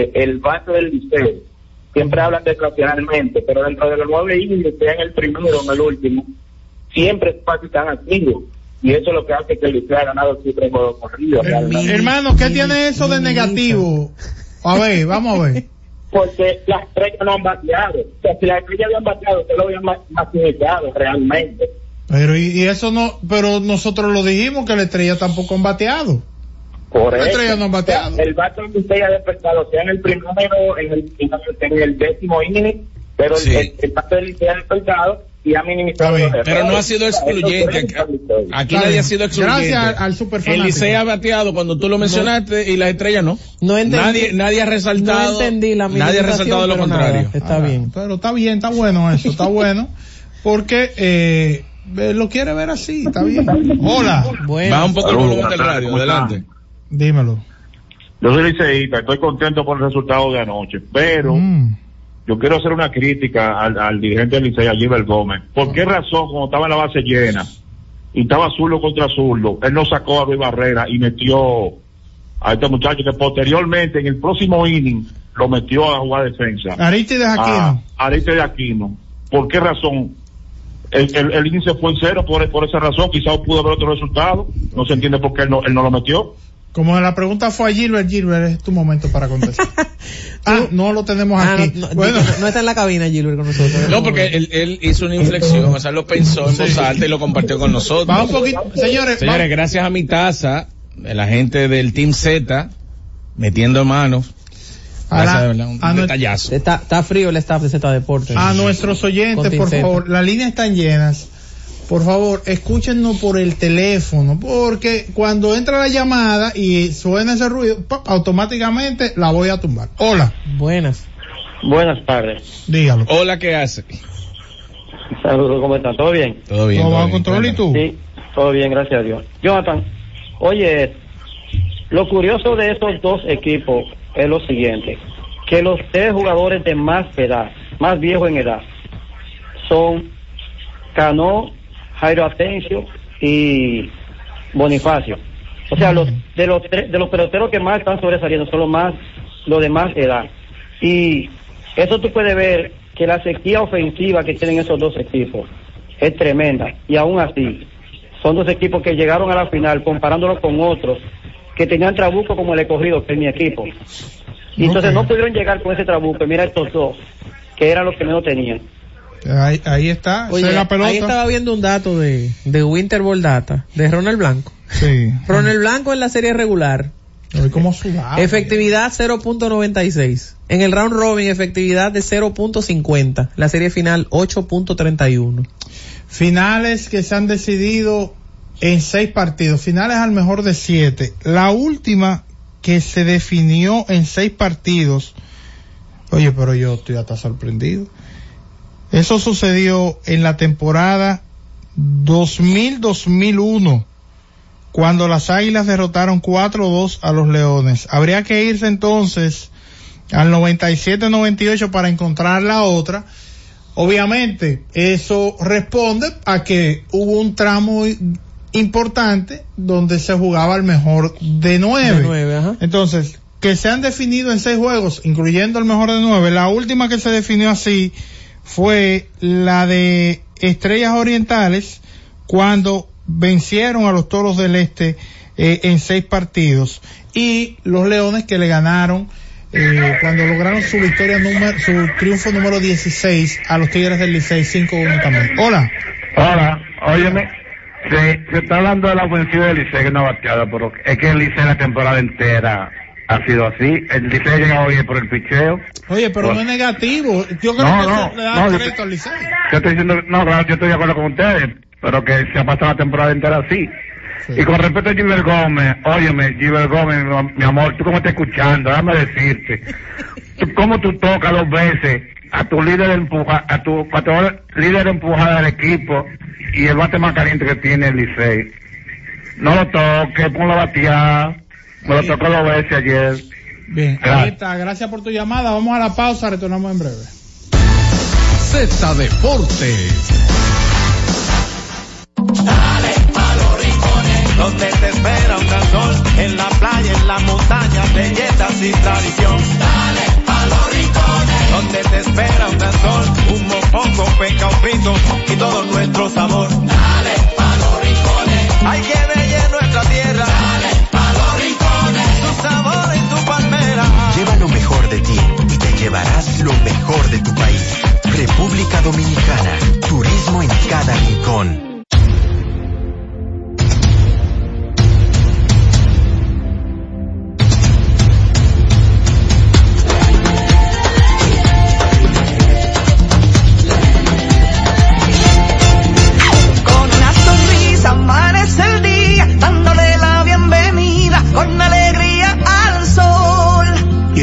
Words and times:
eh, 0.00 0.10
el 0.14 0.38
bate 0.38 0.72
del 0.72 0.90
liceo, 0.90 1.34
siempre 1.92 2.20
hablan 2.20 2.44
desgraciadamente, 2.44 3.42
pero 3.42 3.62
dentro 3.64 3.88
de 3.90 3.96
los 3.96 4.06
nueve 4.08 4.38
innings, 4.42 4.78
sea 4.78 4.92
en 4.94 5.00
el 5.00 5.12
primero 5.12 5.58
o 5.58 5.64
en 5.64 5.70
el 5.70 5.80
último, 5.80 6.26
siempre 6.92 7.30
es 7.30 7.44
bate 7.44 7.68
tan 7.68 7.88
activo. 7.88 8.44
Y 8.82 8.92
eso 8.92 9.08
es 9.08 9.14
lo 9.14 9.26
que 9.26 9.32
hace 9.32 9.58
que 9.58 9.66
el 9.66 9.72
liceo 9.72 9.96
ha 9.96 10.04
ganado 10.04 10.40
siempre 10.42 10.70
corridos. 10.70 11.44
realmente. 11.44 11.92
Hermano, 11.92 12.36
¿qué 12.36 12.50
tiene 12.50 12.88
eso 12.88 13.08
de 13.08 13.20
negativo? 13.20 14.12
A 14.62 14.78
ver, 14.78 15.06
vamos 15.06 15.38
a 15.38 15.42
ver. 15.42 15.64
porque 16.10 16.60
las 16.66 16.82
estrellas 16.84 17.18
no 17.24 17.32
han 17.34 17.42
bateado. 17.42 18.00
O 18.00 18.22
sea, 18.22 18.36
si 18.38 18.46
las 18.46 18.60
estrellas 18.60 18.86
habían 18.86 19.04
bateado, 19.04 19.46
se 19.46 19.56
lo 19.56 19.64
habían 19.64 19.82
ma- 19.82 19.98
maximizado 20.10 20.92
realmente. 20.94 21.70
Pero 22.08 22.36
y, 22.36 22.48
y 22.48 22.62
eso 22.64 22.92
no, 22.92 23.18
pero 23.28 23.58
nosotros 23.60 24.12
lo 24.12 24.22
dijimos 24.22 24.64
que 24.66 24.76
la 24.76 24.82
estrella 24.82 25.18
tampoco 25.18 25.54
han 25.56 25.62
bateado. 25.62 26.22
Por 26.98 27.14
eso. 27.14 27.26
estrellas 27.26 27.58
no 27.58 27.64
han 27.66 27.72
bateado. 27.72 28.12
O 28.12 28.14
sea, 28.16 28.24
el 28.24 28.34
bate 28.34 28.62
que 28.72 28.78
usted 28.78 28.94
haya 28.96 29.10
despertado, 29.10 29.70
sea 29.70 29.82
en 29.82 29.88
el 29.90 30.00
primero, 30.00 30.78
en 30.78 30.92
el, 30.92 31.12
en 31.18 31.78
el 31.82 31.98
décimo 31.98 32.42
inning, 32.42 32.86
pero 33.16 33.34
el- 33.36 33.40
Sí. 33.42 33.54
el, 33.56 33.74
el 33.82 33.90
bate 33.92 34.14
del 34.16 34.24
Licey 34.26 34.48
ha 34.48 34.54
despertado 34.54 35.22
y 35.44 35.54
ha 35.54 35.62
minimizado 35.62 36.18
los 36.18 36.32
Pero 36.44 36.64
no 36.64 36.76
ha 36.76 36.82
sido 36.82 37.06
excluyente. 37.06 37.86
Aquí 38.52 38.74
nadie 38.74 38.98
ha 38.98 39.02
sido 39.04 39.24
excluyente. 39.24 39.70
Gracias 39.70 40.00
al 40.00 40.14
superfanático. 40.16 40.54
El 40.62 40.66
Licey 40.66 40.94
ha 40.94 41.04
bateado 41.04 41.54
cuando 41.54 41.78
tú 41.78 41.88
lo 41.88 41.98
mencionaste 41.98 42.70
y 42.70 42.76
las 42.76 42.88
estrellas 42.90 43.22
no. 43.22 43.38
No 43.60 43.78
entendí. 43.78 44.04
Nadie, 44.04 44.32
nadie 44.32 44.62
ha 44.62 44.66
resaltado. 44.66 45.32
No 45.34 45.40
entendí 45.40 45.74
la 45.76 45.88
Nadie 45.88 46.18
ha 46.20 46.22
resaltado 46.24 46.66
lo 46.66 46.74
pero 46.74 46.86
nada, 46.88 47.02
contrario. 47.04 47.30
está 47.32 47.56
Ah, 47.56 47.60
bien. 47.60 47.90
Pero 47.94 48.14
está 48.16 48.32
bien, 48.32 48.54
está 48.54 48.70
bueno 48.70 49.12
eso, 49.12 49.30
está 49.30 49.46
bueno. 49.46 49.88
Porque 50.42 50.90
eh, 50.96 51.64
lo 51.94 52.28
quiere 52.28 52.52
ver 52.52 52.70
así, 52.70 53.04
está 53.06 53.22
bien. 53.22 53.46
Hola, 53.84 54.24
Bueno. 54.46 54.70
Baja 54.74 54.84
un 54.84 54.94
poco 54.94 55.10
el 55.10 55.16
volumen 55.16 55.48
del 55.48 55.58
radio, 55.58 55.64
tardes, 55.66 55.84
¿cómo 55.84 55.96
adelante. 55.98 56.42
Dímelo. 56.90 57.38
Yo 58.20 58.32
soy 58.32 58.50
liceísta, 58.52 59.00
estoy 59.00 59.18
contento 59.18 59.64
por 59.64 59.76
el 59.78 59.84
resultado 59.84 60.32
de 60.32 60.40
anoche, 60.40 60.80
pero 60.92 61.34
Mm. 61.34 61.76
yo 62.26 62.38
quiero 62.38 62.56
hacer 62.56 62.72
una 62.72 62.90
crítica 62.90 63.58
al, 63.60 63.78
al 63.78 64.00
dirigente 64.00 64.36
del 64.40 64.50
Licey, 64.50 64.66
a 64.66 64.74
Gilbert 64.74 65.06
Gómez. 65.06 65.42
¿Por 65.54 65.72
qué 65.72 65.84
razón, 65.84 66.28
cuando 66.30 66.46
estaba 66.46 66.64
en 66.66 66.70
la 66.70 66.76
base 66.76 67.02
llena 67.02 67.44
y 68.14 68.22
estaba 68.22 68.48
zurdo 68.56 68.80
contra 68.80 69.08
zurdo, 69.08 69.58
él 69.62 69.74
no 69.74 69.84
sacó 69.84 70.22
a 70.22 70.24
Luis 70.24 70.38
Barrera 70.38 70.86
y 70.88 70.98
metió 70.98 71.74
a 72.40 72.52
este 72.54 72.68
muchacho 72.68 73.02
que 73.04 73.16
posteriormente, 73.18 74.00
en 74.00 74.06
el 74.06 74.16
próximo 74.16 74.66
inning, 74.66 75.06
lo 75.36 75.48
metió 75.48 75.94
a 75.94 75.98
jugar 76.00 76.30
defensa? 76.30 76.74
Aristides 76.78 77.26
a 77.26 77.34
Aquino. 77.34 77.82
Ariste 77.98 78.34
de 78.34 78.42
Aquino. 78.42 78.96
¿Por 79.30 79.48
qué 79.48 79.60
razón? 79.60 80.14
El, 80.90 81.14
el, 81.14 81.32
el 81.32 81.62
fue 81.80 81.90
en 81.90 81.96
cero 82.00 82.24
por, 82.24 82.48
por 82.50 82.64
esa 82.64 82.78
razón, 82.78 83.10
quizás 83.10 83.36
pudo 83.38 83.60
haber 83.60 83.72
otro 83.72 83.90
resultado, 83.92 84.46
no 84.74 84.84
se 84.86 84.94
entiende 84.94 85.18
por 85.18 85.32
qué 85.34 85.42
él 85.42 85.50
no, 85.50 85.62
él 85.64 85.74
no 85.74 85.82
lo 85.82 85.90
metió. 85.90 86.34
Como 86.76 87.00
la 87.00 87.14
pregunta 87.14 87.50
fue 87.50 87.70
a 87.70 87.74
Gilbert, 87.74 88.06
Gilbert, 88.06 88.50
es 88.52 88.58
tu 88.62 88.70
momento 88.70 89.08
para 89.08 89.28
contestar. 89.28 89.66
ah, 90.44 90.66
no 90.72 90.92
lo 90.92 91.06
tenemos 91.06 91.40
Ah, 91.42 91.54
aquí. 91.58 91.72
no, 91.78 91.88
no- 91.88 91.94
bueno, 91.94 92.18
no 92.38 92.46
está 92.46 92.60
en 92.60 92.66
la 92.66 92.74
cabina 92.74 93.08
Gilbert 93.08 93.38
con 93.38 93.46
nosotros. 93.46 93.88
No, 93.88 94.02
porque 94.02 94.26
él, 94.26 94.50
él 94.52 94.78
hizo 94.82 95.06
una 95.06 95.14
inflexión, 95.16 95.64
o 95.74 95.80
sea, 95.80 95.90
lo 95.90 96.06
pensó 96.06 96.46
en 96.50 96.54
voz 96.58 96.76
alta 96.76 97.06
y 97.06 97.08
lo 97.08 97.18
compartió 97.18 97.58
con 97.58 97.72
nosotros. 97.72 98.06
vamos 98.06 98.30
un 98.30 98.36
poquito, 98.40 98.62
señores, 98.74 99.20
Señores, 99.20 99.38
vamos- 99.38 99.48
gracias 99.48 99.86
a 99.86 99.88
mi 99.88 100.04
taza, 100.04 100.68
la 100.98 101.26
gente 101.26 101.66
del 101.68 101.94
Team 101.94 102.12
Z, 102.12 102.68
metiendo 103.38 103.86
manos. 103.86 104.34
a, 105.08 105.24
la- 105.24 105.40
de 105.40 105.46
verdad, 105.48 105.68
un 105.68 105.78
a 105.80 105.94
detallazo. 105.94 106.54
Está, 106.54 106.74
está 106.82 107.02
frío 107.02 107.30
el 107.30 107.36
staff 107.38 107.62
de 107.62 107.70
Z 107.70 107.90
Deportes. 107.90 108.36
a 108.36 108.52
nuestros 108.52 109.02
oyentes, 109.02 109.54
por 109.54 109.70
favor, 109.70 110.10
las 110.10 110.24
líneas 110.26 110.50
están 110.50 110.74
llenas. 110.74 111.28
Por 111.88 112.02
favor, 112.02 112.42
escúchenos 112.46 113.18
por 113.20 113.38
el 113.38 113.56
teléfono, 113.56 114.38
porque 114.40 115.06
cuando 115.14 115.54
entra 115.54 115.78
la 115.78 115.88
llamada 115.88 116.50
y 116.54 116.88
suena 116.88 117.34
ese 117.34 117.48
ruido, 117.48 117.76
automáticamente 118.06 119.12
la 119.16 119.30
voy 119.30 119.50
a 119.50 119.60
tumbar. 119.60 119.88
Hola, 119.98 120.32
Buenas. 120.58 121.06
Buenas 121.62 122.04
tardes. 122.04 122.64
dígalo. 122.66 123.04
Hola, 123.08 123.38
¿qué 123.38 123.54
hace? 123.54 123.84
Saludos, 125.22 125.60
¿cómo 125.60 125.76
están? 125.76 125.96
¿Todo 125.96 126.10
bien? 126.10 126.42
Todo 126.48 126.66
bien. 126.66 126.82
¿Cómo 126.82 126.90
todo 126.90 126.98
va 126.98 127.02
a 127.04 127.06
bien, 127.06 127.22
control 127.22 127.46
y 127.46 127.54
tú? 127.54 127.72
Sí, 127.72 127.98
todo 128.34 128.50
bien, 128.50 128.70
gracias 128.70 129.00
a 129.00 129.02
Dios. 129.02 129.24
Jonathan, 129.42 129.84
oye, 130.40 130.92
lo 131.90 132.08
curioso 132.08 132.56
de 132.56 132.72
estos 132.72 133.00
dos 133.00 133.20
equipos 133.26 133.84
es 134.16 134.26
lo 134.28 134.40
siguiente, 134.46 134.98
que 135.48 135.62
los 135.62 135.78
tres 135.92 136.12
jugadores 136.12 136.64
de 136.64 136.74
más 136.74 137.06
edad, 137.16 137.50
más 137.78 137.98
viejos 138.00 138.28
en 138.28 138.38
edad, 138.38 138.60
son 139.68 140.10
Cano, 140.94 141.50
Jairo 141.96 142.24
Asensio 142.24 142.84
y 143.20 143.90
Bonifacio. 144.52 145.18
O 145.70 145.76
sea, 145.76 145.92
los 145.92 146.08
de 146.36 146.46
los 146.46 146.62
de 146.62 146.98
los 146.98 147.08
peloteros 147.08 147.50
que 147.50 147.58
más 147.58 147.78
están 147.78 148.00
sobresaliendo 148.00 148.46
son 148.46 148.60
los 148.60 148.68
más 148.68 148.94
los 149.46 149.60
de 149.60 149.68
más 149.68 149.96
edad. 149.96 150.26
Y 150.80 151.28
eso 151.76 152.00
tú 152.00 152.10
puedes 152.12 152.34
ver 152.36 152.72
que 152.94 153.06
la 153.06 153.22
sequía 153.22 153.62
ofensiva 153.62 154.22
que 154.22 154.34
tienen 154.34 154.58
esos 154.58 154.78
dos 154.78 154.96
equipos 154.96 155.48
es 156.00 156.14
tremenda. 156.16 156.74
Y 156.88 156.96
aún 156.96 157.18
así, 157.18 157.66
son 158.22 158.36
dos 158.36 158.48
equipos 158.48 158.82
que 158.82 158.94
llegaron 158.94 159.30
a 159.30 159.34
la 159.34 159.46
final 159.48 159.82
comparándolos 159.82 160.40
con 160.40 160.60
otros 160.60 160.98
que 161.56 161.66
tenían 161.66 161.94
trabuco 161.94 162.36
como 162.36 162.54
el 162.54 162.60
escogido, 162.60 163.04
que 163.04 163.14
es 163.14 163.18
mi 163.18 163.26
equipo. 163.26 163.64
Y 164.56 164.66
entonces 164.66 164.92
no 164.92 165.06
pudieron 165.06 165.32
llegar 165.32 165.62
con 165.62 165.72
ese 165.72 165.84
trabuco. 165.84 166.24
Y 166.24 166.26
Mira 166.26 166.44
estos 166.44 166.72
dos, 166.72 166.96
que 167.56 167.70
eran 167.70 167.86
los 167.86 167.96
que 167.96 168.04
menos 168.04 168.22
tenían. 168.24 168.60
Ahí, 169.30 169.60
ahí 169.64 169.88
está, 169.90 170.28
Oye, 170.30 170.52
la 170.52 170.68
pelota. 170.68 170.88
ahí 170.90 170.98
estaba 170.98 171.26
viendo 171.26 171.52
un 171.54 171.60
dato 171.60 171.98
de, 171.98 172.32
de 172.44 172.64
Winter 172.64 173.02
Ball 173.02 173.22
Data, 173.22 173.66
de 173.74 173.88
Ronald 173.90 174.18
Blanco. 174.18 174.52
Sí. 174.70 175.12
Ronald 175.28 175.58
Blanco 175.60 175.92
en 175.92 176.00
la 176.00 176.08
serie 176.08 176.32
regular, 176.32 176.90
Oye, 177.34 177.50
cómo 177.50 177.72
sudaba. 177.72 178.20
efectividad 178.20 178.92
0.96. 178.92 180.34
En 180.48 180.60
el 180.60 180.72
round 180.72 180.92
robin, 180.92 181.28
efectividad 181.28 181.90
de 181.92 182.00
0.50. 182.00 183.30
La 183.36 183.48
serie 183.48 183.70
final 183.70 184.08
8.31. 184.10 185.46
Finales 186.08 186.88
que 186.88 187.02
se 187.02 187.14
han 187.14 187.26
decidido 187.26 188.14
en 188.60 188.80
seis 188.80 189.10
partidos, 189.10 189.60
finales 189.60 189.96
al 189.98 190.12
mejor 190.12 190.42
de 190.42 190.54
siete. 190.54 191.12
La 191.24 191.50
última 191.50 192.24
que 192.62 192.80
se 192.80 193.04
definió 193.04 193.84
en 193.88 194.06
seis 194.06 194.30
partidos, 194.30 195.14
oye, 196.10 196.32
pero 196.32 196.54
yo 196.54 196.74
estoy 196.74 196.96
hasta 196.96 197.16
sorprendido. 197.16 197.86
Eso 198.92 199.18
sucedió 199.18 199.98
en 200.06 200.22
la 200.22 200.36
temporada 200.36 201.22
2000-2001, 201.76 203.84
cuando 204.72 205.08
las 205.08 205.30
Águilas 205.30 205.66
derrotaron 205.66 206.22
4-2 206.22 206.98
a 207.02 207.12
los 207.12 207.28
Leones. 207.28 207.88
Habría 207.90 208.22
que 208.22 208.44
irse 208.44 208.66
entonces 208.66 209.50
al 210.12 210.32
97-98 210.32 211.70
para 211.70 211.88
encontrar 211.88 212.42
la 212.42 212.62
otra. 212.62 213.06
Obviamente, 213.74 214.64
eso 214.72 215.36
responde 215.40 216.08
a 216.24 216.44
que 216.44 216.84
hubo 216.92 217.20
un 217.20 217.34
tramo 217.34 217.84
importante 218.52 219.44
donde 219.56 219.98
se 219.98 220.14
jugaba 220.14 220.56
el 220.56 220.62
mejor 220.62 221.14
de 221.20 221.58
nueve. 221.58 222.00
De 222.00 222.06
nueve, 222.06 222.36
ajá. 222.36 222.56
Entonces, 222.60 223.18
que 223.40 223.56
se 223.56 223.68
han 223.68 223.82
definido 223.82 224.32
en 224.32 224.40
seis 224.40 224.56
juegos, 224.56 225.02
incluyendo 225.04 225.58
el 225.58 225.66
mejor 225.66 225.90
de 225.90 226.00
nueve. 226.00 226.30
La 226.30 226.48
última 226.48 226.88
que 226.88 226.98
se 226.98 227.10
definió 227.10 227.50
así 227.50 227.92
fue 228.46 229.08
la 229.20 229.66
de 229.66 230.22
Estrellas 230.40 230.92
Orientales, 230.92 231.82
cuando 232.26 232.88
vencieron 233.06 233.86
a 233.86 233.92
los 233.92 234.08
Toros 234.08 234.36
del 234.36 234.54
Este 234.56 234.96
eh, 235.36 235.60
en 235.64 235.78
seis 235.80 236.04
partidos. 236.04 236.80
Y 237.12 237.58
los 237.64 237.88
Leones 237.88 238.24
que 238.24 238.38
le 238.38 238.46
ganaron 238.46 239.08
eh, 239.52 239.98
cuando 240.00 240.24
lograron 240.24 240.62
su 240.62 240.78
victoria 240.78 241.18
número, 241.18 241.58
su 241.58 241.88
triunfo 241.98 242.30
número 242.30 242.60
16 242.60 243.40
a 243.48 243.58
los 243.58 243.68
Tigres 243.70 243.98
del 243.98 244.12
Licey 244.12 244.42
5-1 244.42 245.02
también. 245.02 245.38
Hola. 245.38 245.70
Hola, 246.16 246.60
óyeme, 246.86 247.28
se, 247.90 248.24
se 248.30 248.38
está 248.38 248.56
hablando 248.56 248.88
de 248.88 248.94
la 248.94 249.04
ofensiva 249.04 249.46
del 249.46 249.58
Licey 249.58 249.84
que 249.84 249.90
no 249.90 250.00
ha 250.00 250.12
bateado, 250.12 250.48
pero 250.50 250.72
es 250.84 250.96
que 250.98 251.10
el 251.10 251.18
Licey 251.18 251.44
la 251.44 251.58
temporada 251.58 251.98
entera 251.98 252.70
ha 253.08 253.24
sido 253.26 253.46
así. 253.46 253.84
El 253.90 254.08
Licey 254.08 254.28
ha 254.32 254.36
llegado 254.38 254.66
hoy 254.66 254.82
por 254.82 254.96
el 254.96 255.08
picheo. 255.08 255.60
Oye, 255.88 256.10
pero 256.10 256.34
no 256.34 256.40
es 256.40 256.46
negativo. 256.46 257.24
Yo 257.40 257.54
creo 257.54 257.68
No, 257.68 257.80
que 257.80 257.86
no, 257.86 258.06
eso 258.06 258.16
le 258.16 258.22
da 258.22 258.34
no, 258.50 258.58
crédito 258.58 258.82
al 258.82 258.90
Licey. 258.90 259.12
Yo 259.52 259.56
estoy 259.58 259.70
diciendo, 259.72 260.02
no, 260.08 260.24
claro, 260.24 260.46
yo 260.46 260.54
estoy 260.54 260.68
de 260.68 260.74
acuerdo 260.74 260.94
con 260.94 261.04
ustedes, 261.12 261.48
pero 261.80 262.04
que 262.04 262.26
se 262.32 262.38
ha 262.38 262.44
pasado 262.44 262.72
la 262.72 262.76
temporada 262.76 263.12
entera 263.12 263.38
así. 263.38 263.68
Y 264.28 264.42
con 264.44 264.58
respecto 264.58 264.90
a 264.90 264.94
Gilbert 264.94 265.24
Gómez, 265.24 265.76
óyeme, 265.84 266.34
Gilbert 266.34 266.70
Gómez, 266.70 267.04
mi, 267.36 267.44
amor, 267.44 267.76
tú 267.76 267.84
cómo 267.84 267.98
estás 267.98 268.12
escuchando, 268.12 268.70
déjame 268.70 268.96
decirte. 268.96 269.62
Tú, 270.38 270.52
¿Cómo 270.54 270.80
tú 270.80 270.92
tocas 270.98 271.30
dos 271.32 271.48
veces 271.48 272.02
a 272.32 272.42
tu 272.44 272.60
líder 272.60 272.88
de 272.88 272.94
empuja, 272.94 273.44
a 273.48 273.62
tu, 273.62 273.88
tu 273.88 274.60
líder 274.60 274.84
de 274.84 274.90
empujada 274.90 275.36
del 275.36 275.46
equipo 275.46 276.04
y 276.54 276.66
el 276.66 276.76
bate 276.76 276.98
más 276.98 277.12
caliente 277.12 277.44
que 277.44 277.54
tiene 277.56 277.88
el 277.88 277.96
Licey? 277.96 278.50
No 279.36 279.54
lo 279.54 279.66
toques, 279.68 280.28
ponlo 280.30 280.54
a 280.54 280.66
batear. 280.66 281.36
Me 281.88 281.94
lo 282.02 282.06
tocó 282.06 282.28
dos 282.28 282.44
veces 282.44 282.72
ayer. 282.72 283.24
Bien, 283.68 283.90
ahí 283.90 284.10
Gracias. 284.10 284.32
está. 284.32 284.56
Gracias 284.56 284.90
por 284.90 285.02
tu 285.02 285.10
llamada. 285.10 285.50
Vamos 285.52 285.74
a 285.74 285.78
la 285.78 285.94
pausa, 285.94 286.30
retornamos 286.30 286.70
en 286.72 286.78
breve. 286.78 287.04
Z 288.50 288.94
Deportes. 288.94 290.12
donde 294.36 294.66
te 294.66 294.88
espera 294.90 295.38
un 295.38 295.46
gran 295.46 295.70
sol, 295.72 295.94
en 296.18 296.36
la 296.36 296.48
playa, 296.50 296.92
en 296.92 297.06
la 297.08 297.18
montaña, 297.20 297.84
belletas 297.94 298.62
y 298.62 298.70
tradición. 298.70 299.38
Dale 299.58 300.22
pa' 300.26 300.46
los 300.46 300.72
rincones. 300.72 301.50
Donde 301.52 301.78
te 301.78 302.00
espera 302.00 302.48
un 302.48 302.60
sol, 302.60 303.04
un 303.34 303.48
mopongo, 303.48 304.04
peca, 304.18 304.46
un 304.48 304.54
frito 304.56 304.94
y 305.32 305.36
todo 305.36 305.64
nuestro 305.64 306.10
sabor. 306.10 306.48
Dale 306.50 307.14
pa' 307.36 307.56
los 307.56 307.80
rincones. 307.82 308.52
Hay 308.66 308.80
que 308.82 308.98
bella 309.18 309.48
nuestra 309.48 309.82
tierra. 309.82 310.26
Y 314.98 315.58
te 315.58 315.72
llevarás 315.78 316.40
lo 316.40 316.52
mejor 316.52 317.10
de 317.10 317.18
tu 317.18 317.34
país. 317.34 317.82
República 318.04 318.80
Dominicana. 318.80 319.58
Turismo 319.88 320.42
en 320.42 320.48
cada 320.70 320.94
rincón. 320.94 321.65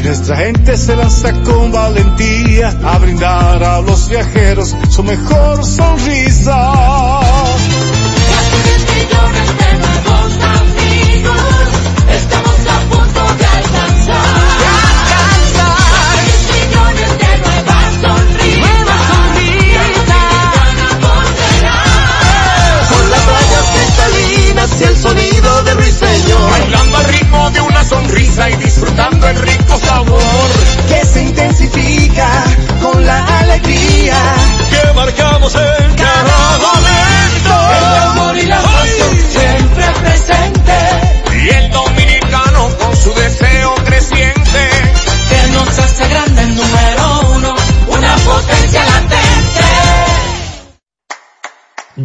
Nuestra 0.04 0.36
gente 0.36 0.76
se 0.78 0.96
lanza 0.96 1.32
con 1.44 1.72
valentía 1.72 2.76
a 2.84 2.98
brindar 2.98 3.64
a 3.64 3.82
los 3.82 4.10
viajeros 4.10 4.76
su 4.90 5.04
mejor 5.04 5.64
sonrisa. 5.64 7.22
millones 8.94 9.58
de 9.58 9.74
nuevos 9.80 10.34
amigos. 10.60 11.40
Estamos 12.12 12.60
a 12.68 12.80
punto 12.90 13.22
de 13.40 13.46
alcanzar. 13.46 14.28
De 14.60 14.68
alcanzar. 14.92 16.16
millones 16.52 17.12
de 17.18 17.32
nuevas 17.44 17.90
sonrisas. 18.02 18.60
Nuevas 18.60 19.02
sonrisas. 19.08 19.74
Con 22.90 23.04
las 23.10 23.22
playas 23.22 23.66
cristalinas 23.74 24.70
y 24.82 24.84
el 24.84 24.96
sonido 24.98 25.64
de 25.64 25.74
ruiseñor. 25.74 26.83
Sonrisa 27.84 28.50
y 28.50 28.56
disfrutando 28.58 29.28
el 29.28 29.38
rico 29.38 29.78
sabor. 29.80 30.22
Que 30.88 31.06
se 31.06 31.24
intensifica 31.24 32.30
con 32.82 33.06
la 33.06 33.26
alegría. 33.40 34.16
Que 34.70 34.94
marcamos 34.94 35.56
en 35.56 36.03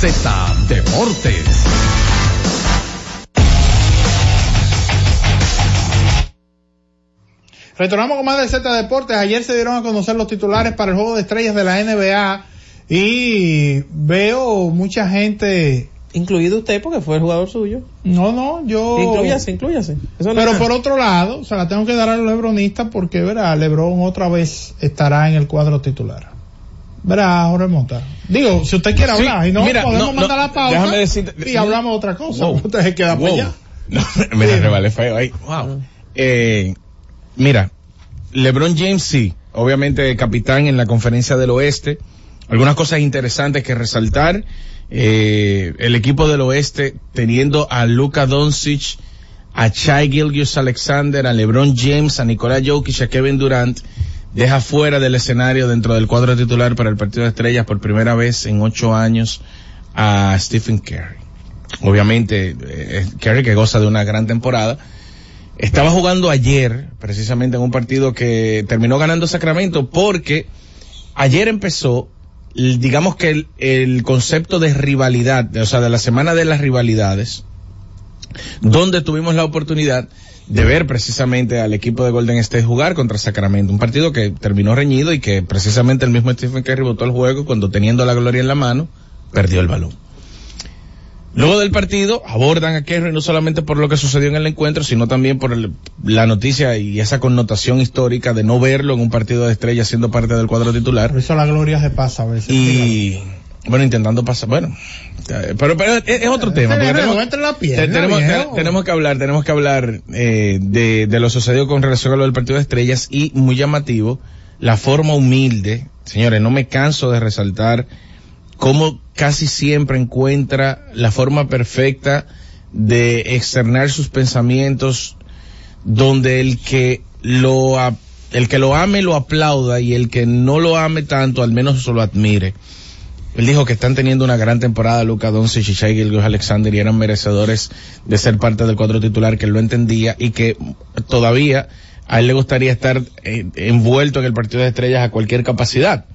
Z 0.00 0.56
Deportes. 0.68 1.44
Retornamos 7.76 8.18
con 8.18 8.24
más 8.24 8.40
de 8.40 8.46
Z 8.46 8.72
Deportes. 8.74 9.16
Ayer 9.16 9.42
se 9.42 9.56
dieron 9.56 9.74
a 9.74 9.82
conocer 9.82 10.14
los 10.14 10.28
titulares 10.28 10.74
para 10.74 10.92
el 10.92 10.96
juego 10.96 11.16
de 11.16 11.22
estrellas 11.22 11.56
de 11.56 11.64
la 11.64 11.82
NBA 11.82 12.44
y 12.88 13.82
veo 13.90 14.70
mucha 14.70 15.08
gente. 15.08 15.90
Incluido 16.12 16.58
usted 16.58 16.80
porque 16.80 17.00
fue 17.00 17.16
el 17.16 17.22
jugador 17.22 17.48
suyo. 17.48 17.80
No, 18.04 18.30
no, 18.30 18.64
yo. 18.64 19.00
Incluyase, 19.00 19.50
incluyase. 19.50 19.96
Eso 20.20 20.32
Pero 20.32 20.56
por 20.58 20.70
otro 20.70 20.96
lado, 20.96 21.42
se 21.42 21.56
la 21.56 21.66
tengo 21.66 21.84
que 21.84 21.96
dar 21.96 22.08
a 22.08 22.16
los 22.16 22.26
lebronistas 22.26 22.86
porque, 22.92 23.22
verá, 23.22 23.56
Lebron 23.56 24.00
otra 24.02 24.28
vez 24.28 24.76
estará 24.80 25.28
en 25.28 25.34
el 25.34 25.48
cuadro 25.48 25.80
titular. 25.80 26.37
Verá, 27.02 27.46
Jorge 27.48 27.66
Mota. 27.68 28.02
Digo, 28.28 28.64
si 28.64 28.76
usted 28.76 28.94
quiere 28.96 29.12
Sí, 29.12 29.18
hablar, 29.26 29.46
y 29.46 29.52
no 29.52 29.64
mira, 29.64 29.82
podemos 29.82 30.06
no, 30.08 30.12
no, 30.12 30.20
mandar 30.20 30.38
la 30.38 30.52
pausa 30.52 30.78
déjame 30.80 30.98
decirte- 30.98 31.50
y 31.50 31.56
hablamos 31.56 31.92
de 31.92 31.96
otra 31.96 32.14
cosa. 32.16 32.44
Wow. 32.46 32.60
Usted 32.64 32.82
se 32.82 32.94
queda 32.94 33.14
Wow. 33.14 33.26
allá. 33.34 33.52
No, 33.88 34.02
me 34.36 34.46
la 34.46 34.56
rebalé 34.58 34.90
feo 34.90 35.16
ahí. 35.16 35.32
Wow. 35.46 35.80
Eh, 36.14 36.74
mira, 37.36 37.70
LeBron 38.32 38.76
James 38.76 39.02
sí, 39.02 39.32
obviamente 39.52 40.14
capitán 40.16 40.66
en 40.66 40.76
la 40.76 40.84
conferencia 40.84 41.36
del 41.38 41.48
oeste. 41.50 41.98
Algunas 42.48 42.74
cosas 42.74 43.00
interesantes 43.00 43.62
que 43.62 43.74
resaltar. 43.74 44.44
Eh, 44.90 45.74
el 45.78 45.94
equipo 45.94 46.28
del 46.28 46.40
oeste 46.42 46.94
teniendo 47.14 47.66
a 47.70 47.86
Luka 47.86 48.26
Doncic, 48.26 48.98
a 49.54 49.70
Chai 49.70 50.10
Gilgius 50.10 50.56
Alexander, 50.58 51.26
a 51.26 51.32
LeBron 51.32 51.74
James, 51.76 52.20
a 52.20 52.24
Nicolás 52.24 52.62
Jokic, 52.64 53.00
a 53.02 53.08
Kevin 53.08 53.38
Durant, 53.38 53.78
deja 54.34 54.60
fuera 54.60 54.98
del 55.00 55.14
escenario 55.14 55.68
dentro 55.68 55.94
del 55.94 56.06
cuadro 56.06 56.36
titular 56.36 56.74
para 56.74 56.90
el 56.90 56.96
partido 56.96 57.22
de 57.22 57.30
estrellas 57.30 57.66
por 57.66 57.80
primera 57.80 58.14
vez 58.14 58.46
en 58.46 58.60
ocho 58.62 58.94
años 58.94 59.40
a 59.94 60.36
Stephen 60.38 60.78
Curry. 60.78 61.16
Obviamente, 61.82 62.56
eh, 62.60 63.06
que 63.20 63.54
goza 63.54 63.80
de 63.80 63.86
una 63.86 64.04
gran 64.04 64.26
temporada. 64.26 64.78
estaba 65.58 65.90
jugando 65.90 66.30
ayer, 66.30 66.90
precisamente 66.98 67.56
en 67.56 67.62
un 67.62 67.70
partido 67.70 68.12
que 68.12 68.64
terminó 68.68 68.98
ganando 68.98 69.26
Sacramento, 69.26 69.90
porque 69.90 70.46
ayer 71.14 71.48
empezó, 71.48 72.08
digamos 72.54 73.16
que 73.16 73.30
el, 73.30 73.48
el 73.58 74.02
concepto 74.02 74.60
de 74.60 74.72
rivalidad, 74.72 75.54
o 75.56 75.66
sea, 75.66 75.80
de 75.80 75.90
la 75.90 75.98
semana 75.98 76.34
de 76.34 76.44
las 76.44 76.60
rivalidades, 76.60 77.44
donde 78.60 79.02
tuvimos 79.02 79.34
la 79.34 79.44
oportunidad 79.44 80.08
de 80.48 80.64
ver 80.64 80.86
precisamente 80.86 81.60
al 81.60 81.74
equipo 81.74 82.04
de 82.04 82.10
Golden 82.10 82.38
State 82.38 82.64
jugar 82.64 82.94
contra 82.94 83.18
Sacramento, 83.18 83.72
un 83.72 83.78
partido 83.78 84.12
que 84.12 84.30
terminó 84.30 84.74
reñido 84.74 85.12
y 85.12 85.20
que 85.20 85.42
precisamente 85.42 86.04
el 86.04 86.10
mismo 86.10 86.32
Stephen 86.32 86.62
Curry 86.62 86.82
votó 86.82 87.04
el 87.04 87.10
juego 87.10 87.44
cuando 87.44 87.70
teniendo 87.70 88.04
la 88.06 88.14
gloria 88.14 88.40
en 88.40 88.48
la 88.48 88.54
mano, 88.54 88.88
perdió 89.32 89.60
el 89.60 89.68
balón. 89.68 89.90
Luego 91.34 91.60
del 91.60 91.70
partido 91.70 92.22
abordan 92.26 92.74
a 92.74 92.82
Kerry 92.82 93.12
no 93.12 93.20
solamente 93.20 93.62
por 93.62 93.76
lo 93.76 93.88
que 93.88 93.96
sucedió 93.96 94.28
en 94.28 94.36
el 94.36 94.46
encuentro, 94.46 94.82
sino 94.82 95.06
también 95.06 95.38
por 95.38 95.52
el- 95.52 95.72
la 96.02 96.26
noticia 96.26 96.76
y 96.78 96.98
esa 96.98 97.20
connotación 97.20 97.80
histórica 97.80 98.32
de 98.32 98.42
no 98.42 98.58
verlo 98.58 98.94
en 98.94 99.00
un 99.00 99.10
partido 99.10 99.46
de 99.46 99.52
estrellas 99.52 99.86
siendo 99.86 100.10
parte 100.10 100.34
del 100.34 100.46
cuadro 100.46 100.72
titular. 100.72 101.10
Por 101.10 101.18
eso 101.20 101.34
la 101.36 101.46
gloria 101.46 101.80
se 101.80 101.90
pasa 101.90 102.24
a 102.24 102.26
veces. 102.26 102.50
Y 102.50 103.22
bueno, 103.68 103.84
intentando 103.84 104.24
pasar, 104.24 104.48
bueno, 104.48 104.76
eh, 105.30 105.54
pero, 105.58 105.76
pero 105.76 105.94
es, 105.96 106.02
es 106.06 106.28
otro 106.28 106.52
tema. 106.52 106.74
porque 106.76 106.92
tenemos, 106.92 107.22
entre 107.22 107.40
la 107.40 107.54
pierna, 107.58 107.86
te- 107.86 107.92
tenemos, 107.92 108.18
viejo. 108.18 108.50
te- 108.50 108.56
tenemos 108.56 108.84
que 108.84 108.90
hablar, 108.90 109.18
tenemos 109.18 109.44
que 109.44 109.52
hablar 109.52 110.00
eh, 110.12 110.58
de, 110.60 111.06
de 111.06 111.20
lo 111.20 111.30
sucedido 111.30 111.66
con 111.68 111.82
relación 111.82 112.12
a 112.12 112.16
lo 112.16 112.24
del 112.24 112.32
partido 112.32 112.56
de 112.56 112.62
estrellas 112.62 113.08
y 113.10 113.30
muy 113.34 113.56
llamativo, 113.56 114.20
la 114.60 114.76
forma 114.76 115.14
humilde, 115.14 115.86
señores, 116.04 116.40
no 116.40 116.50
me 116.50 116.66
canso 116.66 117.10
de 117.10 117.20
resaltar 117.20 117.86
cómo 118.56 119.00
casi 119.14 119.46
siempre 119.46 119.98
encuentra 119.98 120.86
la 120.94 121.10
forma 121.12 121.48
perfecta 121.48 122.26
de 122.72 123.36
externar 123.36 123.90
sus 123.90 124.08
pensamientos 124.08 125.16
donde 125.84 126.40
el 126.40 126.58
que 126.58 127.02
lo 127.22 127.76
el 128.32 128.48
que 128.48 128.58
lo 128.58 128.74
ame 128.76 129.00
lo 129.02 129.14
aplauda 129.14 129.80
y 129.80 129.94
el 129.94 130.10
que 130.10 130.26
no 130.26 130.58
lo 130.60 130.76
ame 130.76 131.02
tanto 131.02 131.42
al 131.42 131.52
menos 131.52 131.86
lo 131.86 132.00
admire. 132.02 132.52
Él 133.38 133.46
dijo 133.46 133.64
que 133.64 133.74
están 133.74 133.94
teniendo 133.94 134.24
una 134.24 134.36
gran 134.36 134.58
temporada 134.58 135.04
Luca 135.04 135.30
Doncic 135.30 135.68
y 135.68 135.72
Shai 135.72 136.18
Alexander 136.18 136.74
y 136.74 136.80
eran 136.80 136.98
merecedores 136.98 137.70
de 138.04 138.18
ser 138.18 138.36
parte 138.36 138.66
del 138.66 138.74
cuadro 138.74 138.98
titular, 138.98 139.38
que 139.38 139.46
él 139.46 139.52
lo 139.52 139.60
entendía 139.60 140.16
y 140.18 140.30
que 140.30 140.56
todavía 141.06 141.68
a 142.08 142.18
él 142.18 142.26
le 142.26 142.32
gustaría 142.32 142.72
estar 142.72 143.00
eh, 143.22 143.46
envuelto 143.54 144.18
en 144.18 144.24
el 144.24 144.32
partido 144.32 144.64
de 144.64 144.70
estrellas 144.70 145.04
a 145.04 145.12
cualquier 145.12 145.44
capacidad. 145.44 146.06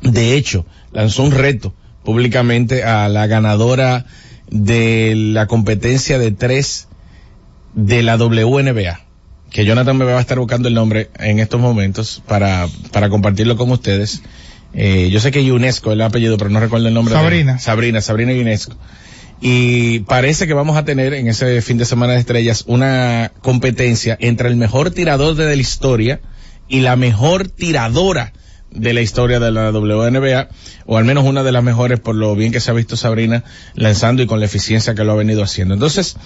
De 0.00 0.34
hecho, 0.34 0.64
lanzó 0.90 1.22
un 1.22 1.32
reto 1.32 1.74
públicamente 2.02 2.82
a 2.82 3.10
la 3.10 3.26
ganadora 3.26 4.06
de 4.50 5.12
la 5.14 5.46
competencia 5.46 6.18
de 6.18 6.32
tres 6.32 6.88
de 7.74 8.02
la 8.02 8.16
WNBA, 8.16 9.00
que 9.50 9.66
Jonathan 9.66 9.98
me 9.98 10.06
va 10.06 10.16
a 10.16 10.22
estar 10.22 10.38
buscando 10.38 10.68
el 10.68 10.74
nombre 10.74 11.10
en 11.18 11.40
estos 11.40 11.60
momentos 11.60 12.22
para, 12.26 12.68
para 12.90 13.10
compartirlo 13.10 13.58
con 13.58 13.70
ustedes. 13.70 14.22
Eh, 14.74 15.10
yo 15.10 15.20
sé 15.20 15.30
que 15.30 15.50
UNESCO 15.52 15.90
es 15.90 15.94
el 15.94 16.02
apellido, 16.02 16.36
pero 16.38 16.50
no 16.50 16.60
recuerdo 16.60 16.88
el 16.88 16.94
nombre. 16.94 17.14
de- 17.14 17.20
Sabrina. 17.20 17.58
Sabrina, 17.58 18.00
Sabrina 18.00 18.32
UNESCO. 18.32 18.76
Y 19.40 20.00
parece 20.00 20.46
que 20.46 20.54
vamos 20.54 20.76
a 20.76 20.84
tener 20.84 21.14
en 21.14 21.26
ese 21.28 21.60
fin 21.62 21.76
de 21.76 21.84
semana 21.84 22.12
de 22.12 22.20
estrellas 22.20 22.64
una 22.68 23.32
competencia 23.42 24.16
entre 24.20 24.48
el 24.48 24.56
mejor 24.56 24.90
tirador 24.92 25.34
de 25.34 25.46
la 25.46 25.54
historia 25.60 26.20
y 26.68 26.80
la 26.80 26.94
mejor 26.96 27.48
tiradora 27.48 28.32
de 28.70 28.94
la 28.94 29.00
historia 29.02 29.40
de 29.40 29.50
la 29.50 29.70
WNBA, 29.70 30.48
o 30.86 30.96
al 30.96 31.04
menos 31.04 31.24
una 31.24 31.42
de 31.42 31.52
las 31.52 31.62
mejores 31.64 32.00
por 32.00 32.14
lo 32.14 32.34
bien 32.36 32.52
que 32.52 32.60
se 32.60 32.70
ha 32.70 32.74
visto 32.74 32.96
Sabrina 32.96 33.44
lanzando 33.74 34.22
y 34.22 34.26
con 34.26 34.38
la 34.40 34.46
eficiencia 34.46 34.94
que 34.94 35.04
lo 35.04 35.12
ha 35.12 35.16
venido 35.16 35.42
haciendo. 35.42 35.74
Entonces, 35.74 36.16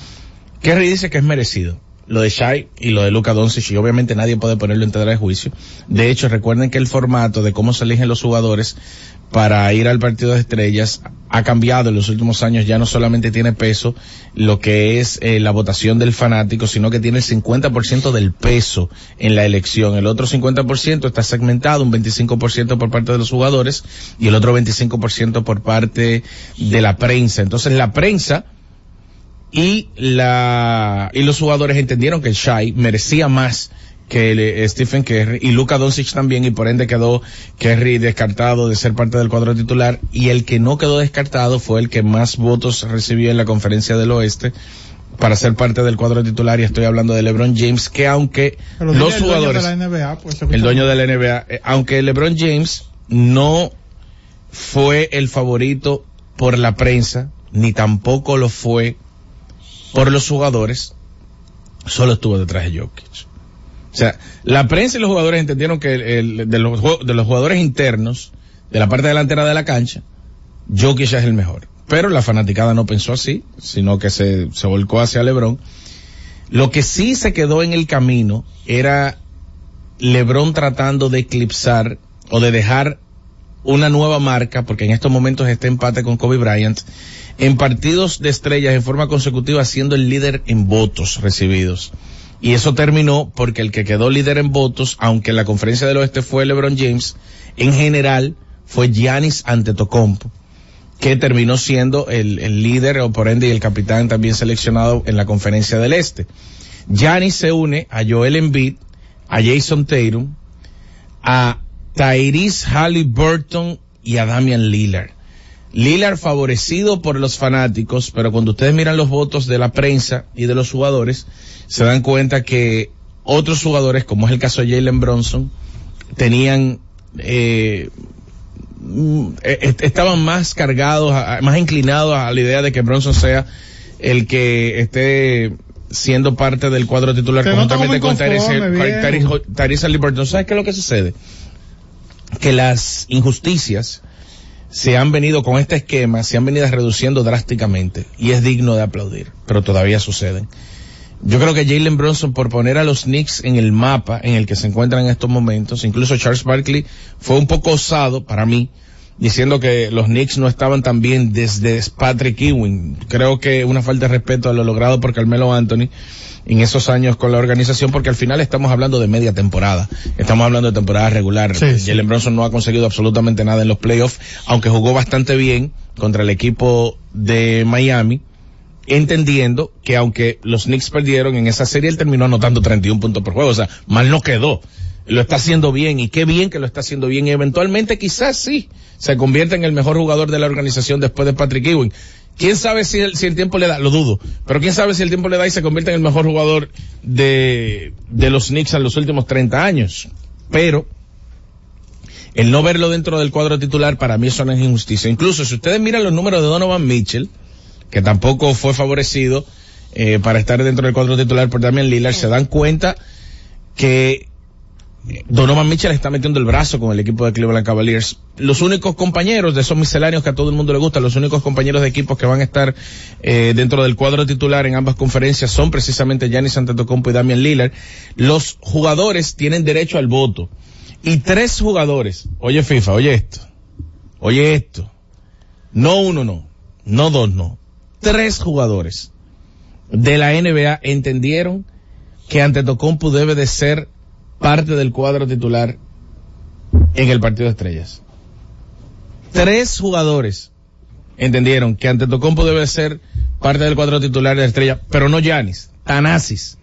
Kerry 0.61 0.89
dice 0.89 1.11
que 1.11 1.19
es 1.19 1.25
merecido. 1.25 1.81
Lo 2.09 2.21
de 2.21 2.29
Shai 2.29 2.69
y 2.79 2.91
lo 2.91 3.03
de 3.03 3.11
Luca 3.11 3.35
Doncic, 3.35 3.71
y 3.71 3.77
obviamente 3.77 4.15
nadie 4.15 4.37
puede 4.37 4.57
ponerlo 4.57 4.85
en 4.85 4.93
tela 4.93 5.07
de 5.07 5.17
juicio. 5.17 5.51
De 5.89 6.11
hecho, 6.11 6.29
recuerden 6.29 6.71
que 6.71 6.79
el 6.79 6.87
formato 6.87 7.43
de 7.43 7.53
cómo 7.53 7.73
se 7.73 7.85
eligen 7.85 8.09
los 8.09 8.23
jugadores 8.23 8.77
para 9.31 9.73
ir 9.73 9.89
al 9.89 9.99
partido 9.99 10.33
de 10.33 10.41
estrellas 10.41 11.03
ha 11.29 11.43
cambiado 11.43 11.89
en 11.89 11.97
los 11.97 12.09
últimos 12.09 12.43
años. 12.43 12.67
Ya 12.67 12.79
no 12.79 12.87
solamente 12.87 13.31
tiene 13.31 13.53
peso 13.53 13.95
lo 14.35 14.61
que 14.61 15.01
es 15.01 15.19
eh, 15.23 15.41
la 15.41 15.51
votación 15.51 15.99
del 15.99 16.13
fanático, 16.13 16.67
sino 16.67 16.91
que 16.91 17.01
tiene 17.01 17.19
el 17.19 17.25
50% 17.25 18.13
del 18.13 18.33
peso 18.33 18.89
en 19.19 19.35
la 19.35 19.45
elección. 19.45 19.97
El 19.97 20.07
otro 20.07 20.27
50% 20.27 21.07
está 21.07 21.23
segmentado, 21.23 21.83
un 21.83 21.93
25% 21.93 22.79
por 22.79 22.91
parte 22.91 23.13
de 23.13 23.19
los 23.19 23.31
jugadores 23.31 23.85
y 24.19 24.29
el 24.29 24.35
otro 24.35 24.57
25% 24.57 25.43
por 25.43 25.63
parte 25.63 26.23
de 26.57 26.81
la 26.81 26.97
prensa. 26.97 27.43
Entonces 27.43 27.73
la 27.73 27.93
prensa 27.93 28.45
y 29.53 29.89
la 29.97 31.11
y 31.15 31.23
los 31.23 31.39
jugadores 31.39 31.77
entendieron 31.77 32.21
que 32.21 32.29
el 32.29 32.35
Shai 32.35 32.73
merecía 32.73 33.29
más 33.29 33.71
que 34.09 34.63
eh, 34.63 34.69
Stephen 34.69 35.03
Curry 35.03 35.39
y 35.43 35.51
Luka 35.51 35.79
Doncic 35.79 36.13
también 36.13 36.45
y 36.45 36.51
por 36.51 36.69
ende 36.69 36.87
quedó 36.87 37.23
Curry 37.59 37.99
descartado 37.99 38.69
de 38.69 38.77
ser 38.77 38.95
parte 38.95 39.19
del 39.19 39.29
cuadro 39.29 39.55
titular. 39.55 39.99
Y 40.13 40.29
el 40.29 40.45
que 40.45 40.61
no 40.61 40.79
quedó 40.79 40.99
descartado 40.99 41.59
fue 41.59 41.81
el 41.81 41.89
que 41.89 42.03
más 42.03 42.37
votos 42.37 42.83
recibió 42.89 43.31
en 43.31 43.37
la 43.37 43.45
conferencia 43.45 43.97
del 43.97 44.11
oeste 44.13 44.53
para 45.19 45.35
ser 45.35 45.55
parte 45.55 45.83
del 45.83 45.97
cuadro 45.97 46.23
titular. 46.23 46.61
Y 46.61 46.65
estoy 46.65 46.85
hablando 46.85 47.15
de 47.15 47.23
LeBron 47.23 47.57
James 47.57 47.89
que 47.89 48.07
aunque 48.07 48.59
Pero 48.79 48.93
los 48.93 48.97
dile 48.97 49.17
el 49.17 49.23
dueño 49.23 49.35
jugadores 49.35 49.65
de 49.65 49.77
la 49.77 49.89
NBA, 49.89 50.19
pues, 50.19 50.43
el 50.43 50.61
dueño 50.61 50.87
de 50.87 50.95
la 50.95 51.07
NBA, 51.07 51.47
eh, 51.49 51.61
aunque 51.65 52.03
LeBron 52.03 52.37
James 52.39 52.85
no 53.09 53.73
fue 54.51 55.09
el 55.13 55.29
favorito 55.29 56.05
por 56.37 56.59
la 56.59 56.77
prensa, 56.77 57.31
ni 57.51 57.73
tampoco 57.73 58.37
lo 58.37 58.49
fue 58.49 58.97
por 59.97 60.13
los 60.13 60.29
jugadores, 60.29 60.93
solo 61.87 62.13
estuvo 62.13 62.37
detrás 62.37 62.65
de 62.65 62.81
Jokic. 62.81 63.07
O 63.95 63.97
sea, 63.97 64.19
la 64.45 64.69
prensa 64.69 64.99
y 64.99 65.01
los 65.01 65.09
jugadores 65.09 65.41
entendieron 65.41 65.81
que 65.81 65.89
de, 65.89 66.59
los, 66.59 66.83
de 67.07 67.15
los 67.15 67.27
jugadores 67.27 67.59
internos, 67.59 68.31
de 68.71 68.79
la 68.79 68.91
parte 68.91 69.09
delantera 69.09 69.47
de 69.47 69.55
la 69.55 69.65
cancha, 69.65 70.03
Jokic 70.69 71.15
es 71.15 71.25
el 71.25 71.33
mejor. 71.33 71.67
Pero 71.89 72.11
la 72.11 72.21
fanaticada 72.21 72.75
no 72.75 72.85
pensó 72.85 73.15
así, 73.15 73.43
sino 73.57 73.99
que 73.99 74.11
se, 74.11 74.53
se 74.53 74.67
volcó 74.67 75.01
hacia 75.01 75.23
LeBron. 75.23 75.59
Lo 76.51 76.71
que 76.71 76.83
sí 76.83 77.15
se 77.15 77.33
quedó 77.33 77.63
en 77.63 77.73
el 77.73 77.87
camino 77.87 78.45
era 78.67 79.17
LeBron 79.99 80.53
tratando 80.53 81.09
de 81.09 81.21
eclipsar 81.21 81.97
o 82.29 82.41
de 82.41 82.51
dejar 82.51 82.99
una 83.65 83.89
nueva 83.89 84.19
marca, 84.19 84.67
porque 84.67 84.85
en 84.85 84.91
estos 84.91 85.11
momentos 85.11 85.49
está 85.49 85.69
empate 85.69 86.03
con 86.03 86.19
Kobe 86.19 86.37
Bryant, 86.37 86.81
en 87.39 87.57
partidos 87.57 88.21
de 88.21 88.31
estrellas 88.31 88.75
en 88.75 88.83
forma 88.83 89.09
consecutiva 89.09 89.65
siendo 89.65 89.95
el 89.95 90.09
líder 90.09 90.43
en 90.47 90.69
votos 90.69 91.21
recibidos. 91.21 91.93
Y 92.41 92.53
eso 92.53 92.75
terminó 92.75 93.33
porque 93.35 93.63
el 93.63 93.71
que 93.71 93.85
quedó 93.85 94.11
líder 94.11 94.39
en 94.39 94.53
votos, 94.53 94.97
aunque 95.01 95.31
en 95.31 95.37
la 95.37 95.45
conferencia 95.45 95.87
del 95.87 95.97
oeste 95.99 96.23
fue 96.23 96.47
LeBron 96.47 96.77
James, 96.77 97.17
en 97.57 97.73
general 97.73 98.37
fue 98.67 98.93
Giannis 98.93 99.43
Antetokounmpo, 99.47 100.31
que 101.01 101.17
terminó 101.17 101.57
siendo 101.57 102.09
el, 102.09 102.39
el 102.39 102.63
líder 102.63 103.01
o 103.01 103.11
por 103.11 103.29
ende 103.29 103.49
y 103.49 103.51
el 103.51 103.61
capitán 103.61 104.09
también 104.09 104.35
seleccionado 104.35 105.03
en 105.07 105.17
la 105.17 105.25
conferencia 105.25 105.79
del 105.79 105.93
este. 105.93 106.27
Giannis 106.89 107.35
se 107.35 107.53
une 107.53 107.87
a 107.91 108.03
Joel 108.07 108.37
Embiid, 108.37 108.77
a 109.29 109.43
Jason 109.43 109.87
Tatum, 109.87 110.35
a 111.23 111.61
Tyrese 111.95 112.67
Halliburton 112.69 113.81
y 114.05 114.19
a 114.19 114.27
Damian 114.27 114.71
Lillard. 114.71 115.16
Lillard 115.73 116.17
favorecido 116.17 117.03
por 117.03 117.19
los 117.19 117.37
fanáticos, 117.37 118.11
pero 118.11 118.33
cuando 118.33 118.53
ustedes 118.53 118.75
miran 118.75 118.97
los 118.97 119.09
votos 119.09 119.47
de 119.47 119.59
la 119.59 119.73
prensa 119.73 120.25
y 120.35 120.47
de 120.47 120.55
los 120.55 120.71
jugadores, 120.71 121.27
se 121.67 121.85
dan 121.85 122.03
cuenta 122.03 122.43
que 122.43 122.91
otros 123.25 123.63
jugadores, 123.63 124.05
como 124.05 124.27
es 124.27 124.33
el 124.33 124.39
caso 124.39 124.63
de 124.63 124.71
Jalen 124.71 125.01
Bronson, 125.01 125.51
tenían, 126.17 126.79
eh, 127.19 127.91
mm, 128.81 129.29
eh, 129.43 129.75
estaban 129.81 130.25
más 130.25 130.55
cargados, 130.55 131.13
más 131.43 131.59
inclinados 131.59 132.17
a 132.17 132.31
la 132.31 132.41
idea 132.41 132.63
de 132.63 132.73
que 132.73 132.83
Bronson 132.83 133.15
sea 133.15 133.47
el 133.99 134.27
que 134.27 134.81
esté 134.81 135.53
siendo 135.91 136.37
parte 136.37 136.71
del 136.71 136.87
cuadro 136.87 137.15
titular 137.15 137.45
conjuntamente 137.45 138.01
con 138.01 138.17
Tyrese 138.17 139.87
Halliburton. 139.87 140.27
¿Sabes 140.27 140.47
qué 140.47 140.55
es 140.55 140.59
lo 140.59 140.65
que 140.65 140.73
sucede? 140.73 141.15
Que 142.41 142.53
las 142.53 143.07
injusticias 143.09 144.03
se 144.71 144.97
han 144.97 145.13
venido 145.13 145.43
con 145.43 145.59
este 145.59 145.77
esquema, 145.77 146.23
se 146.23 146.37
han 146.37 146.45
venido 146.45 146.67
reduciendo 146.67 147.23
drásticamente 147.23 148.07
y 148.19 148.33
es 148.33 148.43
digno 148.43 148.75
de 148.75 148.83
aplaudir, 148.83 149.33
pero 149.47 149.63
todavía 149.63 150.01
suceden. 150.01 150.49
Yo 151.23 151.39
creo 151.39 151.55
que 151.55 151.65
Jalen 151.65 151.97
Bronson, 151.97 152.33
por 152.33 152.51
poner 152.51 152.77
a 152.77 152.85
los 152.85 153.05
Knicks 153.05 153.43
en 153.45 153.57
el 153.57 153.73
mapa 153.73 154.21
en 154.23 154.35
el 154.35 154.47
que 154.47 154.55
se 154.55 154.67
encuentran 154.67 155.05
en 155.05 155.11
estos 155.11 155.31
momentos, 155.31 155.85
incluso 155.85 156.17
Charles 156.17 156.45
Barkley 156.45 156.85
fue 157.19 157.39
un 157.39 157.47
poco 157.47 157.73
osado 157.73 158.25
para 158.25 158.45
mí, 158.45 158.69
diciendo 159.19 159.59
que 159.59 159.91
los 159.91 160.07
Knicks 160.07 160.37
no 160.39 160.47
estaban 160.47 160.83
tan 160.83 161.01
bien 161.01 161.33
desde 161.33 161.81
Patrick 161.97 162.41
Ewing. 162.41 162.97
Creo 163.09 163.41
que 163.41 163.65
una 163.65 163.83
falta 163.83 164.09
de 164.09 164.13
respeto 164.13 164.51
a 164.51 164.53
lo 164.53 164.63
logrado 164.63 165.01
por 165.01 165.15
Carmelo 165.15 165.55
Anthony 165.55 165.89
en 166.47 166.61
esos 166.61 166.89
años 166.89 167.17
con 167.17 167.33
la 167.33 167.39
organización, 167.39 167.91
porque 167.91 168.09
al 168.09 168.15
final 168.15 168.41
estamos 168.41 168.71
hablando 168.71 169.01
de 169.01 169.09
media 169.09 169.33
temporada. 169.33 169.89
Estamos 170.17 170.45
hablando 170.45 170.71
de 170.71 170.75
temporada 170.75 171.11
regular. 171.11 171.57
Sí, 171.57 171.79
sí. 171.79 171.91
Jalen 171.91 172.07
Bronson 172.07 172.37
no 172.37 172.45
ha 172.45 172.51
conseguido 172.51 172.87
absolutamente 172.87 173.45
nada 173.45 173.63
en 173.63 173.69
los 173.69 173.79
playoffs, 173.79 174.21
aunque 174.47 174.69
jugó 174.69 174.93
bastante 174.93 175.37
bien 175.37 175.73
contra 175.97 176.23
el 176.23 176.31
equipo 176.31 176.99
de 177.13 177.65
Miami 177.67 178.21
entendiendo 178.87 179.73
que 179.83 179.97
aunque 179.97 180.39
los 180.43 180.65
Knicks 180.65 180.91
perdieron 180.91 181.37
en 181.37 181.47
esa 181.47 181.67
serie, 181.67 181.91
él 181.91 181.97
terminó 181.97 182.25
anotando 182.25 182.61
31 182.61 183.01
puntos 183.01 183.23
por 183.23 183.35
juego, 183.35 183.51
o 183.51 183.55
sea, 183.55 183.69
mal 183.87 184.11
no 184.11 184.21
quedó. 184.21 184.61
Lo 185.07 185.21
está 185.21 185.37
haciendo 185.37 185.71
bien 185.73 186.01
y 186.01 186.09
qué 186.09 186.25
bien 186.25 186.51
que 186.51 186.59
lo 186.59 186.67
está 186.67 186.81
haciendo 186.81 187.07
bien 187.07 187.29
y 187.29 187.31
eventualmente 187.31 187.99
quizás 187.99 188.37
sí 188.37 188.69
se 188.99 189.17
convierta 189.17 189.55
en 189.55 189.65
el 189.65 189.73
mejor 189.73 189.97
jugador 189.97 190.31
de 190.31 190.39
la 190.39 190.47
organización 190.47 191.01
después 191.01 191.27
de 191.27 191.33
Patrick 191.33 191.67
Ewing. 191.67 191.93
¿Quién 192.37 192.57
sabe 192.57 192.85
si 192.85 193.01
el, 193.01 193.35
tiempo 193.35 193.59
le 193.59 193.67
da? 193.67 193.79
Lo 193.79 193.91
dudo. 193.91 194.21
Pero 194.47 194.61
quién 194.61 194.75
sabe 194.75 194.95
si 194.95 195.03
el 195.03 195.09
tiempo 195.09 195.29
le 195.29 195.39
da 195.39 195.47
y 195.47 195.51
se 195.51 195.63
convierte 195.63 195.91
en 195.91 195.97
el 195.97 196.03
mejor 196.03 196.27
jugador 196.27 196.71
de, 197.03 197.95
de 198.11 198.31
los 198.31 198.49
Knicks 198.49 198.75
en 198.75 198.83
los 198.83 198.97
últimos 198.97 199.27
30 199.27 199.65
años. 199.65 200.09
Pero, 200.51 200.87
el 202.35 202.51
no 202.51 202.63
verlo 202.63 202.91
dentro 202.91 203.19
del 203.19 203.31
cuadro 203.31 203.59
titular 203.59 203.97
para 203.97 204.19
mí 204.19 204.27
es 204.27 204.39
una 204.39 204.55
injusticia. 204.55 205.11
Incluso 205.11 205.47
si 205.47 205.55
ustedes 205.55 205.81
miran 205.81 206.05
los 206.05 206.13
números 206.13 206.43
de 206.43 206.49
Donovan 206.49 206.87
Mitchell, 206.87 207.31
que 207.91 208.03
tampoco 208.03 208.53
fue 208.53 208.75
favorecido 208.75 209.47
eh, 209.95 210.19
para 210.23 210.39
estar 210.39 210.63
dentro 210.63 210.85
del 210.85 210.93
cuadro 210.93 211.17
titular 211.17 211.49
por 211.49 211.63
Damian 211.63 211.89
Lillard, 211.89 212.15
se 212.15 212.29
dan 212.29 212.45
cuenta 212.45 212.97
que 213.75 214.29
Donovan 215.29 215.69
Mitchell 215.69 215.93
está 215.93 216.11
metiendo 216.11 216.41
el 216.41 216.45
brazo 216.45 216.81
con 216.81 216.91
el 216.91 216.99
equipo 216.99 217.25
de 217.25 217.33
Cleveland 217.33 217.65
Cavaliers. 217.65 218.19
Los 218.39 218.61
únicos 218.61 218.97
compañeros 218.97 219.55
de 219.55 219.61
esos 219.61 219.77
misceláneos 219.77 220.25
que 220.25 220.31
a 220.31 220.35
todo 220.35 220.51
el 220.51 220.57
mundo 220.57 220.73
le 220.73 220.81
gusta, 220.81 220.99
los 220.99 221.15
únicos 221.15 221.43
compañeros 221.43 221.83
de 221.83 221.89
equipos 221.89 222.19
que 222.19 222.27
van 222.27 222.41
a 222.41 222.45
estar 222.45 222.75
eh, 223.23 223.53
dentro 223.55 223.85
del 223.85 223.95
cuadro 223.95 224.27
titular 224.27 224.67
en 224.67 224.75
ambas 224.75 224.97
conferencias 224.97 225.53
son 225.53 225.71
precisamente 225.71 226.29
Giannis 226.29 226.57
Antetokounmpo 226.57 227.11
y 227.11 227.13
Damian 227.13 227.41
Lillard. 227.41 227.73
Los 228.17 228.59
jugadores 228.61 229.37
tienen 229.37 229.65
derecho 229.65 229.99
al 229.99 230.09
voto. 230.09 230.49
Y 231.05 231.19
tres 231.19 231.61
jugadores, 231.61 232.29
oye 232.41 232.65
FIFA, 232.65 232.93
oye 232.95 233.15
esto, 233.15 233.41
oye 234.19 234.55
esto, 234.55 234.91
no 235.73 236.01
uno 236.01 236.25
no, 236.25 236.49
no 236.85 237.11
dos 237.11 237.31
no, 237.31 237.59
tres 238.01 238.41
jugadores 238.41 239.13
de 239.91 240.19
la 240.19 240.33
NBA 240.33 240.81
entendieron 240.83 241.65
que 242.29 242.43
Antetokounmpo 242.43 243.13
debe 243.13 243.37
de 243.37 243.47
ser 243.47 243.89
parte 244.39 244.77
del 244.77 244.93
cuadro 244.93 245.27
titular 245.27 245.77
en 246.95 247.09
el 247.09 247.21
partido 247.21 247.45
de 247.45 247.51
estrellas. 247.51 248.03
Tres 249.33 249.79
jugadores 249.79 250.53
entendieron 251.17 251.77
que 251.77 251.89
Antetokounmpo 251.89 252.45
debe 252.45 252.67
ser 252.67 253.01
parte 253.41 253.65
del 253.65 253.75
cuadro 253.75 254.01
titular 254.01 254.37
de 254.37 254.45
estrella, 254.45 254.81
pero 254.91 255.09
no 255.09 255.19
Yanis, 255.19 255.71
Tanasis. 255.85 256.59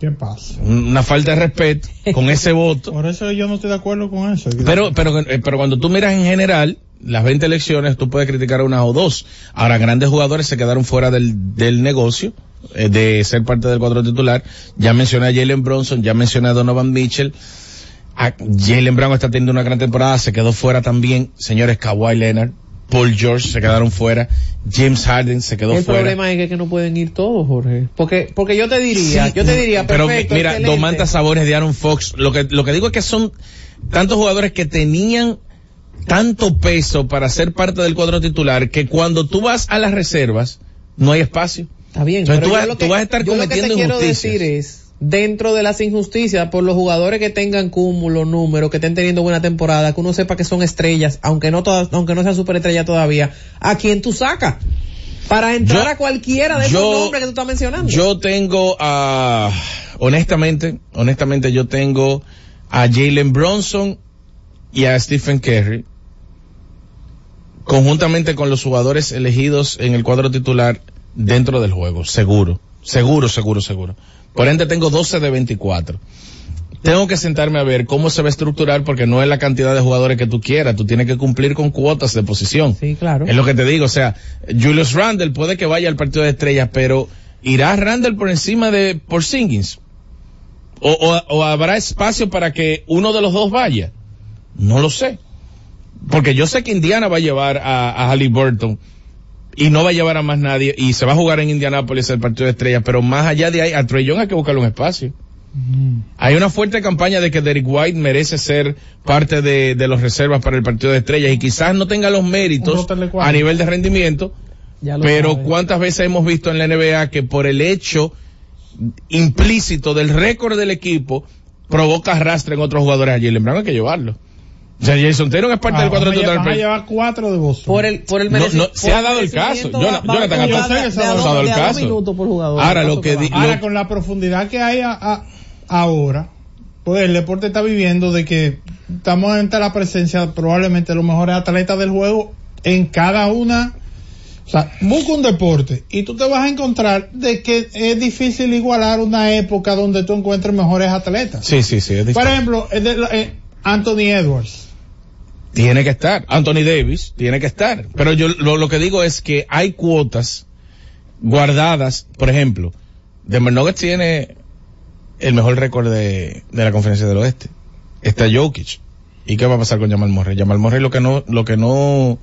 ¿Qué 0.00 0.10
pasa? 0.10 0.60
Una 0.60 1.02
falta 1.02 1.34
de 1.34 1.46
respeto 1.46 1.88
con 2.12 2.28
ese 2.28 2.52
voto. 2.52 2.92
Por 2.92 3.06
eso 3.06 3.30
yo 3.32 3.46
no 3.46 3.54
estoy 3.54 3.70
de 3.70 3.76
acuerdo 3.76 4.10
con 4.10 4.32
eso. 4.32 4.50
Pero, 4.64 4.92
pero, 4.92 5.20
eh, 5.20 5.40
pero 5.42 5.56
cuando 5.56 5.78
tú 5.78 5.88
miras 5.88 6.12
en 6.12 6.24
general, 6.24 6.78
las 7.02 7.24
20 7.24 7.46
elecciones, 7.46 7.96
tú 7.96 8.10
puedes 8.10 8.28
criticar 8.28 8.60
a 8.60 8.64
una 8.64 8.84
o 8.84 8.92
dos. 8.92 9.26
Ahora, 9.52 9.78
grandes 9.78 10.08
jugadores 10.08 10.46
se 10.46 10.56
quedaron 10.56 10.84
fuera 10.84 11.10
del, 11.10 11.54
del 11.54 11.82
negocio 11.82 12.32
eh, 12.74 12.88
de 12.88 13.22
ser 13.24 13.44
parte 13.44 13.68
del 13.68 13.78
cuadro 13.78 14.02
titular. 14.02 14.42
Ya 14.76 14.92
mencioné 14.94 15.28
a 15.28 15.34
Jalen 15.34 15.62
Bronson, 15.62 16.02
ya 16.02 16.14
mencioné 16.14 16.48
a 16.48 16.52
Donovan 16.52 16.92
Mitchell. 16.92 17.32
A 18.16 18.32
Jalen 18.38 18.94
Brown 18.96 19.12
está 19.12 19.28
teniendo 19.28 19.52
una 19.52 19.62
gran 19.62 19.78
temporada, 19.78 20.18
se 20.18 20.32
quedó 20.32 20.52
fuera 20.52 20.82
también, 20.82 21.30
señores 21.34 21.78
Kawhi 21.78 22.16
Leonard, 22.16 22.50
Paul 22.88 23.12
George 23.16 23.48
se 23.48 23.60
quedaron 23.60 23.90
fuera, 23.90 24.28
James 24.70 25.04
Harden 25.04 25.42
se 25.42 25.56
quedó 25.56 25.76
El 25.76 25.82
fuera. 25.82 26.00
problema 26.00 26.30
es 26.30 26.38
que, 26.38 26.48
que 26.48 26.56
no 26.56 26.68
pueden 26.68 26.96
ir 26.96 27.12
todos, 27.12 27.46
Jorge. 27.46 27.88
Porque, 27.96 28.30
porque 28.32 28.56
yo 28.56 28.68
te 28.68 28.78
diría, 28.78 29.28
yo 29.28 29.44
te 29.44 29.56
diría, 29.56 29.86
pero 29.88 30.06
perfecto, 30.06 30.34
mira, 30.36 30.50
excelente. 30.50 30.76
Domantas 30.76 31.10
Sabores 31.10 31.44
de 31.44 31.56
Aaron 31.56 31.74
Fox, 31.74 32.14
lo 32.16 32.30
que, 32.30 32.44
lo 32.44 32.62
que 32.64 32.72
digo 32.72 32.86
es 32.86 32.92
que 32.92 33.02
son 33.02 33.32
tantos 33.90 34.16
jugadores 34.16 34.52
que 34.52 34.64
tenían 34.64 35.38
tanto 36.06 36.58
peso 36.58 37.08
para 37.08 37.28
ser 37.28 37.52
parte 37.52 37.82
del 37.82 37.94
cuadro 37.94 38.20
titular 38.20 38.70
que 38.70 38.86
cuando 38.86 39.26
tú 39.26 39.40
vas 39.40 39.66
a 39.70 39.78
las 39.78 39.92
reservas 39.92 40.60
no 40.96 41.12
hay 41.12 41.20
espacio. 41.22 41.66
Está 41.88 42.04
bien, 42.04 42.20
Entonces 42.20 42.44
tú 42.44 42.50
vas, 42.50 42.66
lo 42.66 42.76
que- 42.76 42.84
tú 42.86 42.90
vas 42.90 43.00
a 43.00 43.02
estar 43.02 43.24
yo 43.24 43.34
lo 43.36 43.42
que 43.42 43.48
te 43.48 43.54
cometiendo 43.54 43.74
quiero 43.76 43.94
injusticias. 44.00 44.32
decir 44.32 44.42
es, 44.42 44.80
dentro 45.00 45.54
de 45.54 45.62
las 45.62 45.80
injusticias, 45.80 46.48
por 46.50 46.64
los 46.64 46.74
jugadores 46.74 47.20
que 47.20 47.30
tengan 47.30 47.68
cúmulo, 47.70 48.24
número, 48.24 48.70
que 48.70 48.78
estén 48.78 48.94
teniendo 48.94 49.22
buena 49.22 49.40
temporada, 49.40 49.92
que 49.94 50.00
uno 50.00 50.12
sepa 50.12 50.36
que 50.36 50.44
son 50.44 50.62
estrellas, 50.62 51.18
aunque 51.22 51.50
no 51.50 51.62
todas, 51.62 51.88
aunque 51.92 52.14
no 52.14 52.22
sean 52.22 52.34
superestrellas 52.34 52.84
todavía, 52.86 53.32
¿a 53.60 53.76
quién 53.76 54.02
tú 54.02 54.12
sacas? 54.12 54.56
Para 55.28 55.54
entrar 55.54 55.84
Yo- 55.84 55.90
a 55.90 55.96
cualquiera 55.96 56.58
de 56.58 56.66
esos 56.66 56.72
yo- 56.80 56.92
nombres 56.92 57.20
que 57.20 57.26
tú 57.26 57.30
estás 57.30 57.46
mencionando. 57.46 57.88
Yo 57.90 58.18
tengo 58.18 58.76
a, 58.78 59.50
honestamente, 59.98 60.78
honestamente 60.94 61.50
yo 61.52 61.66
tengo 61.66 62.22
a 62.70 62.88
Jalen 62.88 63.32
Bronson 63.32 63.98
y 64.72 64.84
a 64.86 64.98
Stephen 64.98 65.38
Curry 65.38 65.84
conjuntamente 67.64 68.34
con 68.34 68.50
los 68.50 68.62
jugadores 68.62 69.12
elegidos 69.12 69.78
en 69.80 69.94
el 69.94 70.04
cuadro 70.04 70.30
titular 70.30 70.80
dentro 71.14 71.60
del 71.60 71.72
juego, 71.72 72.04
seguro, 72.04 72.60
seguro, 72.82 73.28
seguro, 73.28 73.60
seguro. 73.60 73.96
Por 74.34 74.48
ende 74.48 74.66
tengo 74.66 74.90
12 74.90 75.20
de 75.20 75.30
24. 75.30 75.98
Tengo 76.82 77.06
que 77.06 77.16
sentarme 77.16 77.58
a 77.58 77.62
ver 77.62 77.86
cómo 77.86 78.10
se 78.10 78.20
va 78.20 78.28
a 78.28 78.30
estructurar 78.30 78.84
porque 78.84 79.06
no 79.06 79.22
es 79.22 79.28
la 79.28 79.38
cantidad 79.38 79.74
de 79.74 79.80
jugadores 79.80 80.18
que 80.18 80.26
tú 80.26 80.42
quieras, 80.42 80.76
tú 80.76 80.84
tienes 80.84 81.06
que 81.06 81.16
cumplir 81.16 81.54
con 81.54 81.70
cuotas 81.70 82.12
de 82.12 82.22
posición. 82.22 82.76
Sí, 82.78 82.94
claro. 82.94 83.24
Es 83.26 83.34
lo 83.34 83.44
que 83.44 83.54
te 83.54 83.64
digo, 83.64 83.86
o 83.86 83.88
sea, 83.88 84.14
Julius 84.46 84.92
Randle 84.92 85.30
puede 85.30 85.56
que 85.56 85.64
vaya 85.64 85.88
al 85.88 85.96
partido 85.96 86.24
de 86.24 86.30
estrellas, 86.30 86.68
pero 86.72 87.08
¿irá 87.42 87.74
Randle 87.76 88.12
por 88.12 88.28
encima 88.28 88.70
de 88.70 88.96
Porzingis? 88.96 89.78
O, 90.80 90.90
o, 90.90 91.36
o 91.36 91.44
habrá 91.44 91.78
espacio 91.78 92.28
para 92.28 92.52
que 92.52 92.84
uno 92.86 93.14
de 93.14 93.22
los 93.22 93.32
dos 93.32 93.50
vaya? 93.50 93.92
No 94.58 94.80
lo 94.80 94.90
sé. 94.90 95.18
Porque 96.10 96.34
yo 96.34 96.46
sé 96.46 96.62
que 96.62 96.72
Indiana 96.72 97.08
va 97.08 97.16
a 97.16 97.20
llevar 97.20 97.58
a, 97.58 97.90
a 97.90 98.10
Halliburton 98.10 98.78
y 99.56 99.70
no 99.70 99.84
va 99.84 99.90
a 99.90 99.92
llevar 99.92 100.16
a 100.16 100.22
más 100.22 100.38
nadie 100.38 100.74
y 100.76 100.92
se 100.92 101.06
va 101.06 101.12
a 101.12 101.16
jugar 101.16 101.40
en 101.40 101.50
Indianápolis 101.50 102.10
el 102.10 102.18
partido 102.18 102.44
de 102.46 102.50
estrellas, 102.52 102.82
pero 102.84 103.02
más 103.02 103.26
allá 103.26 103.50
de 103.50 103.62
ahí, 103.62 103.72
a 103.72 103.86
Trey 103.86 104.04
Young 104.04 104.20
hay 104.20 104.26
que 104.26 104.34
buscarle 104.34 104.60
un 104.60 104.66
espacio. 104.66 105.12
Hay 106.16 106.34
una 106.34 106.50
fuerte 106.50 106.82
campaña 106.82 107.20
de 107.20 107.30
que 107.30 107.40
Derek 107.40 107.64
White 107.64 107.96
merece 107.96 108.38
ser 108.38 108.74
parte 109.04 109.40
de, 109.40 109.76
de 109.76 109.86
los 109.86 110.00
reservas 110.00 110.42
para 110.42 110.56
el 110.56 110.64
partido 110.64 110.90
de 110.90 110.98
estrellas 110.98 111.32
y 111.32 111.38
quizás 111.38 111.76
no 111.76 111.86
tenga 111.86 112.10
los 112.10 112.24
méritos 112.24 112.86
a 113.20 113.30
nivel 113.32 113.56
de 113.56 113.64
rendimiento, 113.64 114.34
pero 115.00 115.36
cuántas 115.44 115.78
veces 115.78 116.06
hemos 116.06 116.24
visto 116.24 116.50
en 116.50 116.58
la 116.58 116.66
NBA 116.66 117.10
que 117.10 117.22
por 117.22 117.46
el 117.46 117.60
hecho 117.60 118.12
implícito 119.08 119.94
del 119.94 120.08
récord 120.08 120.58
del 120.58 120.72
equipo 120.72 121.24
provoca 121.68 122.12
arrastre 122.12 122.56
en 122.56 122.60
otros 122.60 122.82
jugadores. 122.82 123.14
A 123.14 123.20
Jalen 123.20 123.44
Brown 123.44 123.58
hay 123.58 123.64
que 123.64 123.72
llevarlo. 123.72 124.16
O 124.80 124.84
sea, 124.84 124.96
Jason 125.00 125.30
Taylor 125.30 125.50
es 125.52 125.60
parte 125.60 125.78
Ah, 125.78 125.82
del 125.82 125.90
van 125.90 126.02
a 126.02 126.42
pero- 126.44 126.56
llevar 126.56 126.84
cuatro 126.84 127.30
de 127.30 127.38
Boston. 127.38 127.64
por 127.66 127.86
el, 127.86 128.00
por 128.02 128.20
el 128.20 128.30
No, 128.30 128.38
mereci- 128.38 128.54
no, 128.54 128.68
por 128.68 128.76
se 128.76 128.92
ha 128.92 129.02
dado 129.02 129.20
el 129.20 129.30
caso. 129.30 129.70
Jonah- 129.70 130.00
va- 130.00 130.14
Jonathan, 130.14 130.40
va- 130.40 130.46
yo 130.46 130.62
sé 130.66 130.74
de- 130.74 130.82
que 130.82 130.90
se 130.90 130.98
de 131.00 131.04
ha 131.06 131.14
dado 131.14 131.40
el 131.40 131.46
de 131.46 131.52
caso. 131.52 131.80
minutos 131.80 132.16
por 132.16 132.26
jugador. 132.28 132.62
Ahora, 132.62 132.84
lo 132.84 133.00
que 133.00 133.12
Ahora, 133.32 133.54
lo- 133.54 133.60
con 133.60 133.72
la 133.72 133.88
profundidad 133.88 134.48
que 134.48 134.60
hay 134.60 134.80
a- 134.80 134.92
a- 134.92 135.24
ahora, 135.68 136.28
pues 136.82 137.02
el 137.04 137.14
deporte 137.14 137.46
está 137.46 137.62
viviendo 137.62 138.12
de 138.12 138.24
que 138.24 138.58
estamos 138.94 139.32
ante 139.32 139.58
la 139.58 139.72
presencia 139.72 140.32
probablemente 140.34 140.92
de 140.92 140.96
los 140.96 141.04
mejores 141.04 141.36
atletas 141.36 141.78
del 141.78 141.90
juego 141.90 142.32
en 142.64 142.86
cada 142.86 143.28
una. 143.28 143.74
O 144.46 144.50
sea, 144.50 144.70
busca 144.82 145.12
un 145.14 145.22
deporte 145.22 145.84
y 145.88 146.02
tú 146.02 146.16
te 146.16 146.28
vas 146.28 146.40
a 146.44 146.48
encontrar 146.48 147.10
de 147.12 147.42
que 147.42 147.68
es 147.72 147.98
difícil 147.98 148.52
igualar 148.52 149.00
una 149.00 149.32
época 149.32 149.74
donde 149.74 150.02
tú 150.04 150.12
encuentres 150.12 150.52
mejores 150.54 150.88
atletas. 150.90 151.46
Sí, 151.46 151.62
sí, 151.62 151.80
sí, 151.80 151.94
es 151.94 152.12
Por 152.12 152.26
ejemplo, 152.26 152.68
de- 152.70 153.06
eh, 153.12 153.32
Anthony 153.64 154.12
Edwards. 154.12 154.68
Tiene 155.52 155.84
que 155.84 155.90
estar. 155.90 156.24
Anthony 156.28 156.62
Davis 156.64 157.14
tiene 157.16 157.40
que 157.40 157.46
estar. 157.46 157.86
Pero 157.94 158.12
yo 158.12 158.28
lo, 158.28 158.68
que 158.68 158.78
digo 158.78 159.02
es 159.02 159.20
que 159.20 159.46
hay 159.48 159.72
cuotas 159.72 160.46
guardadas. 161.20 162.06
Por 162.18 162.28
ejemplo, 162.28 162.72
Denver 163.24 163.74
tiene 163.74 164.36
el 165.20 165.34
mejor 165.34 165.58
récord 165.58 165.90
de, 165.90 166.42
de 166.50 166.64
la 166.64 166.72
conferencia 166.72 167.06
del 167.06 167.16
oeste. 167.18 167.48
Está 168.02 168.26
Jokic. 168.30 168.80
¿Y 169.26 169.36
qué 169.36 169.46
va 169.46 169.54
a 169.54 169.58
pasar 169.58 169.78
con 169.78 169.90
Jamal 169.90 170.10
Murray? 170.10 170.36
Jamal 170.36 170.58
Murray 170.58 170.80
lo 170.80 170.90
que 170.90 171.00
no, 171.00 171.24
lo 171.28 171.44
que 171.44 171.56
no 171.56 172.18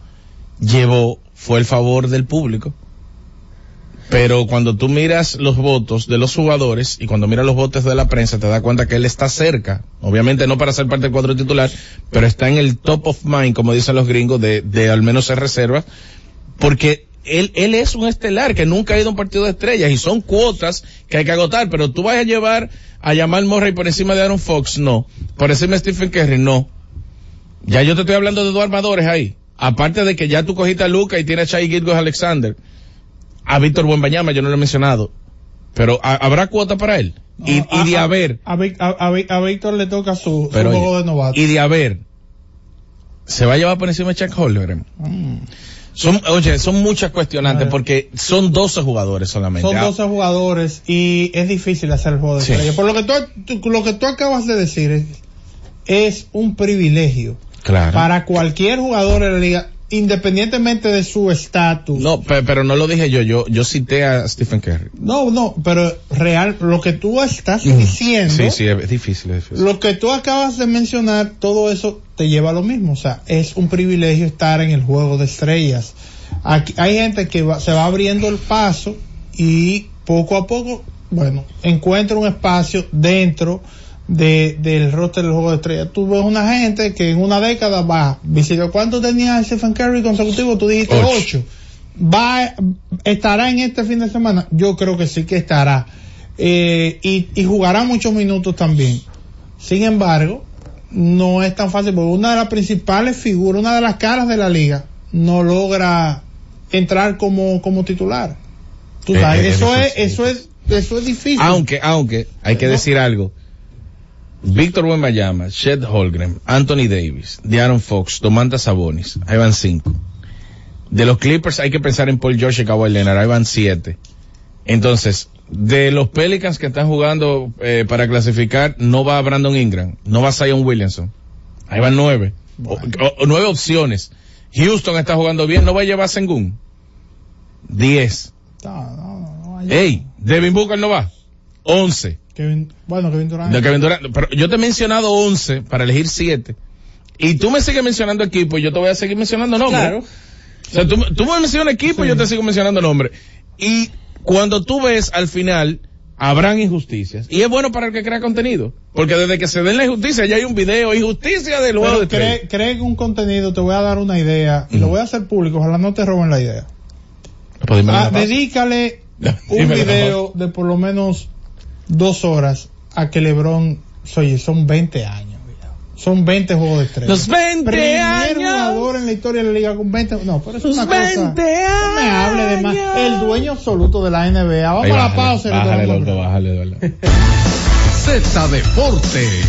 llevó 0.60 1.19
fue 1.34 1.60
el 1.60 1.65
favor 1.65 2.10
del 2.10 2.25
público. 2.25 2.73
Pero 4.12 4.45
cuando 4.45 4.76
tú 4.76 4.89
miras 4.89 5.38
los 5.38 5.56
votos 5.56 6.06
de 6.06 6.17
los 6.17 6.36
jugadores 6.36 6.97
y 7.00 7.08
cuando 7.08 7.30
miras 7.30 7.45
los 7.45 7.56
votos 7.56 7.86
de 7.86 7.95
la 7.95 8.10
prensa, 8.10 8.39
te 8.39 8.47
das 8.47 8.62
cuenta 8.62 8.86
que 8.86 8.97
él 8.97 9.06
está 9.06 9.30
cerca. 9.30 9.86
Obviamente 10.02 10.47
no 10.47 10.58
para 10.58 10.74
ser 10.74 10.88
parte 10.88 11.04
del 11.04 11.13
cuadro 11.13 11.34
titular, 11.34 11.71
pero 12.10 12.28
está 12.28 12.50
en 12.50 12.58
el 12.58 12.78
top 12.78 13.08
of 13.08 13.24
mind, 13.24 13.56
como 13.56 13.71
dicen 13.71 13.95
los 13.95 14.10
gringos, 14.10 14.41
de, 14.41 14.62
de 14.63 14.89
al 14.89 15.02
menos 15.02 15.28
ser 15.28 15.39
reserva. 15.39 15.86
Porque 16.60 17.08
él, 17.24 17.54
él 17.56 17.74
es 17.74 17.95
un 17.95 18.06
estelar 18.06 18.54
que 18.54 18.65
nunca 18.65 18.95
ha 18.95 19.00
ido 19.00 19.08
a 19.08 19.12
un 19.12 19.15
partido 19.15 19.45
de 19.45 19.52
estrellas 19.52 19.89
y 19.89 19.97
son 19.97 20.19
cuotas 20.19 20.84
que 21.08 21.15
hay 21.15 21.24
que 21.24 21.32
agotar, 21.32 21.69
pero 21.69 21.91
tú 21.91 22.04
vas 22.04 22.17
a 22.17 22.24
llevar 22.24 22.69
a 23.00 23.15
Jamal 23.15 23.45
Murray 23.45 23.71
por 23.71 23.88
encima 23.88 24.13
de 24.13 24.24
Aaron 24.24 24.39
Fox, 24.39 24.78
no. 24.78 25.08
Por 25.38 25.52
encima 25.52 25.71
de 25.71 25.80
Stephen 25.80 26.10
Curry, 26.10 26.38
no. 26.38 26.67
Ya 27.65 27.82
yo 27.82 27.95
te 27.95 28.02
estoy 28.02 28.15
hablando 28.15 28.43
de 28.43 28.52
dos 28.52 28.62
armadores 28.62 29.08
ahí. 29.08 29.36
Aparte 29.56 30.04
de 30.04 30.17
que 30.17 30.28
ya 30.28 30.43
tú 30.43 30.54
cogiste 30.54 30.84
a 30.84 30.89
Luca 30.89 31.17
y 31.17 31.24
tienes 31.24 31.54
a 31.54 31.60
Shai 31.60 31.69
Gilgos 31.69 31.95
Alexander. 31.95 32.58
A 33.45 33.60
Víctor 33.60 33.86
Buenbañama 33.86 34.32
yo 34.32 34.41
no 34.41 34.49
lo 34.49 34.56
he 34.56 34.58
mencionado. 34.58 35.12
Pero 35.73 35.99
¿ha- 36.04 36.15
¿habrá 36.15 36.47
cuota 36.47 36.77
para 36.77 36.99
él? 36.99 37.15
Y, 37.43 37.60
A- 37.60 37.67
y 37.71 37.89
de 37.91 37.97
haber, 37.97 38.39
A, 38.45 38.54
a- 38.54 39.39
Víctor 39.41 39.73
le 39.73 39.88
toca 39.88 40.15
su, 40.15 40.49
juego 40.51 40.69
oye, 40.91 40.97
de 40.99 41.04
novato. 41.06 41.39
y 41.39 41.45
de 41.47 41.60
haber, 41.60 41.99
se 43.25 43.45
va 43.45 43.54
a 43.54 43.58
llevar 43.58 43.77
por 43.77 43.88
encima 43.89 44.10
de 44.10 44.15
Chuck 44.15 44.38
Holmgren. 44.38 44.86
Mm. 44.97 45.38
Son, 45.93 46.21
oye, 46.30 46.58
son 46.60 46.82
muchas 46.84 47.12
cuestionantes 47.12 47.67
porque 47.67 48.10
son 48.15 48.51
12 48.54 48.82
jugadores 48.82 49.30
solamente. 49.30 49.67
Son 49.67 49.75
Ah, 49.77 49.84
12 49.84 50.04
jugadores 50.04 50.84
y 50.88 51.32
es 51.34 51.47
difícil 51.49 51.91
hacer 51.91 52.13
el 52.13 52.19
juego 52.19 52.38
de 52.39 52.41
Sí. 52.45 52.54
Por 52.75 52.86
lo 52.86 52.93
que 52.93 53.04
tú, 53.04 53.13
tú- 53.60 53.69
lo 53.69 53.84
que 53.84 53.93
tú 53.93 54.06
acabas 54.06 54.47
de 54.47 54.56
decir 54.56 54.91
es, 54.91 55.06
es 55.86 56.27
un 56.32 56.56
privilegio 56.56 57.36
Claro. 57.63 57.91
para 57.93 58.23
cualquier 58.25 58.80
jugador 58.80 59.21
de 59.23 59.32
la 59.32 59.38
liga, 59.39 59.70
independientemente 59.91 60.88
de 60.89 61.04
su 61.04 61.30
estatus. 61.32 61.99
No, 61.99 62.21
pe- 62.21 62.43
pero 62.43 62.63
no 62.63 62.75
lo 62.75 62.88
dije 62.88 63.10
yo, 63.10 63.21
yo, 63.21 63.45
yo 63.47 63.63
cité 63.63 64.04
a 64.06 64.27
Stephen 64.27 64.60
Curry. 64.62 64.89
No, 64.99 65.30
no, 65.32 65.54
pero 65.63 65.93
real, 66.10 66.56
lo 66.60 66.82
que 66.82 66.93
tú 66.93 67.21
estás 67.21 67.63
diciendo, 67.63 68.34
Sí, 68.34 68.49
sí, 68.51 68.67
es 68.67 68.89
difícil, 68.89 69.32
es 69.32 69.43
difícil. 69.43 69.63
lo 69.65 69.80
que 69.80 69.93
tú 69.93 70.12
acabas 70.12 70.58
de 70.58 70.65
mencionar, 70.67 71.34
todo 71.39 71.71
eso 71.71 72.01
te 72.15 72.30
lleva 72.30 72.49
a 72.49 72.54
lo 72.54 72.63
mismo. 72.63 72.93
O 72.93 72.95
sea, 72.95 73.21
es 73.27 73.56
un 73.56 73.67
privilegio 73.69 74.25
estar 74.25 74.62
en 74.62 74.71
el 74.71 74.82
juego 74.82 75.17
de 75.17 75.25
estrellas. 75.25 75.93
Aquí, 76.43 76.73
hay 76.77 76.95
gente 76.95 77.27
que 77.27 77.41
va- 77.41 77.60
se 77.60 77.71
va 77.71 77.86
abriendo 77.86 78.27
el 78.30 78.38
paso 78.38 78.95
y 79.38 79.88
poco 80.06 80.38
a 80.38 80.47
poco, 80.47 80.84
bueno, 81.10 81.43
encuentra 81.63 82.17
un 82.17 82.27
espacio 82.27 82.86
dentro 82.91 83.62
de, 84.12 84.58
del 84.60 84.91
roster 84.91 85.24
del 85.24 85.32
juego 85.32 85.52
de 85.52 85.56
estrellas. 85.56 85.88
Tú 85.93 86.08
ves 86.08 86.21
una 86.24 86.54
gente 86.60 86.93
que 86.93 87.12
en 87.12 87.17
una 87.21 87.39
década 87.39 87.82
va, 87.82 88.19
visitó, 88.24 88.69
¿cuánto 88.71 89.00
tenía 89.00 89.41
Stephen 89.43 89.74
Curry 89.74 90.04
consecutivo? 90.04 90.58
Tú 90.58 90.67
dijiste 90.67 90.95
Ocho. 90.95 91.10
ocho. 91.17 91.43
Va, 92.02 92.54
estará 93.06 93.50
en 93.50 93.60
este 93.60 93.84
fin 93.86 94.00
de 94.00 94.10
semana. 94.10 94.47
Yo 94.52 94.76
creo 94.76 94.97
que 94.97 95.08
sí 95.08 95.24
que 95.24 95.38
estará. 95.38 95.86
Eh, 96.38 97.00
y, 97.02 97.28
y 97.36 97.45
jugará 97.45 97.84
muchos 97.84 98.12
minutos 98.13 98.56
también. 98.56 99.02
Sin 99.58 99.84
embargo, 99.84 100.43
no 100.91 101.41
es 101.41 101.56
tan 101.56 101.71
fácil 101.71 101.93
porque 101.93 102.12
una 102.12 102.32
de 102.32 102.36
las 102.36 102.47
principales 102.50 103.15
figuras, 103.15 103.62
una 103.62 103.76
de 103.76 103.82
las 103.82 103.95
caras 103.95 104.28
de 104.28 104.36
la 104.38 104.50
liga, 104.50 104.86
no 105.13 105.41
logra 105.43 106.24
entrar 106.71 107.17
como, 107.17 107.62
como 107.62 107.86
titular. 107.86 108.36
Tú 109.06 109.15
Eh, 109.15 109.21
sabes, 109.21 109.41
eh, 109.45 109.50
eso 109.50 109.76
es, 109.76 109.93
eso 109.95 110.28
es, 110.28 110.50
eso 110.69 110.97
es 110.97 111.06
difícil. 111.06 111.39
Aunque, 111.41 111.80
aunque, 111.82 112.28
hay 112.43 112.58
que 112.58 112.67
decir 112.67 112.97
algo. 112.97 113.32
Víctor 114.43 114.86
Wembanyama, 114.86 115.49
Shed 115.49 115.84
Holgren, 115.84 116.41
Anthony 116.45 116.88
Davis, 116.88 117.39
De'Aaron 117.43 117.80
Fox, 117.80 118.19
Domantas 118.21 118.63
Sabonis, 118.63 119.19
ahí 119.27 119.38
van 119.38 119.54
cinco. 119.54 119.93
De 120.89 121.06
los 121.06 121.17
Clippers 121.19 121.60
hay 121.60 121.69
que 121.69 121.80
pensar 121.80 122.10
en 122.10 122.17
Paul 122.17 122.38
George 122.38 122.63
y 122.63 122.65
Kawhi 122.65 122.89
Leonard, 122.89 123.17
ahí 123.17 123.27
van 123.27 123.45
siete. 123.45 123.97
Entonces, 124.65 125.30
de 125.49 125.91
los 125.91 126.10
Pelicans 126.10 126.58
que 126.60 126.67
están 126.67 126.88
jugando 126.88 127.51
eh, 127.60 127.86
para 127.88 128.08
clasificar, 128.08 128.75
no 128.80 129.04
va 129.04 129.21
Brandon 129.21 129.56
Ingram, 129.56 129.95
no 130.06 130.21
va 130.21 130.32
Zion 130.32 130.65
Williamson. 130.65 131.12
Ahí 131.67 131.80
van 131.80 131.95
nueve. 131.95 132.34
O- 132.65 132.73
o- 132.75 133.25
nueve 133.27 133.45
opciones. 133.45 134.12
Houston 134.54 134.97
está 134.97 135.15
jugando 135.15 135.47
bien, 135.47 135.63
no 135.65 135.73
va 135.73 135.82
a 135.82 135.86
llevar 135.86 136.10
Sengun. 136.10 136.58
Diez. 137.67 138.34
No, 138.63 138.71
no, 138.95 139.19
no, 139.43 139.62
no, 139.63 139.71
Ey, 139.73 140.06
Devin 140.17 140.54
Booker 140.54 140.77
no 140.77 140.89
va. 140.89 141.12
Once. 141.63 142.19
Kevin- 142.35 142.71
bueno, 142.87 143.11
Kevin 143.11 143.29
Durant. 143.29 143.51
De 143.53 143.61
Kevin 143.61 143.81
Durant. 143.81 144.03
Pero 144.13 144.29
yo 144.31 144.49
te 144.49 144.55
he 144.55 144.57
mencionado 144.57 145.11
11 145.11 145.61
para 145.63 145.83
elegir 145.83 146.07
7. 146.07 146.55
Y 147.17 147.35
tú 147.35 147.51
me 147.51 147.61
sigues 147.61 147.83
mencionando 147.83 148.23
equipo 148.23 148.57
y 148.57 148.61
yo 148.61 148.71
te 148.73 148.79
voy 148.79 148.89
a 148.89 148.95
seguir 148.95 149.17
mencionando 149.17 149.57
nombres. 149.57 149.81
Claro. 149.81 149.99
O 149.99 150.73
sea, 150.73 150.87
tú, 150.87 150.95
tú 151.15 151.25
me 151.25 151.39
mencionas 151.39 151.73
equipo 151.73 152.05
y 152.05 152.07
yo 152.07 152.15
te 152.15 152.25
sigo 152.25 152.41
mencionando 152.43 152.81
nombres. 152.81 153.11
Y 153.57 153.89
cuando 154.23 154.63
tú 154.63 154.81
ves 154.81 155.11
al 155.13 155.27
final, 155.27 155.81
habrán 156.17 156.59
injusticias. 156.59 157.27
Y 157.29 157.41
es 157.41 157.49
bueno 157.49 157.71
para 157.71 157.87
el 157.87 157.93
que 157.93 158.03
crea 158.03 158.21
contenido. 158.21 158.73
Porque 158.93 159.15
desde 159.15 159.37
que 159.37 159.47
se 159.47 159.61
den 159.63 159.77
la 159.77 159.85
injusticia, 159.85 160.25
ya 160.25 160.37
hay 160.37 160.45
un 160.45 160.55
video, 160.55 160.93
injusticia 160.93 161.59
del 161.61 161.77
juego 161.77 161.99
de 162.05 162.47
cree, 162.47 162.81
un 162.81 162.95
contenido, 162.95 163.53
te 163.53 163.61
voy 163.61 163.75
a 163.75 163.81
dar 163.81 163.97
una 163.97 164.17
idea, 164.19 164.67
y 164.69 164.77
lo 164.77 164.87
voy 164.87 164.99
a 164.99 165.03
hacer 165.03 165.27
público, 165.27 165.59
ojalá 165.59 165.77
no 165.77 165.93
te 165.93 166.05
roben 166.05 166.29
la 166.29 166.39
idea. 166.41 166.67
Pues 167.65 167.85
Ah, 167.87 168.09
dedícale 168.11 169.01
un 169.49 169.67
video 169.69 170.31
de 170.35 170.47
por 170.47 170.65
lo 170.65 170.77
menos 170.77 171.29
dos 171.91 172.25
horas 172.25 172.69
a 172.95 173.10
que 173.10 173.21
LeBron, 173.21 173.80
oye, 174.17 174.38
son 174.38 174.65
20 174.67 175.06
años. 175.06 175.32
Son 175.95 176.25
20 176.25 176.56
juegos 176.56 176.80
de 176.80 176.86
estrella. 176.86 177.08
Los 177.12 177.27
20 177.27 177.63
Primer 177.69 178.01
años. 178.01 178.38
jugador 178.38 178.95
en 178.95 179.06
la 179.06 179.12
historia 179.12 179.43
de 179.43 179.49
la 179.49 179.54
liga 179.54 179.75
con 179.75 179.91
20. 179.91 180.25
No, 180.25 180.41
pero 180.43 180.58
eso 180.58 180.69
es 180.69 180.73
una 180.75 180.88
cosa. 180.88 180.97
20 180.97 181.41
No 181.43 181.93
me 182.01 182.10
hable 182.10 182.43
de 182.47 182.62
más. 182.63 182.75
El 182.97 183.19
dueño 183.19 183.51
absoluto 183.51 184.04
de 184.04 184.10
la 184.10 184.25
NBA. 184.32 184.63
Vamos 184.71 184.86
Ahí 184.86 184.91
a 184.91 184.95
la 184.95 185.04
bájale, 185.10 185.15
pausa. 185.21 185.49
Bájale, 185.51 186.15
bájale, 186.15 186.49
de 186.49 186.58
verdad. 186.58 186.77
Z 188.04 188.47
Deportes. 188.47 189.45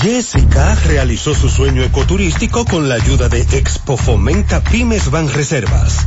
Jessica 0.00 0.76
realizó 0.86 1.34
su 1.34 1.48
sueño 1.48 1.82
ecoturístico 1.82 2.64
con 2.64 2.88
la 2.88 2.94
ayuda 2.94 3.28
de 3.28 3.40
Expo 3.40 3.96
Fomenta 3.96 4.60
Pymes 4.62 5.10
Van 5.10 5.28
Reservas. 5.32 6.06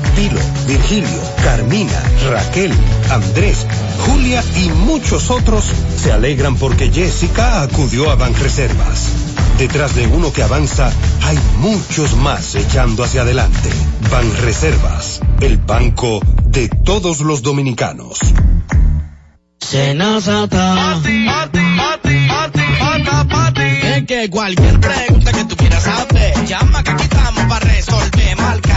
Pilo, 0.15 0.39
Virgilio, 0.67 1.21
Carmina, 1.43 2.01
Raquel, 2.29 2.71
Andrés, 3.09 3.65
Julia 3.99 4.43
y 4.57 4.69
muchos 4.69 5.29
otros 5.29 5.65
se 5.97 6.11
alegran 6.11 6.55
porque 6.55 6.91
Jessica 6.91 7.61
acudió 7.61 8.09
a 8.11 8.15
Banreservas. 8.15 9.09
Detrás 9.57 9.95
de 9.95 10.07
uno 10.07 10.33
que 10.33 10.43
avanza, 10.43 10.91
hay 11.23 11.37
muchos 11.57 12.15
más 12.15 12.55
echando 12.55 13.03
hacia 13.03 13.21
adelante. 13.21 13.69
Banreservas, 14.09 15.21
el 15.39 15.57
banco 15.57 16.19
de 16.47 16.67
todos 16.67 17.21
los 17.21 17.41
dominicanos. 17.41 18.19
Es 23.83 24.05
que 24.07 24.29
cualquier 24.29 24.79
pregunta 24.79 25.31
que 25.31 25.45
tú 25.45 25.55
quieras 25.55 25.83
saber, 25.83 26.45
llama 26.45 26.83
que 26.83 26.91
aquí 26.91 27.03
estamos 27.03 27.43
para 27.45 27.65
resolver. 27.65 28.21
Asterisco 28.31 28.70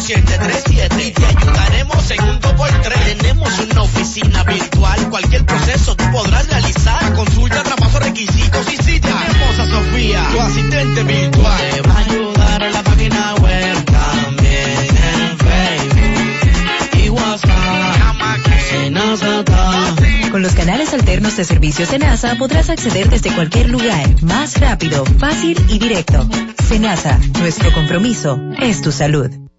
737 0.00 1.04
y 1.04 1.10
te 1.12 1.26
ayudaremos 1.26 2.10
en 2.10 2.22
un 2.22 2.40
2x3. 2.40 3.16
Tenemos 3.16 3.58
una 3.58 3.82
oficina 3.82 4.44
virtual, 4.44 5.10
cualquier 5.10 5.44
proceso 5.44 5.94
tú 5.94 6.04
podrás 6.10 6.48
realizar. 6.48 7.12
Consulta, 7.14 7.62
traspaso, 7.62 8.00
requisitos 8.00 8.72
y 8.72 8.76
si 8.78 8.98
tenemos 9.00 9.58
a 9.58 9.66
Sofía, 9.68 10.26
tu 10.32 10.40
asistente 10.40 11.02
virtual. 11.02 11.70
Te 11.72 11.82
va 11.82 11.94
a 11.94 11.98
ayudar 11.98 12.62
en 12.62 12.72
la 12.72 12.82
página 12.82 13.34
web, 13.34 13.84
también 13.84 14.96
en 15.12 15.38
Facebook 15.38 17.04
y 17.04 17.08
WhatsApp. 17.10 17.98
Llama 17.98 18.38
que 18.42 20.30
Con 20.30 20.42
los 20.42 20.54
canales 20.54 20.94
alternos 20.94 21.36
de 21.36 21.44
servicio 21.44 21.84
Senasa 21.84 22.36
podrás 22.36 22.70
acceder 22.70 23.10
desde 23.10 23.34
cualquier 23.34 23.68
lugar, 23.68 24.22
más 24.22 24.58
rápido, 24.58 25.04
fácil 25.18 25.62
y 25.68 25.78
directo. 25.78 26.26
Senasa, 26.66 27.18
nuestro 27.38 27.70
compromiso 27.72 28.40
es 28.58 28.80
tu 28.80 28.92
salud. 28.92 29.49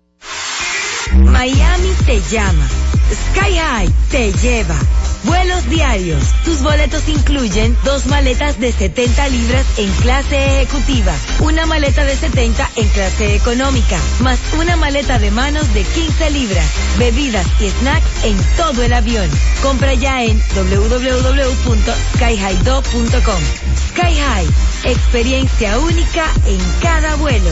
Miami 1.14 1.94
te 2.06 2.22
llama. 2.30 2.68
Sky 3.12 3.58
High 3.58 3.90
te 4.10 4.32
lleva. 4.34 4.76
Vuelos 5.24 5.70
diarios. 5.70 6.24
Tus 6.44 6.64
boletos 6.64 7.08
incluyen 7.08 7.78
dos 7.84 8.08
maletas 8.08 8.60
de 8.60 8.72
70 8.72 9.28
libras 9.28 9.68
en 9.78 9.92
clase 10.02 10.62
ejecutiva, 10.62 11.14
una 11.40 11.68
maleta 11.68 12.04
de 12.06 12.16
70 12.16 12.68
en 12.78 12.88
clase 12.90 13.36
económica, 13.36 14.00
más 14.22 14.40
una 14.60 14.76
maleta 14.78 15.20
de 15.20 15.30
manos 15.30 15.72
de 15.74 15.84
15 15.84 16.32
libras, 16.32 16.66
bebidas 16.98 17.46
y 17.60 17.70
snacks 17.70 18.24
en 18.24 18.36
todo 18.58 18.82
el 18.82 18.94
avión. 18.94 19.30
Compra 19.62 19.94
ya 19.94 20.24
en 20.24 20.42
www.skyhigh2.com. 20.56 23.42
Sky 23.90 24.18
High, 24.18 24.48
experiencia 24.86 25.78
única 25.78 26.26
en 26.48 26.60
cada 26.82 27.14
vuelo. 27.16 27.52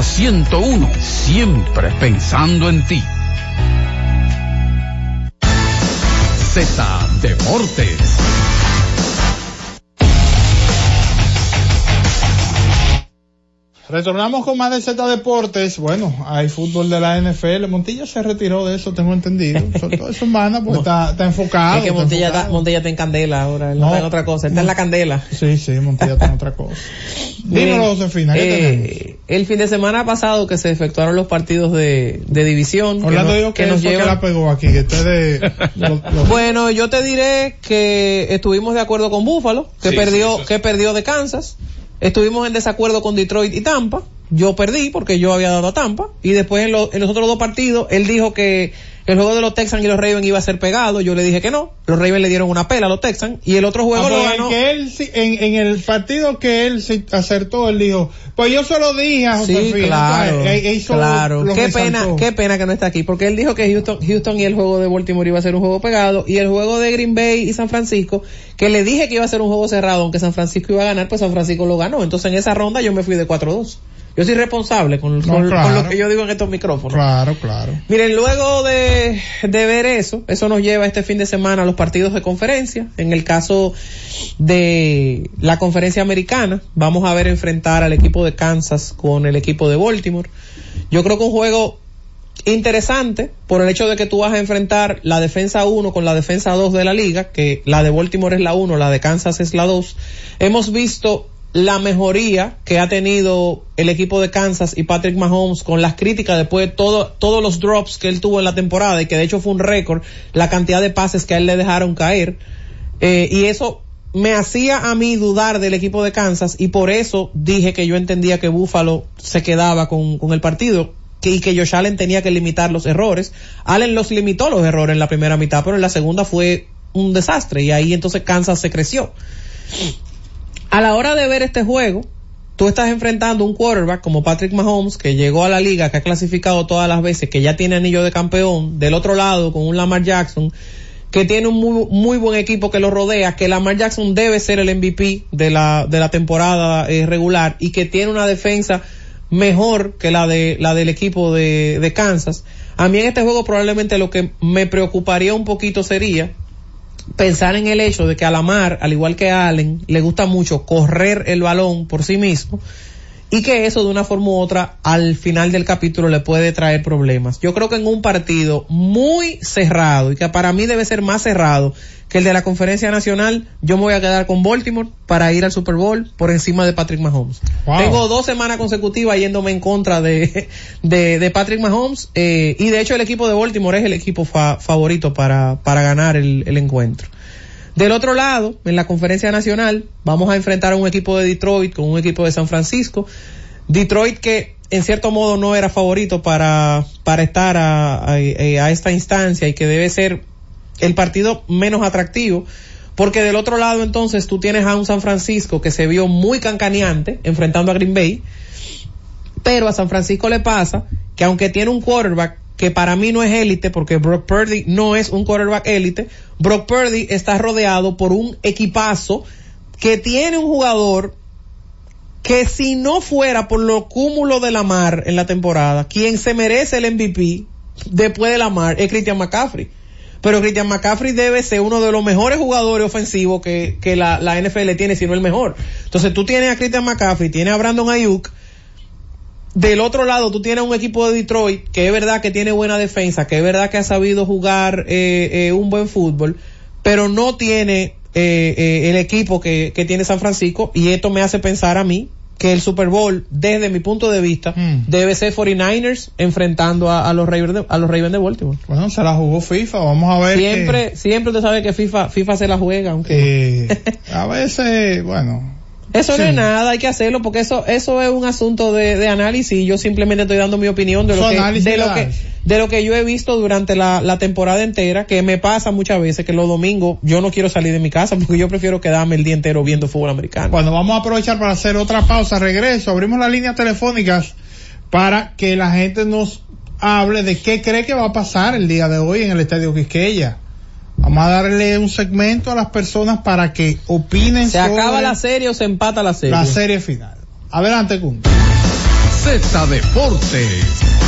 Z101, 0.00 1.00
siempre 1.00 1.90
pensando 1.98 2.68
en 2.68 2.86
ti. 2.86 3.02
Z 6.54 7.08
Deportes. 7.20 8.57
Retornamos 13.88 14.44
con 14.44 14.58
más 14.58 14.70
de 14.70 14.82
Z 14.82 15.06
Deportes. 15.06 15.78
Bueno, 15.78 16.14
hay 16.26 16.48
fútbol 16.50 16.90
de 16.90 17.00
la 17.00 17.18
NFL. 17.20 17.66
Montilla 17.68 18.04
se 18.06 18.22
retiró 18.22 18.66
de 18.66 18.76
eso, 18.76 18.92
tengo 18.92 19.14
entendido. 19.14 19.60
Sobre 19.80 19.96
todo 19.96 20.10
esa 20.10 20.20
semana, 20.20 20.62
pues 20.62 20.78
está, 20.78 21.10
está 21.12 21.24
enfocado. 21.24 21.78
Es 21.78 21.84
que 21.84 21.92
Montilla 21.92 22.26
está. 22.26 22.48
Montilla 22.50 22.76
está 22.78 22.90
en 22.90 22.96
candela 22.96 23.42
ahora, 23.42 23.72
él 23.72 23.78
no, 23.78 23.86
No. 23.86 23.92
está 23.92 23.98
en 24.00 24.04
otra 24.04 24.24
cosa, 24.26 24.46
él 24.46 24.52
está 24.52 24.60
en 24.60 24.66
la 24.66 24.74
candela. 24.74 25.24
Sí, 25.30 25.56
sí, 25.56 25.72
Montilla 25.80 26.12
está 26.12 26.26
en 26.26 26.32
otra 26.32 26.52
cosa. 26.52 26.74
Dímelo, 27.44 27.94
Josefina, 27.94 28.34
¿qué 28.34 28.40
tenemos? 28.40 28.88
eh, 28.90 29.16
El 29.28 29.46
fin 29.46 29.56
de 29.58 29.68
semana 29.68 30.04
pasado 30.04 30.46
que 30.46 30.58
se 30.58 30.70
efectuaron 30.70 31.16
los 31.16 31.26
partidos 31.28 31.72
de, 31.72 32.20
de 32.26 32.44
división. 32.44 33.02
Orlando 33.02 33.32
que 33.32 33.36
dijo 33.38 33.46
nos, 33.48 33.54
que, 33.54 33.64
que 33.64 33.70
nos 33.70 33.80
fue 33.82 33.90
que 33.96 34.04
la 34.04 34.20
pegó 34.20 34.50
aquí, 34.50 34.66
que 34.66 34.80
este 34.80 35.02
de... 35.02 35.52
lo- 35.76 35.88
lo- 36.12 36.24
Bueno, 36.26 36.70
yo 36.70 36.90
te 36.90 37.02
diré 37.02 37.56
que 37.62 38.26
estuvimos 38.34 38.74
de 38.74 38.80
acuerdo 38.80 39.08
con 39.08 39.24
Buffalo, 39.24 39.70
que 39.80 39.90
Sí, 39.90 39.96
perdió, 39.96 40.34
sí, 40.34 40.40
sí. 40.42 40.46
que 40.48 40.58
perdió 40.58 40.92
de 40.92 41.02
Kansas. 41.02 41.56
Estuvimos 42.00 42.46
en 42.46 42.52
desacuerdo 42.52 43.02
con 43.02 43.16
Detroit 43.16 43.54
y 43.54 43.60
Tampa. 43.60 44.02
Yo 44.30 44.54
perdí 44.54 44.90
porque 44.90 45.18
yo 45.18 45.32
había 45.32 45.50
dado 45.50 45.68
a 45.68 45.74
Tampa. 45.74 46.10
Y 46.22 46.30
después 46.30 46.66
en, 46.66 46.74
en 46.74 47.00
los 47.00 47.10
otros 47.10 47.26
dos 47.26 47.38
partidos, 47.38 47.86
él 47.90 48.06
dijo 48.06 48.34
que 48.34 48.72
el 49.08 49.16
juego 49.16 49.34
de 49.34 49.40
los 49.40 49.54
Texans 49.54 49.82
y 49.82 49.88
los 49.88 49.96
Ravens 49.96 50.24
iba 50.26 50.38
a 50.38 50.42
ser 50.42 50.58
pegado. 50.58 51.00
Yo 51.00 51.14
le 51.14 51.24
dije 51.24 51.40
que 51.40 51.50
no. 51.50 51.72
Los 51.86 51.98
Ravens 51.98 52.20
le 52.20 52.28
dieron 52.28 52.48
una 52.50 52.68
pela 52.68 52.86
a 52.86 52.88
los 52.88 53.00
Texans. 53.00 53.38
Y 53.44 53.56
el 53.56 53.64
otro 53.64 53.84
juego 53.84 54.04
Ah, 54.06 54.10
lo 54.10 54.16
pues, 54.16 54.30
ganó. 54.30 54.48
que 54.50 54.70
él, 54.70 54.90
sí- 54.90 55.10
en, 55.14 55.42
en 55.42 55.54
el 55.54 55.78
partido 55.80 56.38
que 56.38 56.66
él 56.66 56.82
acertó, 57.10 57.68
él 57.70 57.78
dijo, 57.78 58.10
pues 58.36 58.52
yo 58.52 58.62
se 58.64 58.78
lo 58.78 58.92
dije 58.94 59.26
a 59.26 59.42
Sí, 59.44 59.54
Josefina. 59.54 59.86
claro, 59.86 60.44
él 60.44 60.66
hizo 60.66 60.94
claro. 60.94 61.42
lo 61.44 61.54
Qué 61.54 61.66
resaltó. 61.66 61.84
pena, 61.86 62.16
qué 62.18 62.32
pena 62.32 62.58
que 62.58 62.66
no 62.66 62.72
está 62.72 62.86
aquí, 62.86 63.02
porque 63.02 63.26
él 63.26 63.34
dijo 63.36 63.54
que 63.54 63.72
Houston, 63.72 63.98
Houston 64.06 64.38
y 64.38 64.44
el 64.44 64.54
juego 64.54 64.78
de 64.78 64.86
Baltimore 64.88 65.28
iba 65.28 65.38
a 65.38 65.42
ser 65.42 65.54
un 65.54 65.60
juego 65.60 65.80
pegado, 65.80 66.24
y 66.28 66.36
el 66.36 66.48
juego 66.48 66.78
de 66.78 66.92
Green 66.92 67.14
Bay 67.14 67.48
y 67.48 67.52
San 67.54 67.68
Francisco, 67.70 68.22
que 68.58 68.68
le 68.68 68.84
dije 68.84 69.08
que 69.08 69.14
iba 69.14 69.24
a 69.24 69.28
ser 69.28 69.40
un 69.40 69.48
juego 69.48 69.66
cerrado, 69.68 70.02
aunque 70.02 70.18
San 70.18 70.34
Francisco 70.34 70.74
iba 70.74 70.82
a 70.82 70.86
ganar, 70.86 71.08
pues 71.08 71.20
San 71.22 71.32
Francisco 71.32 71.64
lo 71.64 71.78
ganó. 71.78 72.02
Entonces 72.02 72.30
en 72.30 72.36
esa 72.38 72.52
ronda 72.52 72.82
yo 72.82 72.92
me 72.92 73.02
fui 73.02 73.14
de 73.16 73.26
4-2. 73.26 73.78
Yo 74.18 74.24
soy 74.24 74.34
responsable 74.34 74.98
con, 74.98 75.22
con- 75.22 75.30
con 75.30 75.48
claro. 75.48 75.82
lo 75.84 75.88
que 75.88 75.96
yo 75.96 76.08
digo 76.08 76.24
en 76.24 76.30
estos 76.30 76.48
micrófonos. 76.48 76.92
Claro, 76.92 77.36
claro. 77.40 77.72
Miren, 77.86 78.16
luego 78.16 78.64
de, 78.64 79.22
de 79.44 79.66
ver 79.66 79.86
eso, 79.86 80.24
eso 80.26 80.48
nos 80.48 80.60
lleva 80.60 80.86
este 80.86 81.04
fin 81.04 81.18
de 81.18 81.24
semana 81.26 81.62
a 81.62 81.64
los 81.64 81.76
partidos 81.76 82.12
de 82.12 82.20
conferencia. 82.20 82.88
En 82.96 83.12
el 83.12 83.22
caso 83.22 83.74
de 84.38 85.30
la 85.40 85.60
conferencia 85.60 86.02
americana, 86.02 86.60
vamos 86.74 87.08
a 87.08 87.14
ver 87.14 87.28
enfrentar 87.28 87.84
al 87.84 87.92
equipo 87.92 88.24
de 88.24 88.34
Kansas 88.34 88.92
con 88.96 89.24
el 89.24 89.36
equipo 89.36 89.68
de 89.70 89.76
Baltimore. 89.76 90.28
Yo 90.90 91.04
creo 91.04 91.16
que 91.16 91.22
un 91.24 91.30
juego 91.30 91.78
interesante 92.44 93.30
por 93.46 93.62
el 93.62 93.68
hecho 93.68 93.88
de 93.88 93.94
que 93.96 94.06
tú 94.06 94.18
vas 94.18 94.32
a 94.32 94.38
enfrentar 94.38 95.00
la 95.02 95.20
defensa 95.20 95.64
1 95.64 95.92
con 95.92 96.04
la 96.04 96.14
defensa 96.14 96.52
2 96.52 96.72
de 96.72 96.84
la 96.84 96.94
liga, 96.94 97.30
que 97.30 97.62
la 97.66 97.82
de 97.82 97.90
Baltimore 97.90 98.34
es 98.34 98.42
la 98.42 98.54
1, 98.54 98.76
la 98.76 98.90
de 98.90 99.00
Kansas 99.00 99.40
es 99.40 99.54
la 99.54 99.64
2. 99.66 99.96
Hemos 100.38 100.72
visto 100.72 101.28
la 101.52 101.78
mejoría 101.78 102.58
que 102.64 102.78
ha 102.78 102.88
tenido 102.88 103.64
el 103.76 103.88
equipo 103.88 104.20
de 104.20 104.30
Kansas 104.30 104.76
y 104.76 104.82
Patrick 104.82 105.16
Mahomes 105.16 105.62
con 105.62 105.80
las 105.80 105.94
críticas 105.94 106.36
después 106.36 106.68
de 106.68 106.74
todo, 106.74 107.08
todos 107.18 107.42
los 107.42 107.58
drops 107.58 107.98
que 107.98 108.08
él 108.08 108.20
tuvo 108.20 108.38
en 108.38 108.44
la 108.44 108.54
temporada 108.54 109.00
y 109.00 109.06
que 109.06 109.16
de 109.16 109.22
hecho 109.22 109.40
fue 109.40 109.52
un 109.52 109.58
récord 109.58 110.02
la 110.32 110.50
cantidad 110.50 110.82
de 110.82 110.90
pases 110.90 111.24
que 111.24 111.34
a 111.34 111.38
él 111.38 111.46
le 111.46 111.56
dejaron 111.56 111.94
caer. 111.94 112.38
Eh, 113.00 113.28
y 113.30 113.44
eso 113.44 113.82
me 114.12 114.34
hacía 114.34 114.90
a 114.90 114.94
mí 114.94 115.16
dudar 115.16 115.58
del 115.58 115.74
equipo 115.74 116.02
de 116.04 116.12
Kansas 116.12 116.56
y 116.58 116.68
por 116.68 116.90
eso 116.90 117.30
dije 117.34 117.72
que 117.72 117.86
yo 117.86 117.96
entendía 117.96 118.38
que 118.38 118.48
Buffalo 118.48 119.06
se 119.16 119.42
quedaba 119.42 119.88
con, 119.88 120.18
con 120.18 120.32
el 120.32 120.40
partido 120.40 120.94
y 121.22 121.40
que 121.40 121.56
Josh 121.56 121.74
Allen 121.74 121.96
tenía 121.96 122.22
que 122.22 122.30
limitar 122.30 122.70
los 122.70 122.86
errores. 122.86 123.32
Allen 123.64 123.94
los 123.94 124.10
limitó 124.10 124.50
los 124.50 124.64
errores 124.64 124.94
en 124.94 124.98
la 124.98 125.08
primera 125.08 125.36
mitad, 125.36 125.64
pero 125.64 125.76
en 125.76 125.82
la 125.82 125.88
segunda 125.88 126.24
fue 126.24 126.68
un 126.92 127.12
desastre 127.12 127.62
y 127.62 127.70
ahí 127.70 127.92
entonces 127.92 128.22
Kansas 128.22 128.60
se 128.60 128.70
creció. 128.70 129.12
A 130.70 130.80
la 130.80 130.94
hora 130.94 131.14
de 131.14 131.26
ver 131.28 131.42
este 131.42 131.62
juego, 131.62 132.02
tú 132.56 132.68
estás 132.68 132.90
enfrentando 132.90 133.44
un 133.44 133.54
quarterback 133.54 134.02
como 134.02 134.22
Patrick 134.22 134.52
Mahomes, 134.52 134.98
que 134.98 135.14
llegó 135.14 135.44
a 135.44 135.48
la 135.48 135.60
liga, 135.60 135.90
que 135.90 135.96
ha 135.96 136.02
clasificado 136.02 136.66
todas 136.66 136.88
las 136.88 137.00
veces, 137.00 137.30
que 137.30 137.40
ya 137.40 137.56
tiene 137.56 137.76
anillo 137.76 138.02
de 138.02 138.12
campeón, 138.12 138.78
del 138.78 138.92
otro 138.94 139.14
lado 139.14 139.52
con 139.52 139.66
un 139.66 139.76
Lamar 139.76 140.02
Jackson, 140.02 140.52
que 141.10 141.24
tiene 141.24 141.46
un 141.46 141.54
muy, 141.54 141.86
muy 141.90 142.18
buen 142.18 142.38
equipo 142.38 142.70
que 142.70 142.80
lo 142.80 142.90
rodea, 142.90 143.34
que 143.34 143.48
Lamar 143.48 143.78
Jackson 143.78 144.14
debe 144.14 144.40
ser 144.40 144.58
el 144.58 144.74
MVP 144.76 145.24
de 145.32 145.50
la, 145.50 145.86
de 145.88 146.00
la 146.00 146.10
temporada 146.10 146.86
eh, 146.90 147.06
regular 147.06 147.56
y 147.58 147.72
que 147.72 147.86
tiene 147.86 148.10
una 148.10 148.26
defensa 148.26 148.82
mejor 149.30 149.96
que 149.98 150.10
la 150.10 150.26
de 150.26 150.56
la 150.60 150.74
del 150.74 150.90
equipo 150.90 151.32
de, 151.32 151.78
de 151.80 151.92
Kansas. 151.94 152.44
A 152.76 152.88
mí 152.88 152.98
en 152.98 153.06
este 153.06 153.22
juego 153.22 153.42
probablemente 153.42 153.96
lo 153.96 154.10
que 154.10 154.32
me 154.42 154.66
preocuparía 154.66 155.32
un 155.32 155.44
poquito 155.44 155.82
sería 155.82 156.32
pensar 157.16 157.56
en 157.56 157.66
el 157.66 157.80
hecho 157.80 158.06
de 158.06 158.16
que 158.16 158.24
a 158.24 158.30
Lamar, 158.30 158.78
al 158.80 158.92
igual 158.92 159.16
que 159.16 159.30
a 159.30 159.48
Allen, 159.48 159.82
le 159.86 160.00
gusta 160.00 160.26
mucho 160.26 160.64
correr 160.64 161.24
el 161.26 161.42
balón 161.42 161.86
por 161.86 162.04
sí 162.04 162.16
mismo 162.16 162.60
y 163.30 163.42
que 163.42 163.66
eso 163.66 163.84
de 163.84 163.90
una 163.90 164.04
forma 164.04 164.26
u 164.26 164.38
otra 164.38 164.76
al 164.82 165.14
final 165.16 165.52
del 165.52 165.64
capítulo 165.64 166.08
le 166.08 166.20
puede 166.20 166.52
traer 166.52 166.82
problemas. 166.82 167.40
Yo 167.40 167.52
creo 167.52 167.68
que 167.68 167.76
en 167.76 167.86
un 167.86 168.00
partido 168.00 168.64
muy 168.68 169.38
cerrado 169.42 170.12
y 170.12 170.16
que 170.16 170.28
para 170.28 170.52
mí 170.52 170.66
debe 170.66 170.84
ser 170.84 171.02
más 171.02 171.22
cerrado 171.22 171.74
que 172.08 172.18
el 172.18 172.24
de 172.24 172.32
la 172.32 172.42
conferencia 172.42 172.90
nacional, 172.90 173.46
yo 173.60 173.76
me 173.76 173.82
voy 173.82 173.92
a 173.94 174.00
quedar 174.00 174.26
con 174.26 174.42
Baltimore 174.42 174.88
para 175.06 175.30
ir 175.32 175.44
al 175.44 175.52
Super 175.52 175.74
Bowl 175.74 176.10
por 176.16 176.30
encima 176.30 176.64
de 176.64 176.72
Patrick 176.72 177.00
Mahomes. 177.00 177.40
Wow. 177.66 177.78
Tengo 177.78 178.08
dos 178.08 178.24
semanas 178.24 178.56
consecutivas 178.56 179.18
yéndome 179.18 179.50
en 179.50 179.60
contra 179.60 180.00
de, 180.00 180.48
de, 180.82 181.18
de 181.18 181.30
Patrick 181.30 181.60
Mahomes 181.60 182.08
eh, 182.14 182.56
y 182.58 182.70
de 182.70 182.80
hecho 182.80 182.94
el 182.94 183.02
equipo 183.02 183.28
de 183.28 183.34
Baltimore 183.34 183.78
es 183.78 183.84
el 183.84 183.92
equipo 183.92 184.24
fa- 184.24 184.56
favorito 184.58 185.12
para, 185.12 185.58
para 185.62 185.82
ganar 185.82 186.16
el, 186.16 186.44
el 186.46 186.56
encuentro. 186.56 187.08
Del 187.76 187.92
otro 187.92 188.14
lado, 188.14 188.56
en 188.64 188.74
la 188.74 188.86
conferencia 188.86 189.30
nacional, 189.30 189.84
vamos 190.02 190.30
a 190.30 190.36
enfrentar 190.36 190.72
a 190.72 190.76
un 190.76 190.88
equipo 190.88 191.16
de 191.18 191.26
Detroit 191.28 191.74
con 191.74 191.84
un 191.90 191.98
equipo 191.98 192.24
de 192.24 192.32
San 192.32 192.48
Francisco. 192.48 193.06
Detroit 193.68 194.18
que 194.18 194.56
en 194.70 194.82
cierto 194.82 195.10
modo 195.10 195.36
no 195.36 195.54
era 195.54 195.68
favorito 195.68 196.20
para, 196.22 196.84
para 197.04 197.22
estar 197.22 197.56
a, 197.56 197.98
a- 198.04 198.14
a 198.14 198.70
esta 198.70 198.90
instancia 198.92 199.46
y 199.46 199.52
que 199.54 199.66
debe 199.66 199.88
ser 199.90 200.22
el 200.80 200.94
partido 200.94 201.44
menos 201.48 201.82
atractivo. 201.82 202.44
Porque 202.94 203.22
del 203.22 203.36
otro 203.36 203.58
lado 203.58 203.82
entonces 203.82 204.26
tú 204.26 204.40
tienes 204.40 204.64
a 204.66 204.74
un 204.74 204.84
San 204.84 205.00
Francisco 205.00 205.60
que 205.60 205.70
se 205.70 205.86
vio 205.86 206.08
muy 206.08 206.40
cancaneante 206.40 207.20
enfrentando 207.22 207.70
a 207.70 207.74
Green 207.74 207.94
Bay. 207.94 208.22
Pero 209.42 209.68
a 209.68 209.72
San 209.72 209.88
Francisco 209.88 210.28
le 210.28 210.40
pasa 210.40 210.84
que 211.14 211.24
aunque 211.24 211.48
tiene 211.48 211.70
un 211.70 211.80
quarterback 211.80 212.38
que 212.56 212.72
para 212.72 212.96
mí 212.96 213.12
no 213.12 213.22
es 213.22 213.32
élite, 213.32 213.70
porque 213.70 213.98
Brock 213.98 214.26
Purdy 214.26 214.64
no 214.66 214.96
es 214.96 215.10
un 215.10 215.24
quarterback 215.24 215.66
élite, 215.68 216.08
Brock 216.40 216.66
Purdy 216.66 217.06
está 217.08 217.38
rodeado 217.38 217.96
por 217.96 218.12
un 218.12 218.36
equipazo 218.42 219.22
que 219.78 219.96
tiene 219.96 220.38
un 220.38 220.46
jugador 220.46 221.14
que 222.22 222.46
si 222.46 222.74
no 222.74 223.00
fuera 223.00 223.46
por 223.46 223.60
lo 223.60 223.88
cúmulo 223.88 224.40
de 224.40 224.50
Lamar 224.50 225.04
en 225.06 225.14
la 225.14 225.24
temporada, 225.24 225.84
quien 225.84 226.18
se 226.18 226.34
merece 226.34 226.78
el 226.78 226.94
MVP 226.94 227.46
después 227.90 228.32
de 228.32 228.38
Lamar 228.38 228.80
es 228.80 228.90
Christian 228.90 229.18
McCaffrey. 229.18 229.70
Pero 230.20 230.40
Christian 230.40 230.68
McCaffrey 230.68 231.12
debe 231.12 231.42
ser 231.42 231.60
uno 231.60 231.80
de 231.80 231.92
los 231.92 232.04
mejores 232.04 232.38
jugadores 232.38 232.86
ofensivos 232.86 233.40
que, 233.40 233.78
que 233.80 233.96
la, 233.96 234.20
la 234.20 234.40
NFL 234.40 234.74
tiene, 234.76 234.96
si 234.96 235.06
no 235.06 235.14
el 235.14 235.20
mejor. 235.20 235.54
Entonces 235.84 236.12
tú 236.12 236.24
tienes 236.24 236.50
a 236.50 236.56
Christian 236.56 236.84
McCaffrey, 236.84 237.30
tienes 237.30 237.54
a 237.54 237.56
Brandon 237.56 237.88
Ayuk, 237.88 238.30
del 239.54 239.80
otro 239.80 240.04
lado 240.04 240.30
tú 240.30 240.42
tienes 240.42 240.62
un 240.62 240.74
equipo 240.74 241.08
de 241.08 241.16
Detroit 241.16 241.68
que 241.70 241.86
es 241.86 241.92
verdad 241.92 242.20
que 242.20 242.30
tiene 242.30 242.52
buena 242.52 242.78
defensa, 242.78 243.26
que 243.26 243.38
es 243.38 243.42
verdad 243.42 243.70
que 243.70 243.78
ha 243.78 243.82
sabido 243.82 244.26
jugar 244.26 244.84
eh, 244.88 245.30
eh, 245.32 245.52
un 245.52 245.70
buen 245.70 245.88
fútbol, 245.88 246.36
pero 246.82 247.08
no 247.08 247.36
tiene 247.36 247.96
eh, 248.14 248.54
eh, 248.56 248.90
el 248.90 248.96
equipo 248.96 249.40
que, 249.40 249.72
que 249.74 249.84
tiene 249.84 250.04
San 250.04 250.18
Francisco 250.18 250.70
y 250.74 250.88
esto 250.88 251.10
me 251.10 251.22
hace 251.22 251.38
pensar 251.38 251.76
a 251.76 251.84
mí 251.84 252.08
que 252.38 252.52
el 252.52 252.60
Super 252.60 252.88
Bowl, 252.88 253.26
desde 253.30 253.68
mi 253.68 253.80
punto 253.80 254.10
de 254.10 254.20
vista, 254.20 254.54
debe 254.86 255.14
ser 255.16 255.34
49ers 255.34 256.10
enfrentando 256.18 256.88
a, 256.88 257.08
a 257.08 257.12
los 257.12 257.28
Ravens 257.28 257.52
de, 257.54 257.66
a 257.68 257.78
los 257.78 257.90
Ravens 257.90 258.12
de 258.12 258.18
Baltimore. 258.18 258.58
Bueno, 258.68 258.88
se 258.90 259.02
la 259.02 259.14
jugó 259.14 259.40
FIFA, 259.40 259.78
vamos 259.80 260.14
a 260.14 260.24
ver. 260.24 260.38
Siempre, 260.38 260.96
siempre 260.96 261.30
usted 261.30 261.42
sabe 261.42 261.62
que 261.62 261.72
FIFA, 261.72 262.08
FIFA 262.08 262.36
se 262.36 262.48
la 262.48 262.56
juega, 262.56 262.92
aunque 262.92 263.64
Eh, 263.64 263.82
a 264.12 264.26
veces, 264.26 265.02
bueno, 265.02 265.57
Eso 265.92 266.18
no 266.18 266.24
es 266.24 266.34
nada, 266.34 266.70
hay 266.70 266.78
que 266.78 266.86
hacerlo 266.86 267.22
porque 267.22 267.40
eso 267.40 267.64
eso 267.66 268.02
es 268.02 268.10
un 268.10 268.24
asunto 268.24 268.72
de, 268.72 268.96
de 268.96 269.08
análisis 269.08 269.58
y 269.58 269.64
yo 269.64 269.78
simplemente 269.78 270.22
estoy 270.22 270.36
dando 270.36 270.58
mi 270.58 270.68
opinión 270.68 271.06
de 271.06 271.16
lo 271.16 271.28
que 271.28 271.60
de 271.60 271.76
lo 271.76 271.94
que 271.94 272.10
de 272.44 272.58
lo 272.58 272.68
que 272.68 272.84
yo 272.84 272.94
he 272.94 273.04
visto 273.04 273.36
durante 273.36 273.76
la, 273.76 274.00
la 274.00 274.18
temporada 274.18 274.62
entera, 274.62 275.06
que 275.06 275.22
me 275.22 275.38
pasa 275.38 275.70
muchas 275.70 276.00
veces 276.00 276.24
que 276.24 276.32
los 276.32 276.48
domingos 276.48 276.98
yo 277.02 277.20
no 277.20 277.30
quiero 277.30 277.48
salir 277.48 277.72
de 277.72 277.78
mi 277.78 277.90
casa 277.90 278.16
porque 278.16 278.38
yo 278.38 278.48
prefiero 278.48 278.80
quedarme 278.80 279.16
el 279.16 279.24
día 279.24 279.34
entero 279.34 279.62
viendo 279.64 279.88
fútbol 279.88 280.10
americano. 280.10 280.50
Cuando 280.50 280.72
vamos 280.72 280.96
a 280.96 281.00
aprovechar 281.00 281.38
para 281.38 281.52
hacer 281.52 281.76
otra 281.76 282.02
pausa, 282.02 282.38
regreso, 282.38 282.90
abrimos 282.90 283.18
las 283.18 283.30
líneas 283.30 283.54
telefónicas 283.54 284.34
para 284.90 285.34
que 285.36 285.56
la 285.56 285.72
gente 285.72 286.04
nos 286.04 286.42
hable 286.80 287.22
de 287.22 287.38
qué 287.38 287.60
cree 287.60 287.84
que 287.84 287.94
va 287.94 288.06
a 288.06 288.12
pasar 288.12 288.54
el 288.54 288.68
día 288.68 288.88
de 288.88 288.98
hoy 288.98 289.22
en 289.22 289.32
el 289.32 289.40
Estadio 289.40 289.74
Quisqueya. 289.74 290.38
Vamos 290.98 291.24
a 291.24 291.28
darle 291.28 291.78
un 291.78 291.88
segmento 291.88 292.50
a 292.50 292.54
las 292.54 292.70
personas 292.70 293.20
para 293.22 293.52
que 293.52 293.78
opinen 293.86 294.50
¿Se 294.50 294.58
sobre 294.58 294.80
acaba 294.80 295.00
la 295.00 295.14
serie 295.14 295.48
o 295.48 295.54
se 295.54 295.64
empata 295.64 296.02
la 296.02 296.12
serie? 296.12 296.34
la 296.36 296.44
serie 296.44 296.80
final. 296.80 297.16
Adelante, 297.50 298.00
Kun. 298.00 298.20
Z 299.22 299.66
Deportes. 299.66 301.07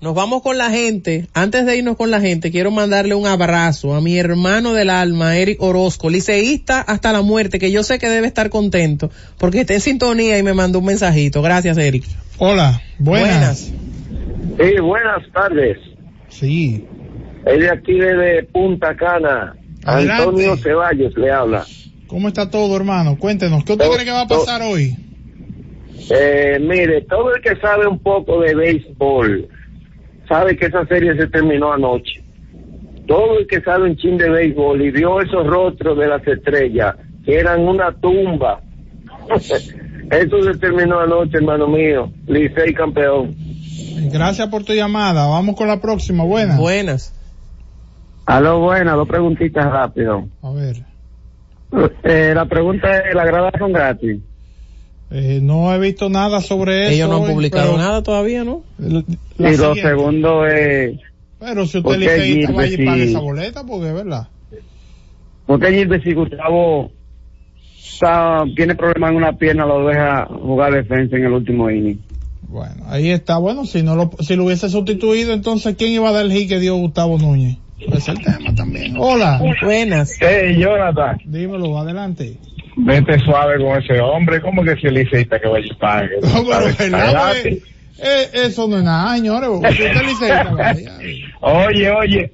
Nos 0.00 0.14
vamos 0.14 0.40
con 0.42 0.56
la 0.56 0.70
gente. 0.70 1.26
Antes 1.34 1.66
de 1.66 1.76
irnos 1.76 1.96
con 1.96 2.10
la 2.10 2.20
gente, 2.22 2.50
quiero 2.50 2.70
mandarle 2.70 3.14
un 3.14 3.26
abrazo 3.26 3.94
a 3.94 4.00
mi 4.00 4.18
hermano 4.18 4.72
del 4.72 4.88
alma, 4.88 5.36
Eric 5.36 5.62
Orozco, 5.62 6.08
liceísta 6.08 6.80
hasta 6.80 7.12
la 7.12 7.20
muerte, 7.20 7.58
que 7.58 7.70
yo 7.70 7.82
sé 7.82 7.98
que 7.98 8.08
debe 8.08 8.26
estar 8.26 8.48
contento 8.48 9.10
porque 9.38 9.60
está 9.60 9.74
en 9.74 9.80
sintonía 9.80 10.38
y 10.38 10.42
me 10.42 10.54
mandó 10.54 10.78
un 10.78 10.86
mensajito. 10.86 11.42
Gracias, 11.42 11.76
Eric. 11.76 12.04
Hola, 12.38 12.80
buenas. 12.98 13.58
Sí, 14.58 14.80
buenas 14.80 15.22
tardes. 15.34 15.76
Sí. 16.28 16.86
Es 17.44 17.58
de 17.58 17.70
aquí 17.70 17.92
desde 17.92 18.44
Punta 18.44 18.96
Cana. 18.96 19.54
Adelante. 19.84 20.22
Antonio 20.24 20.56
Ceballos 20.56 21.14
le 21.18 21.30
habla. 21.30 21.66
¿Cómo 22.06 22.28
está 22.28 22.48
todo, 22.50 22.74
hermano? 22.74 23.18
Cuéntenos, 23.18 23.64
¿qué 23.64 23.72
usted 23.72 23.84
Todo- 23.84 23.94
cree 23.96 24.06
que 24.06 24.12
va 24.12 24.22
a 24.22 24.26
pasar 24.28 24.62
hoy? 24.62 24.96
Eh, 26.10 26.58
mire, 26.58 27.02
todo 27.02 27.34
el 27.34 27.42
que 27.42 27.54
sabe 27.60 27.86
un 27.86 27.98
poco 27.98 28.40
de 28.40 28.54
béisbol 28.54 29.48
sabe 30.30 30.56
que 30.56 30.66
esa 30.66 30.86
serie 30.86 31.16
se 31.16 31.26
terminó 31.26 31.72
anoche. 31.72 32.22
Todo 33.06 33.40
el 33.40 33.48
que 33.48 33.60
sabe 33.62 33.90
un 33.90 33.96
chin 33.96 34.16
de 34.16 34.30
béisbol 34.30 34.80
y 34.80 34.92
vio 34.92 35.20
esos 35.20 35.44
rostros 35.44 35.98
de 35.98 36.06
las 36.06 36.24
estrellas 36.26 36.94
que 37.24 37.40
eran 37.40 37.60
una 37.66 37.92
tumba. 37.92 38.60
Eso 40.10 40.42
se 40.42 40.58
terminó 40.58 41.00
anoche, 41.00 41.36
hermano 41.36 41.66
mío. 41.66 42.10
Licey 42.26 42.72
campeón. 42.74 43.34
Gracias 44.12 44.48
por 44.48 44.64
tu 44.64 44.72
llamada. 44.72 45.26
Vamos 45.26 45.56
con 45.56 45.66
la 45.66 45.80
próxima. 45.80 46.24
Buenas. 46.24 46.58
Buenas. 46.58 47.14
Aló, 48.26 48.60
buenas, 48.60 48.94
dos 48.94 49.08
preguntitas 49.08 49.64
rápido. 49.64 50.28
A 50.42 50.50
ver. 50.52 50.76
Eh, 52.04 52.32
la 52.34 52.46
pregunta 52.46 52.98
es, 52.98 53.14
¿las 53.14 53.26
gradas 53.26 53.52
son 53.58 53.72
gratis? 53.72 54.20
Eh, 55.10 55.40
no 55.42 55.74
he 55.74 55.78
visto 55.78 56.08
nada 56.08 56.40
sobre 56.40 56.84
eso. 56.84 56.92
Ellos 56.92 57.08
no 57.10 57.24
han 57.24 57.32
publicado 57.32 57.72
pero- 57.72 57.78
nada 57.78 58.02
todavía, 58.02 58.44
¿no? 58.44 58.62
La 58.78 59.00
y 59.00 59.56
lo 59.56 59.74
siguiente. 59.74 59.82
segundo 59.82 60.46
es, 60.46 60.98
Pero 61.40 61.66
si 61.66 61.80
¿por 61.80 61.94
usted 61.94 62.06
qué 62.06 62.16
liceísta 62.26 62.52
vaya 62.52 62.74
y 62.82 62.84
pague 62.86 63.04
esa 63.04 63.18
boleta, 63.20 63.64
porque 63.66 63.88
es 63.88 63.94
verdad. 63.94 64.28
¿por 65.46 65.58
qué 65.58 65.72
Gilbert 65.72 66.04
si 66.04 66.12
Gustavo 66.14 66.92
está- 67.76 68.44
tiene 68.54 68.74
problemas 68.76 69.10
en 69.10 69.16
una 69.16 69.32
pierna, 69.36 69.66
lo 69.66 69.86
deja 69.86 70.26
jugar 70.26 70.72
defensa 70.74 71.16
en 71.16 71.24
el 71.24 71.32
último 71.32 71.68
inning? 71.70 71.98
Bueno, 72.42 72.84
ahí 72.88 73.10
está. 73.10 73.38
Bueno, 73.38 73.64
si 73.64 73.82
no 73.82 73.96
lo, 73.96 74.10
si 74.20 74.36
lo 74.36 74.44
hubiese 74.44 74.68
sustituido, 74.68 75.32
entonces, 75.32 75.74
¿quién 75.76 75.92
iba 75.92 76.08
a 76.08 76.12
dar 76.12 76.24
el 76.24 76.32
hit 76.32 76.48
que 76.48 76.58
dio 76.60 76.76
Gustavo 76.76 77.18
Núñez? 77.18 77.58
Ese 77.78 77.96
es 77.96 78.08
el 78.08 78.18
tema 78.22 78.54
también. 78.54 78.94
Hola. 78.98 79.40
Buenas. 79.62 80.16
Hey, 80.20 80.56
Jonathan, 80.58 81.18
Dímelo, 81.24 81.78
adelante. 81.78 82.36
Vete 82.84 83.18
suave 83.20 83.58
con 83.58 83.82
ese 83.82 84.00
hombre. 84.00 84.40
¿Cómo 84.40 84.62
que 84.62 84.76
si 84.76 84.86
el 84.86 84.94
liceísta 84.94 85.38
que 85.38 85.48
vaya 85.48 85.72
a 85.72 85.78
pague? 85.78 86.16
No, 86.22 86.44
pero 86.44 86.90
¿verdad? 86.90 87.32
Porque, 87.42 87.62
eh, 88.02 88.28
eso 88.32 88.66
no 88.66 88.78
es 88.78 88.84
nada, 88.84 89.16
señores. 89.16 89.50
Oye, 91.40 91.90
oye, 91.90 92.32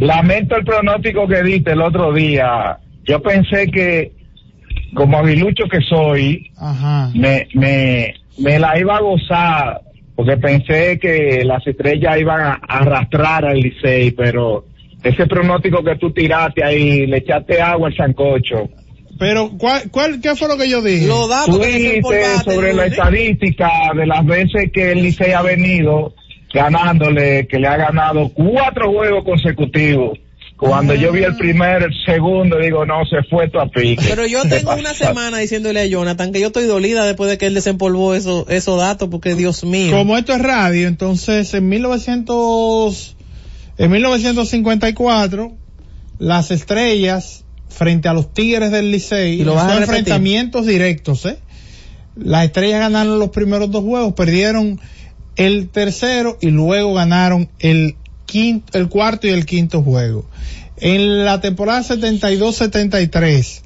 lamento 0.00 0.56
el 0.56 0.64
pronóstico 0.64 1.26
que 1.26 1.42
diste 1.42 1.72
el 1.72 1.82
otro 1.82 2.12
día. 2.12 2.78
Yo 3.04 3.20
pensé 3.20 3.66
que, 3.66 4.12
como 4.94 5.18
aguilucho 5.18 5.64
que 5.68 5.80
soy, 5.80 6.50
Ajá. 6.56 7.10
me, 7.14 7.48
me, 7.54 8.14
me 8.38 8.58
la 8.58 8.78
iba 8.78 8.96
a 8.96 9.00
gozar, 9.00 9.80
porque 10.14 10.36
pensé 10.36 10.98
que 11.00 11.42
las 11.44 11.66
estrellas 11.66 12.20
iban 12.20 12.40
a 12.40 12.60
arrastrar 12.68 13.44
al 13.44 13.58
Licey, 13.58 14.12
pero 14.12 14.66
ese 15.02 15.26
pronóstico 15.26 15.82
que 15.82 15.96
tú 15.96 16.12
tiraste 16.12 16.62
ahí, 16.64 17.06
le 17.06 17.18
echaste 17.18 17.60
agua 17.60 17.88
al 17.88 17.96
sancocho. 17.96 18.68
Pero, 19.22 19.52
¿cuál, 19.56 19.88
cuál, 19.92 20.20
¿qué 20.20 20.34
fue 20.34 20.48
lo 20.48 20.56
que 20.56 20.68
yo 20.68 20.82
dije? 20.82 21.06
Lo 21.06 21.28
da 21.28 21.44
Tú 21.44 21.56
dijiste 21.60 22.40
sobre 22.44 22.74
la 22.74 22.86
estadística 22.86 23.70
de 23.94 24.04
las 24.04 24.26
veces 24.26 24.72
que 24.74 24.90
el 24.90 25.00
Licey 25.00 25.30
ha 25.30 25.42
venido 25.42 26.12
ganándole, 26.52 27.46
que 27.46 27.60
le 27.60 27.68
ha 27.68 27.76
ganado 27.76 28.30
cuatro 28.30 28.90
juegos 28.90 29.22
consecutivos. 29.24 30.18
Cuando 30.56 30.96
yo 30.96 31.12
vi 31.12 31.22
el 31.22 31.36
primero, 31.36 31.86
el 31.86 31.92
segundo, 32.04 32.58
digo, 32.58 32.84
no, 32.84 33.04
se 33.04 33.22
fue 33.30 33.48
tu 33.48 33.60
pique. 33.70 34.04
Pero 34.08 34.26
yo 34.26 34.42
tengo 34.42 34.74
una 34.78 34.92
semana 34.92 35.38
diciéndole 35.38 35.78
a 35.82 35.86
Jonathan 35.86 36.32
que 36.32 36.40
yo 36.40 36.48
estoy 36.48 36.64
dolida 36.64 37.06
después 37.06 37.30
de 37.30 37.38
que 37.38 37.46
él 37.46 37.54
desempolvó 37.54 38.16
eso, 38.16 38.46
esos 38.48 38.76
datos, 38.80 39.08
porque 39.08 39.36
Dios 39.36 39.62
mío. 39.62 39.96
Como 39.96 40.18
esto 40.18 40.32
es 40.32 40.42
radio, 40.42 40.88
entonces 40.88 41.54
en 41.54 41.68
1900, 41.68 43.16
en 43.78 43.88
1954, 43.92 45.52
las 46.18 46.50
estrellas 46.50 47.42
frente 47.72 48.08
a 48.08 48.12
los 48.12 48.32
Tigres 48.32 48.70
del 48.70 48.90
Licey, 48.90 49.40
Y 49.40 49.44
lo 49.44 49.54
vas 49.54 49.64
a 49.64 49.68
son 49.68 49.80
repetir. 49.80 49.98
enfrentamientos 49.98 50.66
directos, 50.66 51.26
¿eh? 51.26 51.38
Las 52.16 52.44
estrellas 52.44 52.80
ganaron 52.80 53.18
los 53.18 53.30
primeros 53.30 53.70
dos 53.70 53.82
juegos, 53.84 54.12
perdieron 54.14 54.78
el 55.36 55.68
tercero 55.70 56.36
y 56.40 56.48
luego 56.50 56.92
ganaron 56.94 57.48
el 57.58 57.96
quinto, 58.26 58.78
el 58.78 58.88
cuarto 58.88 59.26
y 59.26 59.30
el 59.30 59.46
quinto 59.46 59.82
juego. 59.82 60.26
En 60.76 61.24
la 61.24 61.40
temporada 61.40 61.82
72-73, 61.82 63.62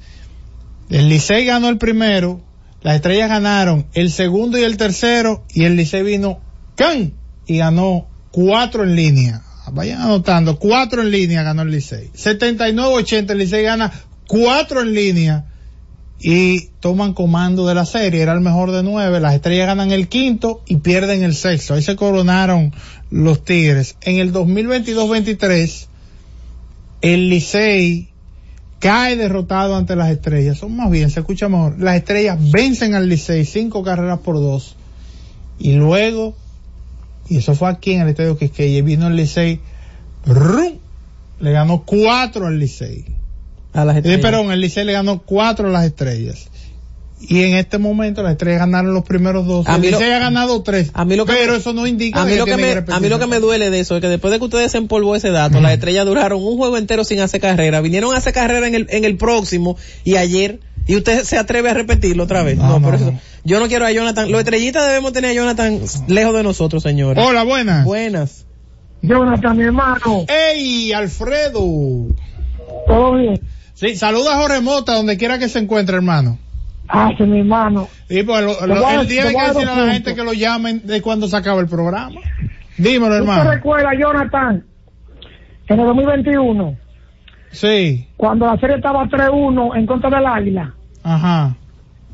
el 0.89 1.09
Licey 1.09 1.45
ganó 1.45 1.69
el 1.69 1.77
primero, 1.77 2.41
las 2.83 2.95
estrellas 2.95 3.29
ganaron 3.29 3.85
el 3.93 4.11
segundo 4.11 4.57
y 4.57 4.63
el 4.63 4.77
tercero 4.77 5.43
y 5.53 5.65
el 5.65 5.75
Licey 5.75 6.03
vino 6.03 6.39
¡can! 6.75 7.13
y 7.45 7.57
ganó 7.57 8.07
cuatro 8.31 8.83
en 8.83 8.95
línea. 8.95 9.41
Vayan 9.71 10.01
anotando, 10.01 10.57
cuatro 10.57 11.01
en 11.01 11.11
línea 11.11 11.43
ganó 11.43 11.61
el 11.63 11.71
Licey. 11.71 12.11
79-80 12.15 13.31
el 13.31 13.37
Licey 13.37 13.63
gana 13.63 13.91
cuatro 14.27 14.81
en 14.81 14.93
línea 14.93 15.45
y 16.19 16.69
toman 16.79 17.13
comando 17.13 17.67
de 17.67 17.75
la 17.75 17.85
serie. 17.85 18.21
Era 18.21 18.33
el 18.33 18.41
mejor 18.41 18.71
de 18.71 18.83
nueve. 18.83 19.19
Las 19.19 19.35
estrellas 19.35 19.67
ganan 19.67 19.91
el 19.91 20.07
quinto 20.07 20.61
y 20.67 20.77
pierden 20.77 21.23
el 21.23 21.35
sexto. 21.35 21.73
Ahí 21.73 21.81
se 21.81 21.95
coronaron 21.95 22.73
los 23.09 23.43
Tigres. 23.43 23.95
En 24.01 24.17
el 24.17 24.33
2022-23, 24.33 25.87
el 27.01 27.29
Licey 27.29 28.09
cae 28.79 29.15
derrotado 29.15 29.75
ante 29.75 29.95
las 29.95 30.09
estrellas. 30.09 30.57
Son 30.57 30.75
más 30.75 30.89
bien, 30.89 31.09
se 31.09 31.19
escucha 31.19 31.49
mejor. 31.49 31.79
Las 31.79 31.95
estrellas 31.97 32.37
vencen 32.51 32.95
al 32.95 33.09
Licey 33.09 33.45
cinco 33.45 33.83
carreras 33.83 34.19
por 34.19 34.35
dos. 34.35 34.75
Y 35.59 35.73
luego, 35.73 36.35
y 37.29 37.37
eso 37.37 37.55
fue 37.55 37.69
aquí 37.69 37.93
en 37.93 38.01
el 38.01 38.09
estadio 38.09 38.37
Quisqueya, 38.37 38.81
vino 38.83 39.07
el 39.07 39.15
Licey, 39.15 39.59
¡rum! 40.25 40.73
le 41.39 41.51
ganó 41.51 41.83
cuatro 41.85 42.47
al 42.47 42.59
Licey. 42.59 43.05
A 43.73 43.85
las 43.85 43.95
Eh, 43.95 43.99
estrellas. 43.99 44.21
perdón, 44.21 44.51
el 44.51 44.59
Licey 44.61 44.85
le 44.85 44.93
ganó 44.93 45.21
cuatro 45.21 45.67
a 45.67 45.71
las 45.71 45.85
estrellas. 45.85 46.47
Y 47.19 47.41
en 47.43 47.55
este 47.55 47.79
momento 47.79 48.21
las 48.21 48.33
estrellas 48.33 48.59
ganaron 48.59 48.93
los 48.93 49.03
primeros 49.03 49.47
dos. 49.47 49.67
A 49.67 49.75
el 49.75 49.81
mí 49.81 49.89
lo- 49.89 49.97
Licey 49.97 50.13
ha 50.13 50.19
ganado 50.19 50.61
tres. 50.61 50.91
a 50.93 51.03
mí 51.05 51.15
lo 51.15 51.25
que 51.25 51.33
pero 51.33 51.53
me- 51.53 51.57
eso 51.59 51.73
no 51.73 51.87
indica 51.87 52.21
a 52.21 52.25
mí, 52.25 52.31
que 52.31 52.37
lo 52.37 52.45
que, 52.45 52.57
me, 52.57 52.71
a 52.93 52.99
mí 52.99 53.09
lo 53.09 53.17
que 53.19 53.25
me 53.27 53.39
duele 53.39 53.69
de 53.71 53.79
eso 53.79 53.95
es 53.95 54.01
que 54.01 54.07
después 54.07 54.31
de 54.31 54.37
que 54.39 54.45
ustedes 54.45 54.73
empolvó 54.75 55.15
ese 55.15 55.29
dato, 55.31 55.59
las 55.59 55.73
estrellas 55.73 56.05
duraron 56.05 56.43
un 56.43 56.57
juego 56.57 56.77
entero 56.77 57.03
sin 57.03 57.19
hacer 57.19 57.41
carrera, 57.41 57.81
vinieron 57.81 58.13
a 58.13 58.17
hacer 58.17 58.33
carrera 58.33 58.67
en 58.67 58.75
el, 58.75 58.87
en 58.91 59.03
el 59.03 59.17
próximo 59.17 59.77
y 60.03 60.15
ayer, 60.15 60.59
y 60.87 60.95
usted 60.95 61.23
se 61.23 61.37
atreve 61.37 61.69
a 61.69 61.73
repetirlo 61.73 62.23
otra 62.23 62.43
vez. 62.43 62.57
No, 62.57 62.81
por 62.81 62.95
eso. 62.95 63.13
Yo 63.43 63.59
no 63.59 63.67
quiero 63.67 63.85
a 63.85 63.91
Jonathan, 63.91 64.31
los 64.31 64.39
estrellitas 64.39 64.85
debemos 64.87 65.13
tener 65.13 65.31
a 65.31 65.33
Jonathan 65.33 65.79
lejos 66.07 66.33
de 66.35 66.43
nosotros, 66.43 66.83
señores. 66.83 67.23
Hola, 67.25 67.43
buenas. 67.43 67.85
Buenas. 67.85 68.45
Jonathan, 69.01 69.57
mi 69.57 69.63
hermano. 69.63 70.25
¡Ey, 70.27 70.91
Alfredo! 70.93 71.61
Todo 72.87 73.15
bien. 73.15 73.39
Sí, 73.73 73.95
saluda 73.95 74.33
a 74.33 74.41
Jorge 74.41 74.59
Mota 74.61 74.95
donde 74.95 75.17
quiera 75.17 75.37
que 75.37 75.49
se 75.49 75.59
encuentre, 75.59 75.95
hermano. 75.95 76.39
Ah, 76.89 77.11
sí, 77.17 77.23
mi 77.23 77.39
hermano. 77.39 77.87
Y 78.09 78.23
pues, 78.23 78.41
lo- 78.43 78.65
lo- 78.65 78.75
voy 78.81 78.93
a- 78.95 79.01
él 79.01 79.07
tiene 79.07 79.23
te 79.23 79.27
que 79.29 79.33
voy 79.53 79.63
a 79.63 79.75
la 79.85 79.93
gente 79.93 80.15
que 80.15 80.23
lo 80.23 80.33
llamen 80.33 80.81
de 80.85 81.01
cuando 81.01 81.27
se 81.27 81.35
acaba 81.37 81.59
el 81.61 81.67
programa. 81.67 82.19
Dímelo, 82.77 83.05
¿Tú 83.07 83.11
te 83.11 83.17
hermano. 83.17 83.51
recuerdas, 83.51 83.93
Jonathan, 83.99 84.65
en 85.67 85.79
el 85.79 85.85
2021, 85.85 86.77
Sí, 87.51 88.07
cuando 88.17 88.45
la 88.45 88.57
serie 88.59 88.77
estaba 88.77 89.05
3-1 89.07 89.75
en 89.75 89.85
contra 89.85 90.09
del 90.09 90.25
Águila? 90.25 90.73
Ajá. 91.15 91.55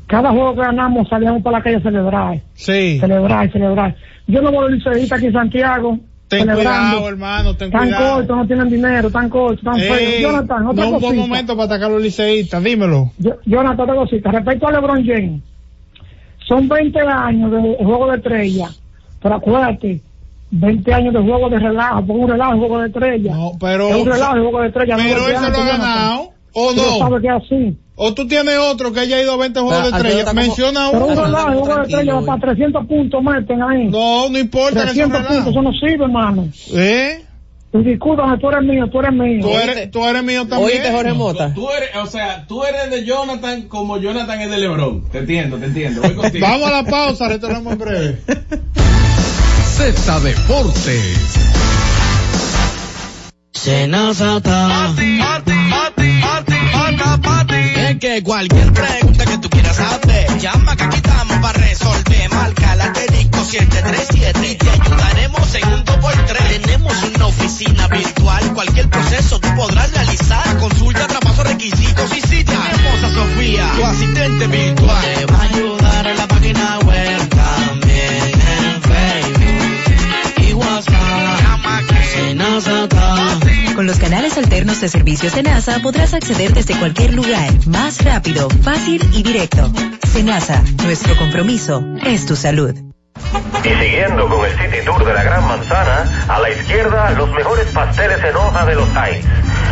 Cada 0.06 0.30
juego 0.30 0.54
que 0.54 0.60
ganamos 0.60 1.08
salíamos 1.08 1.42
para 1.42 1.58
la 1.58 1.64
calle 1.64 1.76
a 1.76 1.80
celebrar, 1.80 2.40
Sí. 2.54 2.98
celebrar, 3.00 3.50
celebrar. 3.50 3.96
Yo 4.26 4.42
no 4.42 4.52
voy 4.52 4.66
a 4.66 4.70
liceísta 4.76 5.16
aquí 5.16 5.26
en 5.26 5.32
Santiago, 5.32 5.98
Ten 6.28 6.40
celebrando. 6.40 6.96
cuidado, 6.96 7.08
hermano, 7.08 7.54
ten 7.56 7.70
Tan 7.70 7.82
cuidado. 7.84 8.14
corto, 8.16 8.36
no 8.36 8.46
tienen 8.46 8.68
dinero, 8.70 9.10
tan 9.10 9.28
corto, 9.28 9.62
tan 9.62 9.76
Ey, 9.80 9.88
feo. 9.88 10.20
Jonathan, 10.30 10.66
otra 10.66 10.84
no 10.84 10.90
un 10.90 11.00
buen 11.00 11.02
cosita. 11.16 11.26
momento 11.26 11.56
para 11.56 11.66
atacar 11.66 11.90
a 11.90 11.94
los 11.94 12.02
liceístas, 12.02 12.62
dímelo. 12.62 13.10
Yo- 13.18 13.36
Jonathan, 13.46 13.80
otra 13.80 13.94
cosita. 13.94 14.30
Respecto 14.30 14.68
a 14.68 14.72
LeBron 14.72 15.04
James, 15.06 15.42
son 16.46 16.68
20 16.68 17.00
años 17.00 17.50
de 17.50 17.76
juego 17.84 18.10
de 18.10 18.16
estrella, 18.18 18.68
pero 19.22 19.34
acuérdate, 19.36 20.00
20 20.50 20.94
años 20.94 21.14
de 21.14 21.20
juego 21.20 21.48
de 21.48 21.58
relajo, 21.58 22.06
porque 22.06 22.22
un 22.22 22.28
relajo 22.30 22.58
juego 22.58 22.78
de 22.80 22.86
estrella. 22.88 23.34
No, 23.34 23.52
pero- 23.58 23.88
Es 23.88 23.96
un 23.96 24.06
relajo 24.06 24.32
juego 24.34 24.60
de 24.60 24.66
estrella. 24.68 24.96
Pero 24.96 25.20
no 25.20 25.28
él 25.28 25.36
se 25.36 25.50
lo 25.50 25.56
ha 25.58 25.66
ganado, 25.66 26.30
¿o 26.54 26.72
no? 26.72 27.20
que 27.20 27.28
así. 27.28 27.76
O 27.96 28.12
tú 28.14 28.26
tienes 28.26 28.58
otro 28.58 28.92
que 28.92 29.00
haya 29.00 29.20
ido 29.22 29.34
a 29.34 29.36
20 29.36 29.60
juegos 29.60 29.78
de 29.82 29.84
Alfredo 29.94 29.96
estrella. 30.04 30.18
está 30.20 30.30
como- 30.32 30.42
Menciona 30.42 30.88
Pero 30.90 31.04
un 31.06 31.12
uno. 31.12 31.24
relajo 31.24 31.48
es 31.52 31.58
juego 31.60 31.76
de 31.76 31.82
estrella, 31.82 32.20
para 32.26 32.40
300 32.40 32.86
puntos 32.86 33.22
meten 33.22 33.62
ahí. 33.62 33.88
No, 33.88 34.28
no 34.28 34.38
importa 34.38 34.86
que 34.86 34.94
sea 34.94 35.06
un 35.06 35.12
300 35.12 35.36
puntos, 35.36 35.52
eso 35.52 35.62
no 35.62 35.72
sirve, 35.72 36.04
hermano. 36.04 36.48
¿Eh? 36.72 37.20
Discúlpame, 37.72 38.38
tú 38.38 38.48
eres 38.50 38.62
mío, 38.62 38.88
tú 38.90 39.00
eres 39.00 39.12
mío. 39.12 39.40
Tú 39.42 39.50
eres, 39.50 39.90
tú 39.90 40.04
eres 40.04 40.22
mío 40.22 40.46
también. 40.46 40.70
Oíste, 40.72 40.92
Jorge 40.92 41.12
Mota. 41.12 41.52
Tú 41.54 41.68
eres, 41.70 41.90
o 41.96 42.06
sea, 42.06 42.46
tú 42.46 42.62
eres 42.64 42.88
de 42.90 43.04
Jonathan 43.04 43.62
como 43.62 43.98
Jonathan 43.98 44.40
es 44.40 44.50
de 44.50 44.58
LeBron. 44.58 45.08
Te 45.10 45.18
entiendo, 45.18 45.56
te 45.56 45.66
entiendo. 45.66 46.00
Voy 46.02 46.14
contigo. 46.14 46.46
Vamos 46.46 46.68
a 46.68 46.82
la 46.82 46.84
pausa, 46.88 47.28
retornamos 47.28 47.72
en 47.72 47.78
breve. 47.80 48.18
Z 49.76 50.20
Deportes. 50.20 51.40
Que 58.00 58.22
cualquier 58.22 58.72
pregunta 58.72 59.24
que 59.24 59.38
tú 59.38 59.48
quieras 59.48 59.76
saber, 59.76 60.38
llama 60.38 60.76
que 60.76 60.84
aquí 60.84 60.96
estamos 60.96 61.38
para 61.38 61.58
resolver. 61.58 62.30
Marca 62.30 62.74
la 62.76 62.84
asterisco 62.84 63.44
737 63.44 64.50
y 64.50 64.54
te 64.56 64.70
ayudaremos 64.70 65.54
en 65.54 65.68
un 65.72 65.84
2x3. 65.84 66.60
Tenemos 66.60 67.02
una 67.14 67.26
oficina 67.26 67.88
virtual, 67.88 68.52
cualquier 68.52 68.90
proceso 68.90 69.38
tú 69.38 69.48
podrás 69.54 69.92
realizar. 69.92 70.58
Consulta, 70.58 71.06
traspaso, 71.06 71.44
requisitos 71.44 72.16
y 72.16 72.20
si 72.20 72.44
tenemos 72.44 73.04
a 73.04 73.14
Sofía, 73.14 73.70
tu 73.76 73.84
asistente 73.84 74.46
virtual. 74.48 75.04
Te 75.04 75.26
va 75.26 75.38
a 75.38 75.42
ayudar 75.42 76.06
en 76.06 76.16
la 76.16 76.28
página 76.28 76.78
web 76.80 77.28
también 77.28 78.32
en 78.58 78.82
Facebook 78.82 80.48
y 80.48 80.52
WhatsApp. 80.52 81.40
Llama 81.42 81.82
que 81.86 82.34
Con 83.74 83.86
los 83.86 83.98
canales 83.98 84.38
alternos 84.38 84.80
de 84.80 84.88
servicios 84.88 85.34
de 85.34 85.42
NASA 85.42 85.80
podrás 85.80 86.14
acceder 86.14 86.52
desde 86.52 86.78
cualquier 86.78 87.12
lugar, 87.12 87.50
más 87.66 88.04
rápido, 88.04 88.48
fácil 88.62 89.02
y 89.12 89.24
directo. 89.24 89.70
Senasa, 90.12 90.62
nuestro 90.84 91.16
compromiso 91.16 91.84
es 92.04 92.24
tu 92.24 92.36
salud. 92.36 92.72
Y 93.64 93.68
siguiendo 93.68 94.28
con 94.28 94.44
el 94.44 94.52
City 94.52 94.84
Tour 94.84 95.04
de 95.04 95.12
la 95.12 95.24
Gran 95.24 95.48
Manzana, 95.48 96.26
a 96.28 96.38
la 96.38 96.50
izquierda 96.50 97.10
los 97.12 97.30
mejores 97.32 97.68
pasteles 97.72 98.22
en 98.22 98.36
hoja 98.36 98.64
de 98.64 98.74
los 98.76 98.88
Heights. 98.94 99.26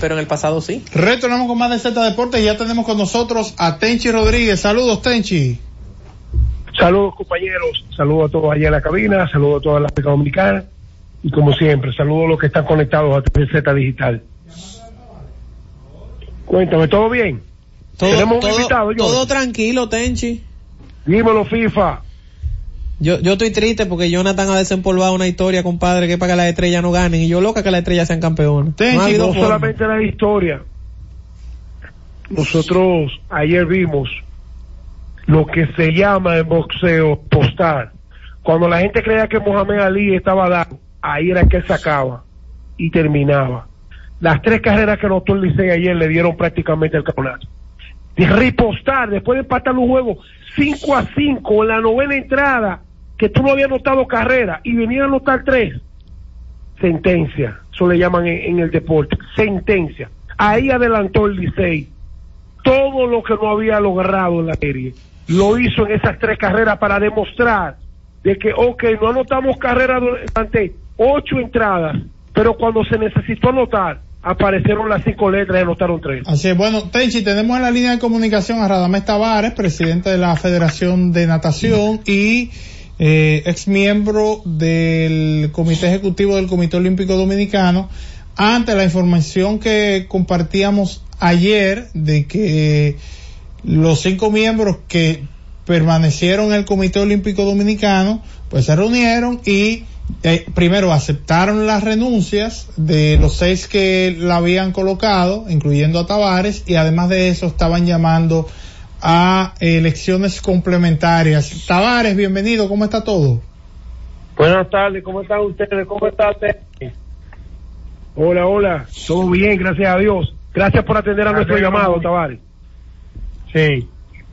Pero 0.00 0.14
en 0.14 0.20
el 0.20 0.26
pasado 0.26 0.60
sí. 0.60 0.84
Retornamos 0.94 1.46
con 1.48 1.58
más 1.58 1.70
de 1.70 1.78
Z 1.78 2.00
Deportes 2.04 2.40
y 2.40 2.44
ya 2.44 2.56
tenemos 2.56 2.84
con 2.86 2.96
nosotros 2.98 3.54
a 3.58 3.78
Tenchi 3.78 4.10
Rodríguez. 4.10 4.60
Saludos, 4.60 5.02
Tenchi. 5.02 5.58
Saludos 6.78 7.14
compañeros, 7.16 7.84
saludos 7.96 8.28
a 8.28 8.32
todos 8.32 8.52
allá 8.52 8.66
en 8.66 8.72
la 8.72 8.80
cabina, 8.80 9.28
saludos 9.32 9.60
a 9.60 9.62
toda 9.64 9.80
la 9.80 9.86
República 9.88 10.10
Dominicana 10.10 10.64
y 11.24 11.30
como 11.32 11.52
siempre, 11.52 11.92
saludos 11.92 12.26
a 12.26 12.28
los 12.28 12.38
que 12.38 12.46
están 12.46 12.64
conectados 12.64 13.16
a 13.16 13.22
TZ 13.22 13.74
Digital. 13.74 14.22
Cuéntame, 16.46 16.88
¿todo 16.88 17.10
bien? 17.10 17.42
Todo, 17.96 18.10
Tenemos 18.10 18.34
un 18.36 18.40
todo- 18.40 18.50
invitado, 18.56 18.94
todo 18.94 19.26
tranquilo, 19.26 19.88
Tenchi. 19.88 20.42
Dímelo, 21.04 21.44
FIFA. 21.44 22.02
Yo, 23.00 23.20
yo 23.20 23.32
estoy 23.32 23.52
triste 23.52 23.86
porque 23.86 24.10
Jonathan 24.10 24.50
ha 24.50 24.56
desempolvado 24.56 25.14
una 25.14 25.28
historia, 25.28 25.62
compadre, 25.62 26.08
que 26.08 26.18
para 26.18 26.32
que 26.32 26.36
las 26.36 26.46
estrellas 26.46 26.82
no 26.82 26.90
ganen. 26.90 27.20
Y 27.20 27.28
yo 27.28 27.40
loca 27.40 27.62
que 27.62 27.70
las 27.70 27.78
estrellas 27.78 28.08
sean 28.08 28.20
campeones. 28.20 28.74
No 28.78 29.00
ha 29.00 29.04
habido 29.04 29.26
no 29.28 29.32
forma. 29.32 29.46
solamente 29.46 29.86
la 29.86 30.02
historia. 30.02 30.62
Nosotros 32.30 33.12
ayer 33.30 33.64
vimos 33.66 34.10
lo 35.26 35.46
que 35.46 35.66
se 35.76 35.92
llama 35.92 36.38
en 36.38 36.48
boxeo 36.48 37.20
postar. 37.30 37.92
Cuando 38.42 38.68
la 38.68 38.80
gente 38.80 39.02
creía 39.02 39.28
que 39.28 39.38
Mohamed 39.38 39.78
Ali 39.78 40.14
estaba 40.14 40.48
dado, 40.48 40.78
ahí 41.00 41.30
era 41.30 41.44
que 41.44 41.58
él 41.58 41.66
sacaba 41.66 42.24
y 42.76 42.90
terminaba. 42.90 43.66
Las 44.20 44.42
tres 44.42 44.60
carreras 44.60 44.98
que 44.98 45.06
anotó 45.06 45.34
el 45.34 45.42
Licey 45.42 45.70
ayer 45.70 45.94
le 45.94 46.08
dieron 46.08 46.36
prácticamente 46.36 46.96
el 46.96 47.04
campeonato. 47.04 47.46
De 48.16 48.26
ripostar, 48.26 49.10
después 49.10 49.36
de 49.36 49.42
empatar 49.42 49.74
los 49.74 49.86
juegos 49.86 50.18
5 50.56 50.96
a 50.96 51.04
5 51.14 51.62
en 51.62 51.68
la 51.68 51.80
novena 51.80 52.16
entrada, 52.16 52.80
que 53.18 53.28
tú 53.28 53.42
no 53.42 53.50
habías 53.50 53.68
anotado 53.68 54.06
carrera 54.06 54.60
y 54.62 54.74
venía 54.74 55.02
a 55.02 55.06
anotar 55.06 55.42
tres 55.44 55.80
sentencia, 56.80 57.58
eso 57.72 57.88
le 57.88 57.98
llaman 57.98 58.26
en, 58.26 58.60
el 58.60 58.70
deporte, 58.70 59.16
sentencia. 59.34 60.08
Ahí 60.36 60.70
adelantó 60.70 61.26
el 61.26 61.36
Licey 61.36 61.88
todo 62.62 63.06
lo 63.06 63.22
que 63.22 63.34
no 63.34 63.50
había 63.50 63.80
logrado 63.80 64.40
en 64.40 64.46
la 64.46 64.54
serie. 64.54 64.94
Lo 65.26 65.58
hizo 65.58 65.86
en 65.86 65.92
esas 65.92 66.18
tres 66.18 66.38
carreras 66.38 66.78
para 66.78 67.00
demostrar 67.00 67.76
de 68.22 68.36
que, 68.38 68.52
ok, 68.52 68.84
no 69.00 69.08
anotamos 69.08 69.56
carrera 69.56 70.00
durante 70.00 70.74
ocho 70.96 71.38
entradas, 71.38 71.96
pero 72.32 72.54
cuando 72.56 72.84
se 72.84 72.98
necesitó 72.98 73.50
anotar, 73.50 74.00
aparecieron 74.22 74.88
las 74.88 75.02
cinco 75.04 75.30
letras 75.30 75.58
y 75.58 75.62
anotaron 75.62 76.00
tres. 76.00 76.22
Así 76.26 76.48
es, 76.48 76.56
bueno, 76.56 76.90
Tenchi, 76.90 77.22
tenemos 77.22 77.56
en 77.56 77.62
la 77.62 77.70
línea 77.70 77.92
de 77.92 77.98
comunicación 77.98 78.60
a 78.60 78.68
Radamés 78.68 79.04
Tavares, 79.04 79.52
presidente 79.52 80.10
de 80.10 80.18
la 80.18 80.36
Federación 80.36 81.12
de 81.12 81.26
Natación 81.26 82.00
y 82.06 82.50
eh, 82.98 83.42
ex 83.46 83.68
miembro 83.68 84.42
del 84.44 85.50
Comité 85.52 85.88
Ejecutivo 85.88 86.36
del 86.36 86.46
Comité 86.46 86.76
Olímpico 86.76 87.16
Dominicano, 87.16 87.88
ante 88.36 88.74
la 88.74 88.84
información 88.84 89.58
que 89.58 90.06
compartíamos 90.08 91.02
ayer 91.18 91.88
de 91.94 92.26
que 92.26 92.96
los 93.64 94.00
cinco 94.00 94.30
miembros 94.30 94.78
que 94.88 95.24
permanecieron 95.64 96.46
en 96.46 96.54
el 96.54 96.64
Comité 96.64 97.00
Olímpico 97.00 97.44
Dominicano, 97.44 98.22
pues 98.48 98.64
se 98.64 98.74
reunieron 98.74 99.40
y 99.44 99.84
eh, 100.22 100.46
primero 100.54 100.92
aceptaron 100.92 101.66
las 101.66 101.84
renuncias 101.84 102.68
de 102.76 103.18
los 103.20 103.36
seis 103.36 103.68
que 103.68 104.16
la 104.18 104.36
habían 104.36 104.72
colocado, 104.72 105.44
incluyendo 105.48 105.98
a 105.98 106.06
Tavares, 106.06 106.64
y 106.66 106.76
además 106.76 107.10
de 107.10 107.28
eso 107.28 107.46
estaban 107.46 107.86
llamando 107.86 108.48
a 109.00 109.54
elecciones 109.60 110.40
complementarias. 110.40 111.64
Tavares, 111.66 112.16
bienvenido, 112.16 112.68
¿cómo 112.68 112.84
está 112.84 113.02
todo? 113.04 113.42
Buenas 114.36 114.68
tardes, 114.70 115.02
¿cómo 115.02 115.22
están 115.22 115.40
ustedes? 115.40 115.86
¿Cómo 115.86 116.06
está 116.06 116.30
usted? 116.30 116.56
Hola, 118.14 118.46
hola, 118.46 118.86
todo 119.06 119.30
bien, 119.30 119.56
gracias 119.58 119.88
a 119.94 119.98
Dios. 119.98 120.34
Gracias 120.52 120.84
por 120.84 120.96
atender 120.96 121.26
a 121.28 121.32
nuestro 121.32 121.56
llamado. 121.58 122.00
Tavares. 122.00 122.40
Sí. 123.52 123.88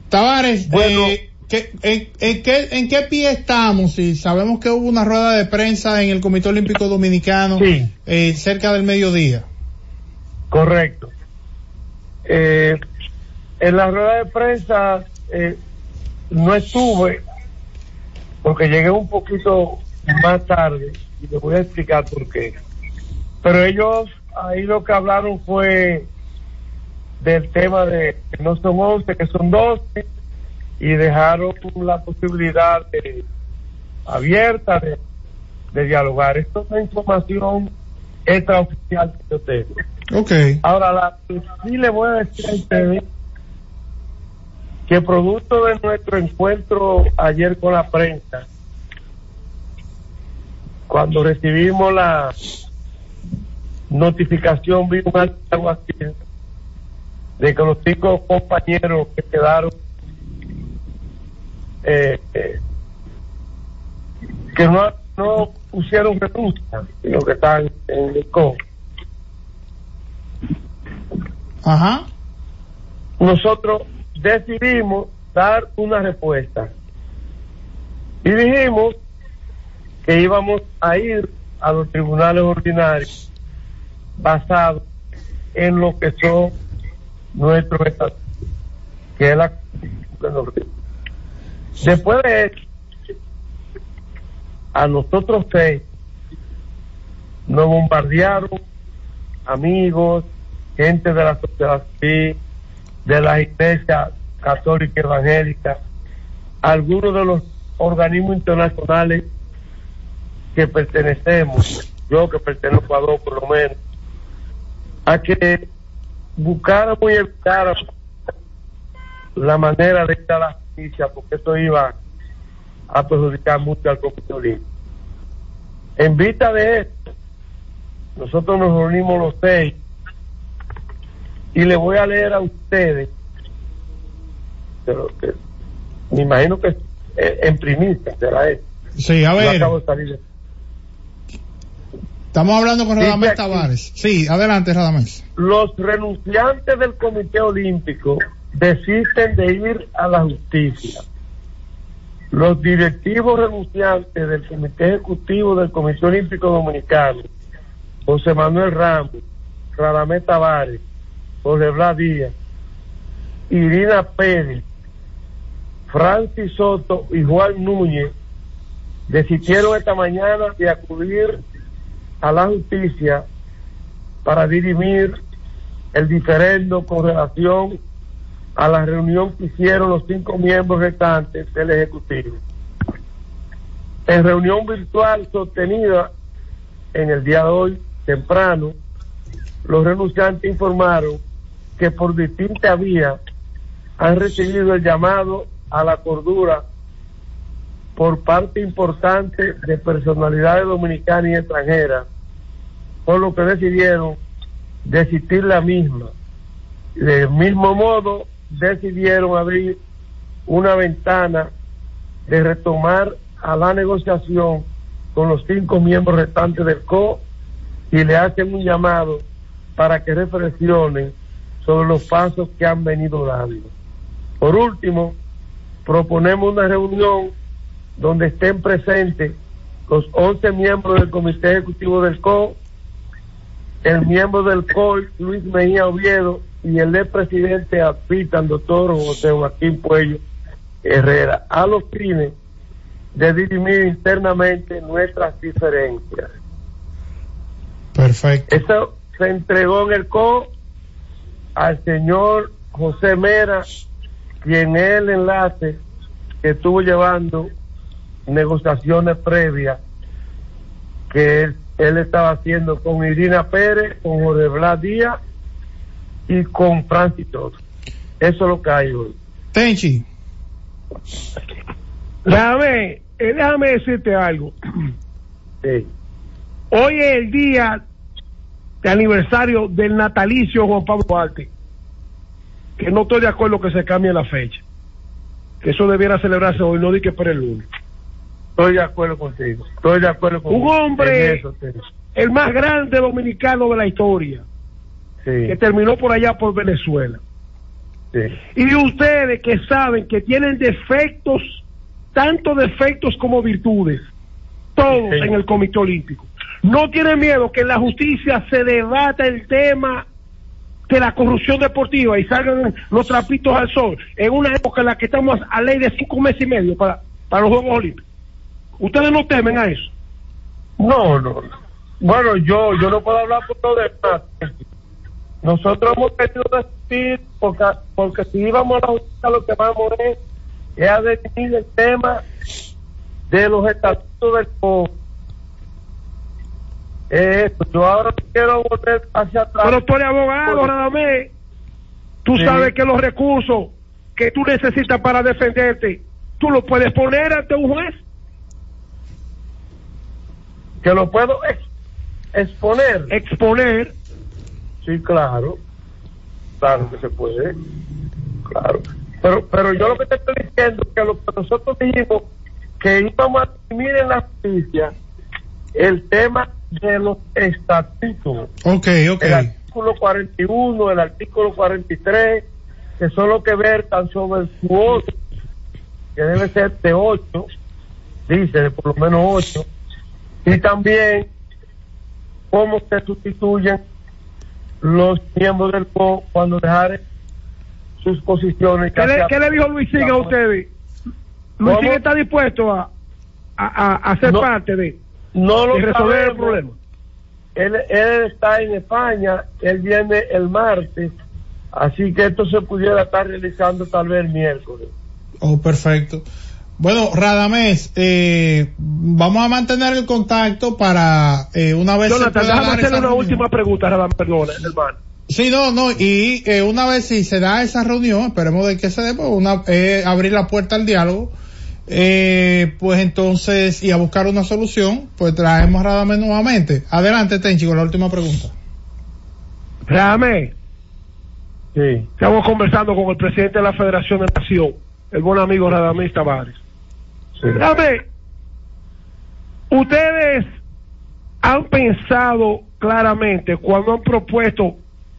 Tavares, 0.09 0.67
eh, 0.71 1.29
¿qué- 1.47 1.71
en, 1.83 2.09
en 2.19 2.43
qué, 2.43 2.67
¿en 2.71 2.87
qué 2.87 3.01
pie 3.03 3.31
estamos? 3.31 3.99
Y 3.99 4.15
sabemos 4.15 4.59
que 4.59 4.69
hubo 4.69 4.87
una 4.87 5.03
rueda 5.05 5.33
de 5.33 5.45
prensa 5.45 6.01
en 6.03 6.09
el 6.09 6.21
Comité 6.21 6.49
Olímpico 6.49 6.87
Dominicano 6.87 7.59
eh, 8.05 8.33
cerca 8.33 8.73
del 8.73 8.83
mediodía. 8.83 9.43
Correcto. 10.49 11.09
Eh, 12.23 12.79
en 13.59 13.77
la 13.77 13.87
rueda 13.87 14.15
de 14.15 14.25
prensa 14.25 15.05
eh, 15.31 15.57
no 16.29 16.55
estuve 16.55 17.21
porque 18.41 18.67
llegué 18.67 18.91
un 18.91 19.07
poquito 19.07 19.79
más 20.21 20.45
tarde 20.45 20.93
y 21.21 21.27
les 21.27 21.41
voy 21.41 21.55
a 21.55 21.61
explicar 21.61 22.05
por 22.05 22.29
qué. 22.29 22.53
Pero 23.41 23.63
ellos 23.63 24.09
ahí 24.35 24.63
lo 24.63 24.83
que 24.83 24.93
hablaron 24.93 25.39
fue 25.41 26.05
del 27.21 27.49
tema 27.49 27.85
de 27.85 28.17
que 28.31 28.43
no 28.43 28.55
son 28.57 28.79
11, 28.79 29.15
que 29.15 29.25
son 29.27 29.49
12 29.49 30.05
y 30.79 30.89
dejaron 30.89 31.53
la 31.75 32.03
posibilidad 32.03 32.85
de, 32.91 33.25
abierta 34.05 34.79
de, 34.79 34.99
de 35.73 35.85
dialogar. 35.85 36.37
Esto 36.37 36.61
es 36.61 36.69
una 36.69 36.81
información 36.81 37.69
extraoficial 38.25 39.13
que 39.13 39.23
yo 39.31 39.39
tengo. 39.39 39.75
Ok. 40.13 40.31
Ahora, 40.61 40.91
la 40.91 41.17
sí 41.63 41.77
le 41.77 41.89
voy 41.89 42.09
a 42.09 42.23
decir 42.23 42.49
a 42.49 42.53
ustedes 42.53 43.03
que 44.87 45.01
producto 45.01 45.65
de 45.65 45.79
nuestro 45.79 46.17
encuentro 46.17 47.05
ayer 47.17 47.59
con 47.59 47.73
la 47.73 47.89
prensa, 47.89 48.45
cuando 50.87 51.23
recibimos 51.23 51.91
la 51.91 52.33
notificación, 53.89 54.87
vi 54.89 55.01
un 55.03 55.13
algo 55.49 55.69
así, 55.69 55.93
de 57.39 57.55
que 57.55 57.63
los 57.63 57.77
cinco 57.83 58.25
compañeros 58.27 59.07
que 59.15 59.23
quedaron, 59.23 59.71
eh, 61.83 62.19
eh, 62.33 62.59
que 64.55 64.67
no, 64.67 64.91
no 65.17 65.51
pusieron 65.71 66.19
renuncia, 66.19 66.83
sino 67.01 67.19
que 67.19 67.31
están 67.31 67.71
en 67.87 68.15
el 68.15 68.27
CON. 68.27 68.55
Ajá. 71.63 72.03
nosotros 73.19 73.81
decidimos 74.15 75.07
dar 75.33 75.69
una 75.75 75.99
respuesta. 75.99 76.69
Y 78.23 78.31
dijimos 78.31 78.95
que 80.05 80.21
íbamos 80.21 80.61
a 80.79 80.97
ir 80.97 81.29
a 81.59 81.71
los 81.71 81.91
tribunales 81.91 82.43
ordinarios 82.43 83.31
basados 84.17 84.83
en 85.53 85.79
lo 85.79 85.97
que 85.99 86.11
son 86.11 86.51
nuestros 87.33 87.87
estatutos, 87.87 88.21
que 89.17 89.31
es 89.31 89.37
la. 89.37 89.53
Después 91.83 92.23
de 92.23 92.45
eso, 92.45 92.55
a 94.73 94.87
nosotros 94.87 95.45
seis 95.51 95.81
nos 97.47 97.67
bombardearon 97.67 98.61
amigos, 99.45 100.23
gente 100.75 101.13
de 101.13 101.23
la 101.23 101.39
sociedad 101.39 101.83
civil, 101.99 102.37
de 103.05 103.21
la 103.21 103.41
iglesia 103.41 104.11
católica 104.41 105.01
evangélica, 105.01 105.77
algunos 106.61 107.13
de 107.13 107.25
los 107.25 107.43
organismos 107.77 108.37
internacionales 108.37 109.23
que 110.55 110.67
pertenecemos, 110.67 111.93
yo 112.09 112.29
que 112.29 112.39
pertenezco 112.39 112.95
a 112.95 112.99
dos 112.99 113.21
por 113.21 113.41
lo 113.41 113.47
menos, 113.47 113.77
a 115.05 115.21
que 115.21 115.67
buscáramos 116.35 117.11
y 117.11 117.15
evitáramos 117.15 117.87
la 119.35 119.57
manera 119.57 120.05
de 120.05 120.13
ir 120.13 120.31
a 120.31 120.39
la 120.39 120.53
justicia, 120.53 121.07
porque 121.09 121.35
eso 121.35 121.57
iba 121.57 121.93
a 122.87 123.07
perjudicar 123.07 123.59
mucho 123.59 123.89
al 123.89 123.99
Olímpico. 124.29 124.65
En 125.97 126.17
vista 126.17 126.51
de 126.51 126.81
esto, 126.81 127.13
nosotros 128.17 128.57
nos 128.57 128.77
reunimos 128.77 129.19
los 129.19 129.35
seis 129.41 129.73
y 131.55 131.63
le 131.65 131.75
voy 131.75 131.97
a 131.97 132.05
leer 132.05 132.33
a 132.33 132.39
ustedes, 132.41 133.09
pero 134.85 135.07
que 135.19 135.33
me 136.11 136.21
imagino 136.21 136.59
que 136.59 136.67
eh, 137.17 137.39
en 137.43 137.57
primicia 137.57 138.15
será 138.19 138.49
esto. 138.49 138.65
Sí, 138.97 139.23
a 139.25 139.33
ver. 139.33 139.55
acabo 139.55 139.79
de 139.79 139.85
salir 139.85 140.09
de- 140.09 140.19
Estamos 142.27 142.59
hablando 142.59 142.85
con 142.85 142.97
Radamés 142.97 143.29
aquí- 143.31 143.37
Tavares. 143.37 143.91
Sí, 143.95 144.27
adelante, 144.27 144.73
Radamés. 144.73 145.23
Los 145.37 145.73
renunciantes 145.77 146.77
del 146.77 146.95
Comité 146.95 147.39
Olímpico 147.39 148.17
desisten 148.53 149.35
de 149.37 149.53
ir 149.53 149.89
a 149.93 150.07
la 150.09 150.21
justicia. 150.23 151.01
Los 152.31 152.61
directivos 152.61 153.39
renunciantes 153.39 154.27
del 154.27 154.45
Comité 154.47 154.89
Ejecutivo 154.89 155.55
del 155.55 155.71
Comité 155.71 156.05
Olímpico 156.07 156.49
Dominicano, 156.49 157.21
José 158.05 158.33
Manuel 158.33 158.71
Ramos, 158.71 159.11
Radamés 159.77 160.25
Tavares, 160.25 160.81
José 161.45 161.69
Blas 161.69 161.95
Díaz, 161.95 162.33
Irina 163.51 164.01
Pérez, 164.01 164.63
Francis 165.91 166.51
Soto 166.53 167.05
y 167.11 167.21
Juan 167.21 167.63
Núñez, 167.63 168.11
decidieron 169.09 169.77
esta 169.77 169.93
mañana 169.93 170.45
de 170.57 170.67
acudir 170.67 171.39
a 172.19 172.31
la 172.31 172.47
justicia 172.47 173.25
para 174.23 174.47
dirimir 174.47 175.21
el 175.93 176.07
diferendo 176.07 176.83
con 176.83 177.05
relación 177.05 177.79
a 178.55 178.67
la 178.67 178.83
reunión 178.83 179.33
que 179.37 179.45
hicieron 179.45 179.91
los 179.91 180.01
cinco 180.07 180.39
miembros 180.39 180.79
restantes 180.79 181.53
del 181.53 181.69
Ejecutivo. 181.69 182.37
En 184.07 184.23
reunión 184.23 184.65
virtual 184.65 185.29
sostenida 185.31 186.11
en 186.95 187.11
el 187.11 187.23
día 187.23 187.43
de 187.43 187.49
hoy, 187.49 187.81
temprano, 188.03 188.73
los 189.67 189.85
renunciantes 189.85 190.49
informaron 190.49 191.19
que 191.77 191.91
por 191.91 192.15
distintas 192.15 192.79
vías 192.79 193.19
han 193.97 194.17
recibido 194.17 194.73
el 194.73 194.83
llamado 194.83 195.47
a 195.69 195.83
la 195.83 195.97
cordura 195.97 196.63
por 197.95 198.21
parte 198.21 198.59
importante 198.61 199.53
de 199.53 199.77
personalidades 199.77 200.65
dominicanas 200.65 201.31
y 201.31 201.35
extranjeras, 201.35 202.05
por 203.05 203.19
lo 203.19 203.33
que 203.33 203.41
decidieron 203.41 204.15
desistir 204.83 205.43
la 205.43 205.61
misma. 205.61 206.09
Del 206.95 207.29
mismo 207.29 207.73
modo, 207.73 208.27
decidieron 208.49 209.37
abrir 209.37 209.77
una 210.45 210.75
ventana 210.75 211.49
de 212.27 212.43
retomar 212.43 213.15
a 213.41 213.55
la 213.55 213.73
negociación 213.73 214.63
con 215.13 215.29
los 215.29 215.45
cinco 215.47 215.79
miembros 215.79 216.17
restantes 216.17 216.65
del 216.65 216.81
CO 216.81 217.19
y 217.91 218.03
le 218.03 218.17
hacen 218.17 218.53
un 218.53 218.63
llamado 218.63 219.19
para 219.75 220.03
que 220.03 220.13
reflexionen 220.13 221.13
sobre 221.65 221.87
los 221.87 222.03
pasos 222.03 222.49
que 222.57 222.65
han 222.65 222.83
venido 222.83 223.25
dando. 223.25 223.67
Por 224.39 224.55
último, 224.55 225.15
proponemos 225.85 226.53
una 226.53 226.67
reunión 226.67 227.31
donde 227.97 228.27
estén 228.27 228.61
presentes 228.61 229.31
los 229.89 230.05
11 230.11 230.51
miembros 230.51 230.99
del 230.99 231.09
Comité 231.09 231.51
Ejecutivo 231.51 232.01
del 232.01 232.19
CO, 232.19 232.55
el 233.83 234.05
miembro 234.05 234.43
del 234.43 234.65
COI, 234.71 235.07
Luis 235.19 235.43
Mejía 235.43 235.87
Oviedo, 235.87 236.41
y 236.63 236.79
el 236.79 236.95
expresidente 236.95 237.81
aspitan, 237.81 238.47
doctor 238.47 238.91
José 238.91 239.31
Joaquín 239.31 239.79
Puello 239.79 240.17
Herrera, 240.83 241.45
a 241.49 241.67
los 241.67 241.83
fines 241.91 242.33
de 243.13 243.33
dirimir 243.33 243.85
internamente 243.85 244.81
nuestras 244.81 245.39
diferencias. 245.39 246.31
Perfecto. 247.93 248.55
Eso 248.55 248.95
se 249.17 249.29
entregó 249.29 249.89
en 249.89 250.01
el 250.01 250.07
CO 250.07 250.47
al 251.55 251.83
señor 251.83 252.51
José 252.71 253.15
Mera, 253.15 253.63
quien 254.41 254.75
es 254.75 254.99
el 254.99 255.09
enlace 255.09 255.77
que 256.41 256.49
estuvo 256.49 256.81
llevando 256.81 257.49
negociaciones 258.27 259.17
previas 259.17 259.79
que 261.11 261.43
él, 261.43 261.55
él 261.77 261.97
estaba 261.97 262.31
haciendo 262.31 262.81
con 262.81 263.05
Irina 263.05 263.47
Pérez, 263.47 263.97
con 264.03 264.23
Jorge 264.23 264.47
Blas 264.49 264.81
Díaz 264.81 265.19
y 266.27 266.43
con 266.43 266.85
Francis. 266.85 267.27
Eso 267.27 267.53
es 268.19 268.39
lo 268.39 268.61
que 268.61 268.69
hay 268.69 268.91
hoy. 268.91 269.15
Tenchi. 269.51 270.03
Déjame, 272.25 273.01
eh, 273.19 273.33
déjame 273.33 273.69
decirte 273.71 274.13
algo. 274.13 274.53
Hoy 276.69 276.99
es 276.99 277.15
el 277.17 277.31
día 277.31 277.83
de 278.85 278.91
aniversario 278.91 279.67
del 279.67 279.97
natalicio 279.97 280.67
Juan 280.67 280.85
Pablo 280.85 281.03
Duarte. 281.07 281.49
Que 282.77 282.91
no 282.91 283.01
estoy 283.01 283.21
de 283.21 283.27
acuerdo 283.27 283.59
que 283.59 283.71
se 283.71 283.83
cambie 283.83 284.13
la 284.13 284.23
fecha. 284.25 284.61
Que 285.59 285.71
eso 285.71 285.87
debiera 285.87 286.19
celebrarse 286.19 286.61
hoy, 286.61 286.77
no 286.77 286.91
di 286.91 287.01
que 287.01 287.11
para 287.11 287.31
el 287.31 287.39
lunes. 287.39 287.67
Estoy 288.51 288.73
de 288.73 288.83
acuerdo 288.83 289.17
contigo. 289.17 289.65
Estoy 289.75 290.01
de 290.01 290.07
acuerdo 290.07 290.43
contigo. 290.43 290.63
Un 290.63 290.69
hombre, 290.69 291.33
eso, 291.33 291.55
el 292.13 292.29
más 292.29 292.53
grande 292.53 292.99
dominicano 292.99 293.69
de 293.69 293.75
la 293.75 293.87
historia, 293.87 294.43
que 295.23 295.57
terminó 295.59 295.97
por 295.97 296.11
allá 296.11 296.37
por 296.37 296.53
Venezuela. 296.53 297.17
Y 298.55 298.75
ustedes 298.75 299.41
que 299.41 299.57
saben 299.65 300.07
que 300.07 300.21
tienen 300.21 300.59
defectos, 300.59 301.41
tanto 302.13 302.53
defectos 302.53 303.17
como 303.17 303.41
virtudes, 303.41 303.99
todos 304.75 305.11
en 305.11 305.33
el 305.33 305.43
Comité 305.43 305.79
Olímpico. 305.79 306.27
No 306.65 306.89
tienen 306.89 307.19
miedo 307.19 307.51
que 307.51 307.61
en 307.61 307.67
la 307.67 307.77
justicia 307.77 308.43
se 308.49 308.63
debata 308.63 309.27
el 309.27 309.47
tema 309.47 310.07
de 310.89 310.99
la 310.99 311.13
corrupción 311.13 311.59
deportiva 311.59 312.17
y 312.17 312.25
salgan 312.25 312.73
los 312.89 313.05
trapitos 313.05 313.55
al 313.55 313.69
sol 313.69 313.95
en 314.15 314.33
una 314.33 314.55
época 314.55 314.81
en 314.81 314.87
la 314.87 314.97
que 314.97 315.05
estamos 315.05 315.39
a 315.51 315.61
ley 315.61 315.77
de 315.77 315.91
cinco 315.91 316.19
meses 316.19 316.41
y 316.41 316.47
medio 316.47 316.75
para, 316.75 317.03
para 317.29 317.43
los 317.43 317.51
Juegos 317.51 317.77
Olímpicos. 317.77 318.11
¿Ustedes 318.79 319.11
no 319.11 319.27
temen 319.27 319.59
a 319.59 319.65
eso? 319.65 319.91
No, 320.79 321.21
no. 321.21 321.43
Bueno, 321.99 322.35
yo 322.37 322.71
yo 322.81 322.89
no 322.89 322.99
puedo 322.99 323.19
hablar 323.19 323.41
por 323.45 323.57
lo 323.61 323.75
demás. 323.75 324.23
Nosotros 325.43 325.93
hemos 325.95 326.13
querido 326.13 326.43
decir, 326.89 327.21
porque, 327.37 327.63
porque 327.93 328.25
si 328.25 328.39
íbamos 328.39 328.77
a 328.77 328.87
la 328.87 328.93
justicia, 328.93 329.29
lo 329.29 329.45
que 329.45 329.53
vamos 329.53 329.93
es, 329.99 330.17
es 330.77 330.89
a 330.89 330.99
definir 330.99 331.53
el 331.53 331.65
tema 331.75 332.23
de 333.29 333.49
los 333.49 333.69
estatutos 333.69 334.35
del 334.35 334.47
pueblo. 337.09 337.45
Eso, 337.45 337.65
yo 337.71 337.85
ahora 337.85 338.13
quiero 338.33 338.63
volver 338.69 339.07
hacia 339.13 339.41
atrás. 339.41 339.65
Pero 339.65 339.83
tú 339.83 339.95
eres 339.95 340.07
abogado, 340.07 340.67
Radamés. 340.67 341.31
Tú 342.23 342.35
Sí. 342.37 342.45
sabes 342.45 342.73
que 342.73 342.83
los 342.83 342.99
recursos 342.99 343.67
que 344.15 344.31
tú 344.31 344.43
necesitas 344.43 344.99
para 345.01 345.21
defenderte, 345.21 346.01
tú 346.39 346.49
los 346.49 346.63
puedes 346.65 346.91
poner 346.93 347.31
ante 347.33 347.53
un 347.55 347.69
juez. 347.71 347.93
Que 350.81 350.93
lo 350.93 351.09
puedo 351.09 351.39
ex- 351.45 351.67
exponer. 352.33 353.05
Exponer. 353.09 353.93
Sí, 354.85 354.99
claro. 355.03 355.57
Claro 356.59 356.89
que 356.91 356.97
se 356.99 357.09
puede. 357.09 357.55
Claro. 358.49 358.81
Pero, 359.21 359.45
pero 359.47 359.73
yo 359.73 359.89
lo 359.89 359.97
que 359.97 360.05
te 360.05 360.15
estoy 360.15 360.35
diciendo 360.43 360.83
es 360.85 360.93
que 360.93 361.03
lo 361.03 361.17
que 361.17 361.31
nosotros 361.41 361.77
dijimos 361.79 362.23
que 362.79 362.99
íbamos 363.01 363.41
a 363.41 363.49
dirimir 363.69 363.95
en 363.95 364.09
la 364.09 364.21
justicia 364.21 364.93
el 365.73 366.07
tema 366.09 366.49
de 366.81 366.99
los 366.99 367.17
estatutos. 367.35 368.49
Ok, 368.63 368.87
ok. 369.13 369.23
El 369.23 369.33
artículo 369.33 369.95
41, 369.95 370.91
el 370.91 370.99
artículo 370.99 371.53
43, 371.55 372.43
que 372.99 373.09
son 373.09 373.29
los 373.29 373.43
que 373.43 373.55
vertan 373.55 374.09
sobre 374.09 374.41
el 374.43 374.49
cuoto, 374.67 375.13
que 376.15 376.21
debe 376.21 376.47
ser 376.49 376.77
de 376.81 376.93
8, 376.93 377.45
dice 378.29 378.59
de 378.61 378.71
por 378.71 378.87
lo 378.87 378.93
menos 379.05 379.21
8, 379.23 379.65
y 380.45 380.57
también 380.59 381.27
cómo 382.49 382.81
se 382.89 383.01
sustituyen 383.01 383.81
los 384.81 385.19
miembros 385.35 385.71
del 385.73 385.87
CO 385.87 386.23
cuando 386.31 386.59
dejaren 386.59 387.01
sus 388.03 388.21
posiciones. 388.21 388.93
¿Qué 388.93 389.05
le, 389.07 389.25
qué 389.27 389.39
le 389.39 389.49
dijo 389.49 389.67
Luis 389.67 389.89
Siga 389.89 390.09
a 390.11 390.17
ustedes? 390.17 390.67
Luisín 391.57 391.83
¿Cómo? 391.85 391.91
está 391.93 392.13
dispuesto 392.13 392.71
a, 392.71 392.89
a, 393.57 393.65
a, 393.65 393.95
a 394.11 394.19
ser 394.19 394.31
No. 394.33 394.41
parte 394.41 394.75
de, 394.75 394.99
No 395.35 395.67
lo 395.67 395.75
de 395.75 395.81
resolver 395.81 396.29
el 396.29 396.35
problema. 396.35 396.69
Él, 397.55 397.73
él 397.89 398.31
está 398.31 398.61
en 398.61 398.73
España, 398.75 399.45
él 399.61 399.79
viene 399.79 400.23
el 400.31 400.49
martes, 400.49 401.11
así 401.71 402.13
que 402.13 402.25
esto 402.25 402.45
se 402.45 402.61
pudiera 402.61 403.03
estar 403.03 403.27
realizando 403.27 403.85
tal 403.85 404.09
vez 404.09 404.25
el 404.25 404.31
miércoles. 404.31 404.87
Oh, 405.39 405.61
perfecto. 405.61 406.23
Bueno, 406.77 407.11
Radamés, 407.13 407.91
eh, 407.95 408.73
vamos 408.77 409.43
a 409.43 409.47
mantener 409.47 409.95
el 409.95 410.05
contacto 410.05 410.75
para 410.75 411.47
eh, 411.53 411.73
una 411.73 411.95
vez 411.97 412.11
se 412.11 412.19
Jonathan, 412.19 412.33
pueda 412.33 412.55
déjame 412.55 412.67
hacerle 412.73 412.97
una 412.97 413.07
reunión. 413.07 413.19
última 413.19 413.49
pregunta, 413.49 413.89
Radam, 413.89 414.09
perdona, 414.11 414.53
hermano. 414.61 414.97
Sí, 415.29 415.49
no, 415.49 415.71
no, 415.71 415.91
y 415.91 416.43
eh, 416.45 416.61
una 416.61 416.85
vez 416.85 417.05
si 417.05 417.23
se 417.23 417.39
da 417.39 417.63
esa 417.63 417.83
reunión, 417.83 418.23
esperemos 418.23 418.67
de 418.67 418.77
que 418.77 418.91
se 418.91 419.01
dé, 419.01 419.13
pues 419.13 419.27
una, 419.29 419.63
eh, 419.67 420.03
abrir 420.05 420.33
la 420.33 420.47
puerta 420.47 420.75
al 420.75 420.85
diálogo, 420.85 421.31
eh, 421.87 422.75
pues 422.79 422.99
entonces, 422.99 423.83
y 423.83 423.91
a 423.91 423.97
buscar 423.97 424.27
una 424.27 424.43
solución, 424.43 425.09
pues 425.17 425.35
traemos 425.35 425.81
a 425.81 425.83
Radamés 425.83 426.19
nuevamente. 426.19 426.83
Adelante, 426.89 427.39
Tenchi, 427.39 427.65
con 427.67 427.77
la 427.77 427.83
última 427.83 428.09
pregunta. 428.09 428.49
Radamés, 429.87 430.53
Sí. 431.75 432.07
estamos 432.13 432.45
conversando 432.45 432.95
con 432.95 433.09
el 433.09 433.17
presidente 433.17 433.59
de 433.59 433.63
la 433.63 433.73
Federación 433.73 434.21
de 434.21 434.27
Nación, 434.33 434.71
el 435.11 435.21
buen 435.21 435.39
amigo 435.39 435.69
Radamés 435.69 436.13
Tavares. 436.13 436.55
Radamés, 437.41 438.03
ustedes 439.69 440.45
han 441.41 441.65
pensado 441.65 442.61
claramente 442.79 443.57
cuando 443.57 443.93
han 443.93 444.01
propuesto 444.01 444.77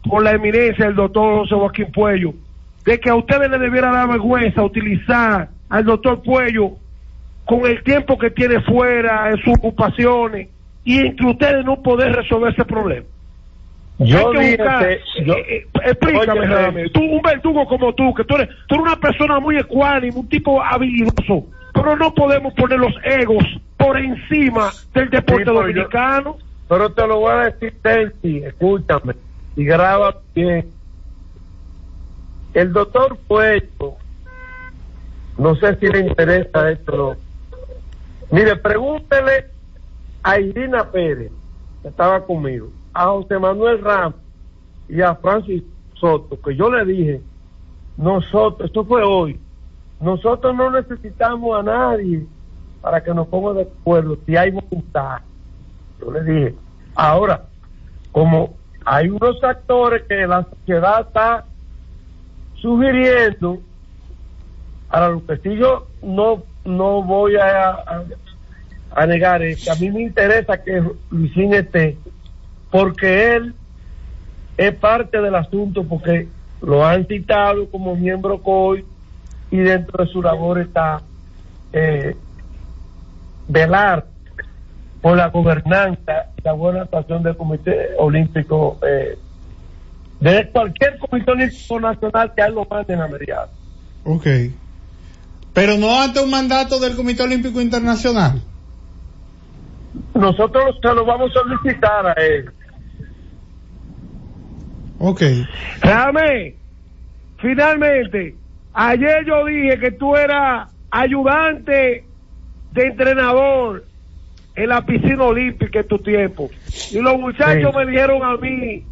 con 0.09 0.23
la 0.23 0.31
eminencia 0.31 0.85
del 0.85 0.95
doctor 0.95 1.41
José 1.41 1.55
Joaquín 1.55 1.91
Puello 1.93 2.33
de 2.85 2.99
que 2.99 3.09
a 3.09 3.15
ustedes 3.15 3.49
les 3.49 3.59
debiera 3.59 3.91
dar 3.91 4.07
vergüenza 4.07 4.63
utilizar 4.63 5.49
al 5.69 5.85
doctor 5.85 6.21
Puello 6.23 6.71
con 7.45 7.65
el 7.65 7.83
tiempo 7.83 8.17
que 8.17 8.29
tiene 8.31 8.61
fuera 8.61 9.29
en 9.29 9.37
sus 9.37 9.53
ocupaciones 9.55 10.49
y 10.83 10.99
entre 10.99 11.27
ustedes 11.27 11.65
no 11.65 11.81
poder 11.81 12.13
resolver 12.15 12.53
ese 12.53 12.65
problema. 12.65 13.05
Yo 13.99 14.29
Hay 14.29 14.37
que 14.55 14.57
buscar- 14.57 14.87
que- 14.87 15.25
yo- 15.25 15.33
eh, 15.33 15.45
eh, 15.49 15.67
explícame, 15.85 16.55
Oye. 16.55 16.89
Tú, 16.91 17.01
un 17.01 17.21
verdugo 17.21 17.65
como 17.65 17.93
tú, 17.93 18.13
que 18.13 18.23
tú 18.25 18.35
eres, 18.35 18.49
tú 18.67 18.75
eres 18.75 18.83
una 18.85 18.95
persona 18.99 19.39
muy 19.39 19.57
ecuánime, 19.57 20.15
un 20.15 20.29
tipo 20.29 20.61
habilidoso, 20.61 21.47
pero 21.73 21.95
no 21.95 22.13
podemos 22.13 22.53
poner 22.53 22.77
los 22.79 22.93
egos 23.03 23.43
por 23.75 23.97
encima 23.97 24.71
del 24.93 25.09
deporte 25.09 25.45
Sí, 25.45 25.47
yo- 25.49 25.53
dominicano. 25.53 26.37
Pero 26.69 26.91
te 26.91 27.07
lo 27.07 27.19
voy 27.21 27.31
a 27.31 27.37
decir, 27.45 27.73
Tenchi, 27.81 28.39
escúchame, 28.43 29.13
y 29.55 29.63
graba 29.63 30.15
bien. 30.35 30.67
El 32.53 32.73
doctor 32.73 33.17
Puerto, 33.27 33.95
no 35.37 35.55
sé 35.55 35.75
si 35.77 35.87
le 35.87 35.99
interesa 35.99 36.71
esto 36.71 36.97
no. 36.97 37.15
Mire, 38.31 38.55
pregúntele 38.57 39.45
a 40.23 40.39
Irina 40.39 40.89
Pérez, 40.91 41.31
que 41.81 41.87
estaba 41.87 42.25
conmigo, 42.25 42.69
a 42.93 43.05
José 43.05 43.39
Manuel 43.39 43.81
Ramos 43.81 44.15
y 44.89 45.01
a 45.01 45.15
Francis 45.15 45.63
Soto, 45.93 46.39
que 46.41 46.55
yo 46.55 46.69
le 46.69 46.85
dije, 46.85 47.21
nosotros, 47.95 48.67
esto 48.67 48.83
fue 48.83 49.03
hoy, 49.03 49.39
nosotros 50.01 50.55
no 50.55 50.71
necesitamos 50.71 51.57
a 51.57 51.63
nadie 51.63 52.25
para 52.81 53.03
que 53.03 53.13
nos 53.13 53.27
ponga 53.27 53.53
de 53.53 53.61
acuerdo 53.63 54.17
si 54.25 54.35
hay 54.35 54.51
voluntad. 54.51 55.19
Yo 55.99 56.11
le 56.11 56.23
dije, 56.23 56.55
ahora, 56.95 57.45
como 58.11 58.55
hay 58.85 59.09
unos 59.09 59.43
actores 59.43 60.03
que 60.03 60.27
la 60.27 60.43
sociedad 60.43 61.01
está 61.07 61.45
sugiriendo, 62.55 63.59
para 64.89 65.09
lo 65.09 65.25
que 65.25 65.37
sí 65.37 65.55
yo 65.55 65.87
no, 66.01 66.43
no 66.65 67.03
voy 67.03 67.35
a, 67.35 68.03
a, 68.91 69.05
negar 69.05 69.41
es 69.43 69.63
que 69.63 69.71
a 69.71 69.75
mí 69.75 69.91
me 69.91 70.01
interesa 70.01 70.63
que 70.63 70.81
Luisín 71.09 71.53
esté, 71.53 71.97
porque 72.71 73.35
él 73.35 73.53
es 74.57 74.73
parte 74.75 75.21
del 75.21 75.35
asunto, 75.35 75.83
porque 75.83 76.27
lo 76.61 76.85
han 76.85 77.05
citado 77.05 77.69
como 77.69 77.95
miembro 77.95 78.41
COI 78.41 78.83
y 79.51 79.57
dentro 79.57 80.03
de 80.03 80.11
su 80.11 80.21
labor 80.21 80.59
está 80.59 81.01
eh, 81.73 82.15
velar 83.47 84.05
por 85.01 85.15
la 85.15 85.29
gobernanza 85.29 86.31
y 86.37 86.41
la 86.41 86.53
buena 86.53 86.81
actuación 86.81 87.23
del 87.23 87.37
Comité 87.37 87.89
Olímpico, 87.97 88.79
eh, 88.85 89.17
de 90.19 90.49
cualquier 90.49 90.97
Comité 90.97 91.31
Olímpico 91.31 91.79
Nacional 91.79 92.33
que 92.33 92.41
a 92.41 92.47
él 92.47 92.55
lo 92.55 92.65
manden 92.65 93.01
a 93.01 93.07
mediar. 93.07 93.47
Pero 95.57 95.75
no 95.75 95.99
ante 95.99 96.19
un 96.19 96.29
mandato 96.29 96.79
del 96.79 96.95
Comité 96.95 97.23
Olímpico 97.23 97.59
Internacional. 97.59 98.43
Nosotros 100.13 100.75
se 100.79 100.93
lo 100.93 101.03
vamos 101.03 101.31
a 101.31 101.39
solicitar 101.39 102.05
a 102.05 102.13
él. 102.13 102.51
Ok. 104.99 105.23
Radamés, 105.81 106.53
finalmente, 107.41 108.35
ayer 108.71 109.25
yo 109.25 109.45
dije 109.45 109.79
que 109.79 109.91
tú 109.93 110.15
eras 110.15 110.71
ayudante 110.91 112.05
de 112.73 112.83
entrenador 112.83 113.83
en 114.55 114.69
la 114.69 114.85
piscina 114.85 115.23
olímpica 115.23 115.79
en 115.79 115.87
tu 115.87 115.97
tiempo. 115.97 116.51
Y 116.91 116.99
los 116.99 117.17
muchachos 117.17 117.71
Sí. 117.73 117.77
me 117.79 117.91
dijeron 117.91 118.21
a 118.21 118.37
mí 118.37 118.85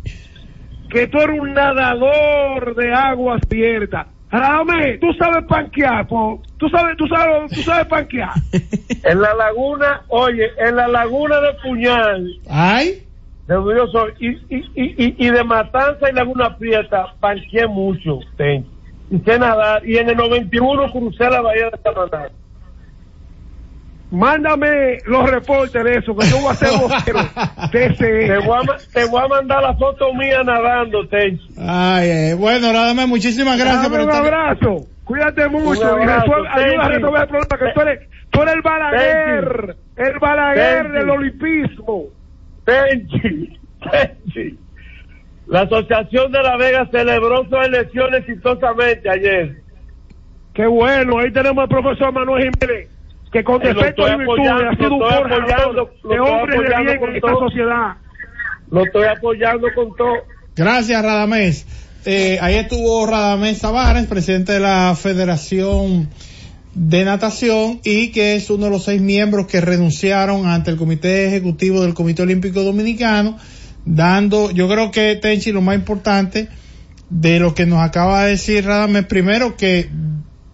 que 0.89 1.05
tú 1.05 1.20
eres 1.20 1.39
un 1.39 1.53
nadador 1.53 2.74
de 2.76 2.91
aguas 2.91 3.39
abiertas. 3.45 4.14
Radamés, 4.39 4.99
tú 4.99 5.13
sabes 5.13 5.43
panquear, 5.47 6.07
po. 6.07 6.41
tú 6.57 6.67
sabes, 6.69 6.97
tú 6.97 7.07
sabes, 7.07 7.51
tú 7.53 7.61
sabes 7.61 7.86
panquear. 7.88 8.31
En 9.03 9.21
la 9.21 9.33
laguna, 9.36 10.01
oye, 10.07 10.49
en 10.57 10.75
la 10.75 10.88
laguna 10.88 11.39
de 11.39 11.53
Puñal, 11.63 12.27
Ay. 12.49 13.03
de 13.47 13.53
donde 13.53 13.75
yo 13.75 13.88
soy, 13.88 14.13
y, 14.19 14.29
y, 14.29 14.63
y, 14.75 15.27
y- 15.27 15.29
de 15.29 15.43
Matanza 15.43 16.09
y 16.09 16.13
Laguna 16.13 16.57
Prieta, 16.57 17.13
panqué 17.19 17.67
mucho, 17.67 18.19
ten. 18.36 18.65
y 19.11 19.19
sé 19.19 19.38
nadar, 19.38 19.88
y 19.88 19.97
en 19.97 20.09
el 20.09 20.17
91 20.17 20.91
crucé 20.91 21.29
la 21.29 21.41
bahía 21.41 21.69
de 21.69 21.79
Samaná. 21.83 22.29
Mándame 24.16 24.97
los 25.05 25.30
reportes 25.30 25.84
de 25.84 25.95
eso, 25.97 26.16
que 26.16 26.28
yo 26.28 26.38
voy 26.38 26.47
a 26.47 26.51
hacer 26.51 26.70
vocero. 26.80 27.20
Te 27.72 28.38
voy, 28.45 28.57
a, 28.57 28.78
te 28.93 29.05
voy 29.05 29.22
a 29.24 29.28
mandar 29.28 29.61
la 29.61 29.74
foto 29.76 30.13
mía 30.13 30.41
nadando, 30.43 31.07
Tenchi. 31.07 31.47
Ay, 31.57 32.09
eh, 32.09 32.34
bueno, 32.38 32.72
Radamés, 32.72 33.07
muchísimas 33.07 33.57
gracias 33.57 33.89
por 33.89 33.99
un 33.99 34.09
estar. 34.09 34.24
abrazo. 34.26 34.86
Cuídate 35.03 35.47
mucho 35.49 35.70
Un 35.95 35.99
y 35.99 36.03
abrazo, 36.03 36.26
resuelve- 36.28 36.49
ayuda 36.49 36.86
a 36.86 36.89
resolver 36.89 37.22
el 37.22 37.28
problema 37.28 37.57
que 37.59 37.74
tú 37.74 37.82
eres, 37.82 37.99
tú 38.32 38.41
eres 38.41 38.55
el 38.55 38.61
Balaguer, 38.61 39.76
el 39.97 40.20
Balaguer 40.20 40.84
Tenchi. 40.84 40.97
del 40.99 41.09
olimpismo. 41.09 42.03
Tenchi, 42.66 43.59
Tenchi. 43.91 44.59
La 45.47 45.61
Asociación 45.61 46.32
de 46.32 46.41
La 46.41 46.57
Vega 46.57 46.88
celebró 46.91 47.43
sus 47.43 47.66
elecciones 47.66 48.22
exitosamente 48.22 49.09
ayer. 49.09 49.57
Qué 50.53 50.66
bueno, 50.66 51.20
ahí 51.20 51.32
tenemos 51.32 51.61
al 51.63 51.70
profesor 51.70 52.11
Manuel 52.13 52.49
Jiménez, 52.51 52.89
que 53.36 53.43
con 53.43 53.59
lo 53.61 53.67
defectos 53.67 54.07
y 54.07 54.11
estoy 54.11 54.17
virtudes 54.17 54.49
apoyando, 54.49 54.69
ha 54.69 54.75
sido 54.75 54.93
un 54.93 54.99
lo 54.99 55.07
estoy 55.07 55.17
forjador 55.17 55.41
apoyando, 55.43 55.73
lo 55.73 56.09
de 56.09 56.15
estoy 56.15 56.31
hombres 56.31 56.59
de 56.59 56.65
apoyando 56.65 56.86
bien 56.86 56.99
con 56.99 57.09
en 57.09 57.15
esta 57.15 57.27
todo. 57.27 57.39
sociedad. 57.39 57.97
Lo 58.71 58.86
estoy 58.86 59.03
apoyando 59.07 59.67
con 59.75 59.95
todo. 59.97 60.13
Gracias, 60.55 61.03
Radamés. 61.03 61.65
Eh, 62.05 62.38
ahí 62.41 62.55
estuvo 62.55 63.05
Radamés 63.05 63.59
Tavares, 63.59 64.05
presidente 64.05 64.53
de 64.53 64.59
la 64.61 64.95
Federación 64.95 66.09
de 66.75 67.03
Natación 67.03 67.81
y 67.83 68.11
que 68.11 68.36
es 68.36 68.49
uno 68.49 68.65
de 68.65 68.71
los 68.71 68.86
seis 68.86 69.01
miembros 69.01 69.47
que 69.47 69.59
renunciaron 69.59 70.45
ante 70.45 70.71
el 70.71 70.77
Comité 70.77 71.27
Ejecutivo 71.27 71.81
del 71.81 71.93
Comité 71.93 72.21
Olímpico 72.21 72.63
Dominicano, 72.63 73.38
dando, 73.83 74.49
yo 74.51 74.69
creo 74.69 74.91
que 74.91 75.15
Tenchi, 75.17 75.51
lo 75.51 75.61
más 75.61 75.75
importante 75.75 76.47
de 77.09 77.39
lo 77.39 77.53
que 77.53 77.65
nos 77.65 77.79
acaba 77.79 78.23
de 78.23 78.31
decir 78.31 78.65
Radamés, 78.65 79.05
primero 79.05 79.57
que 79.57 79.89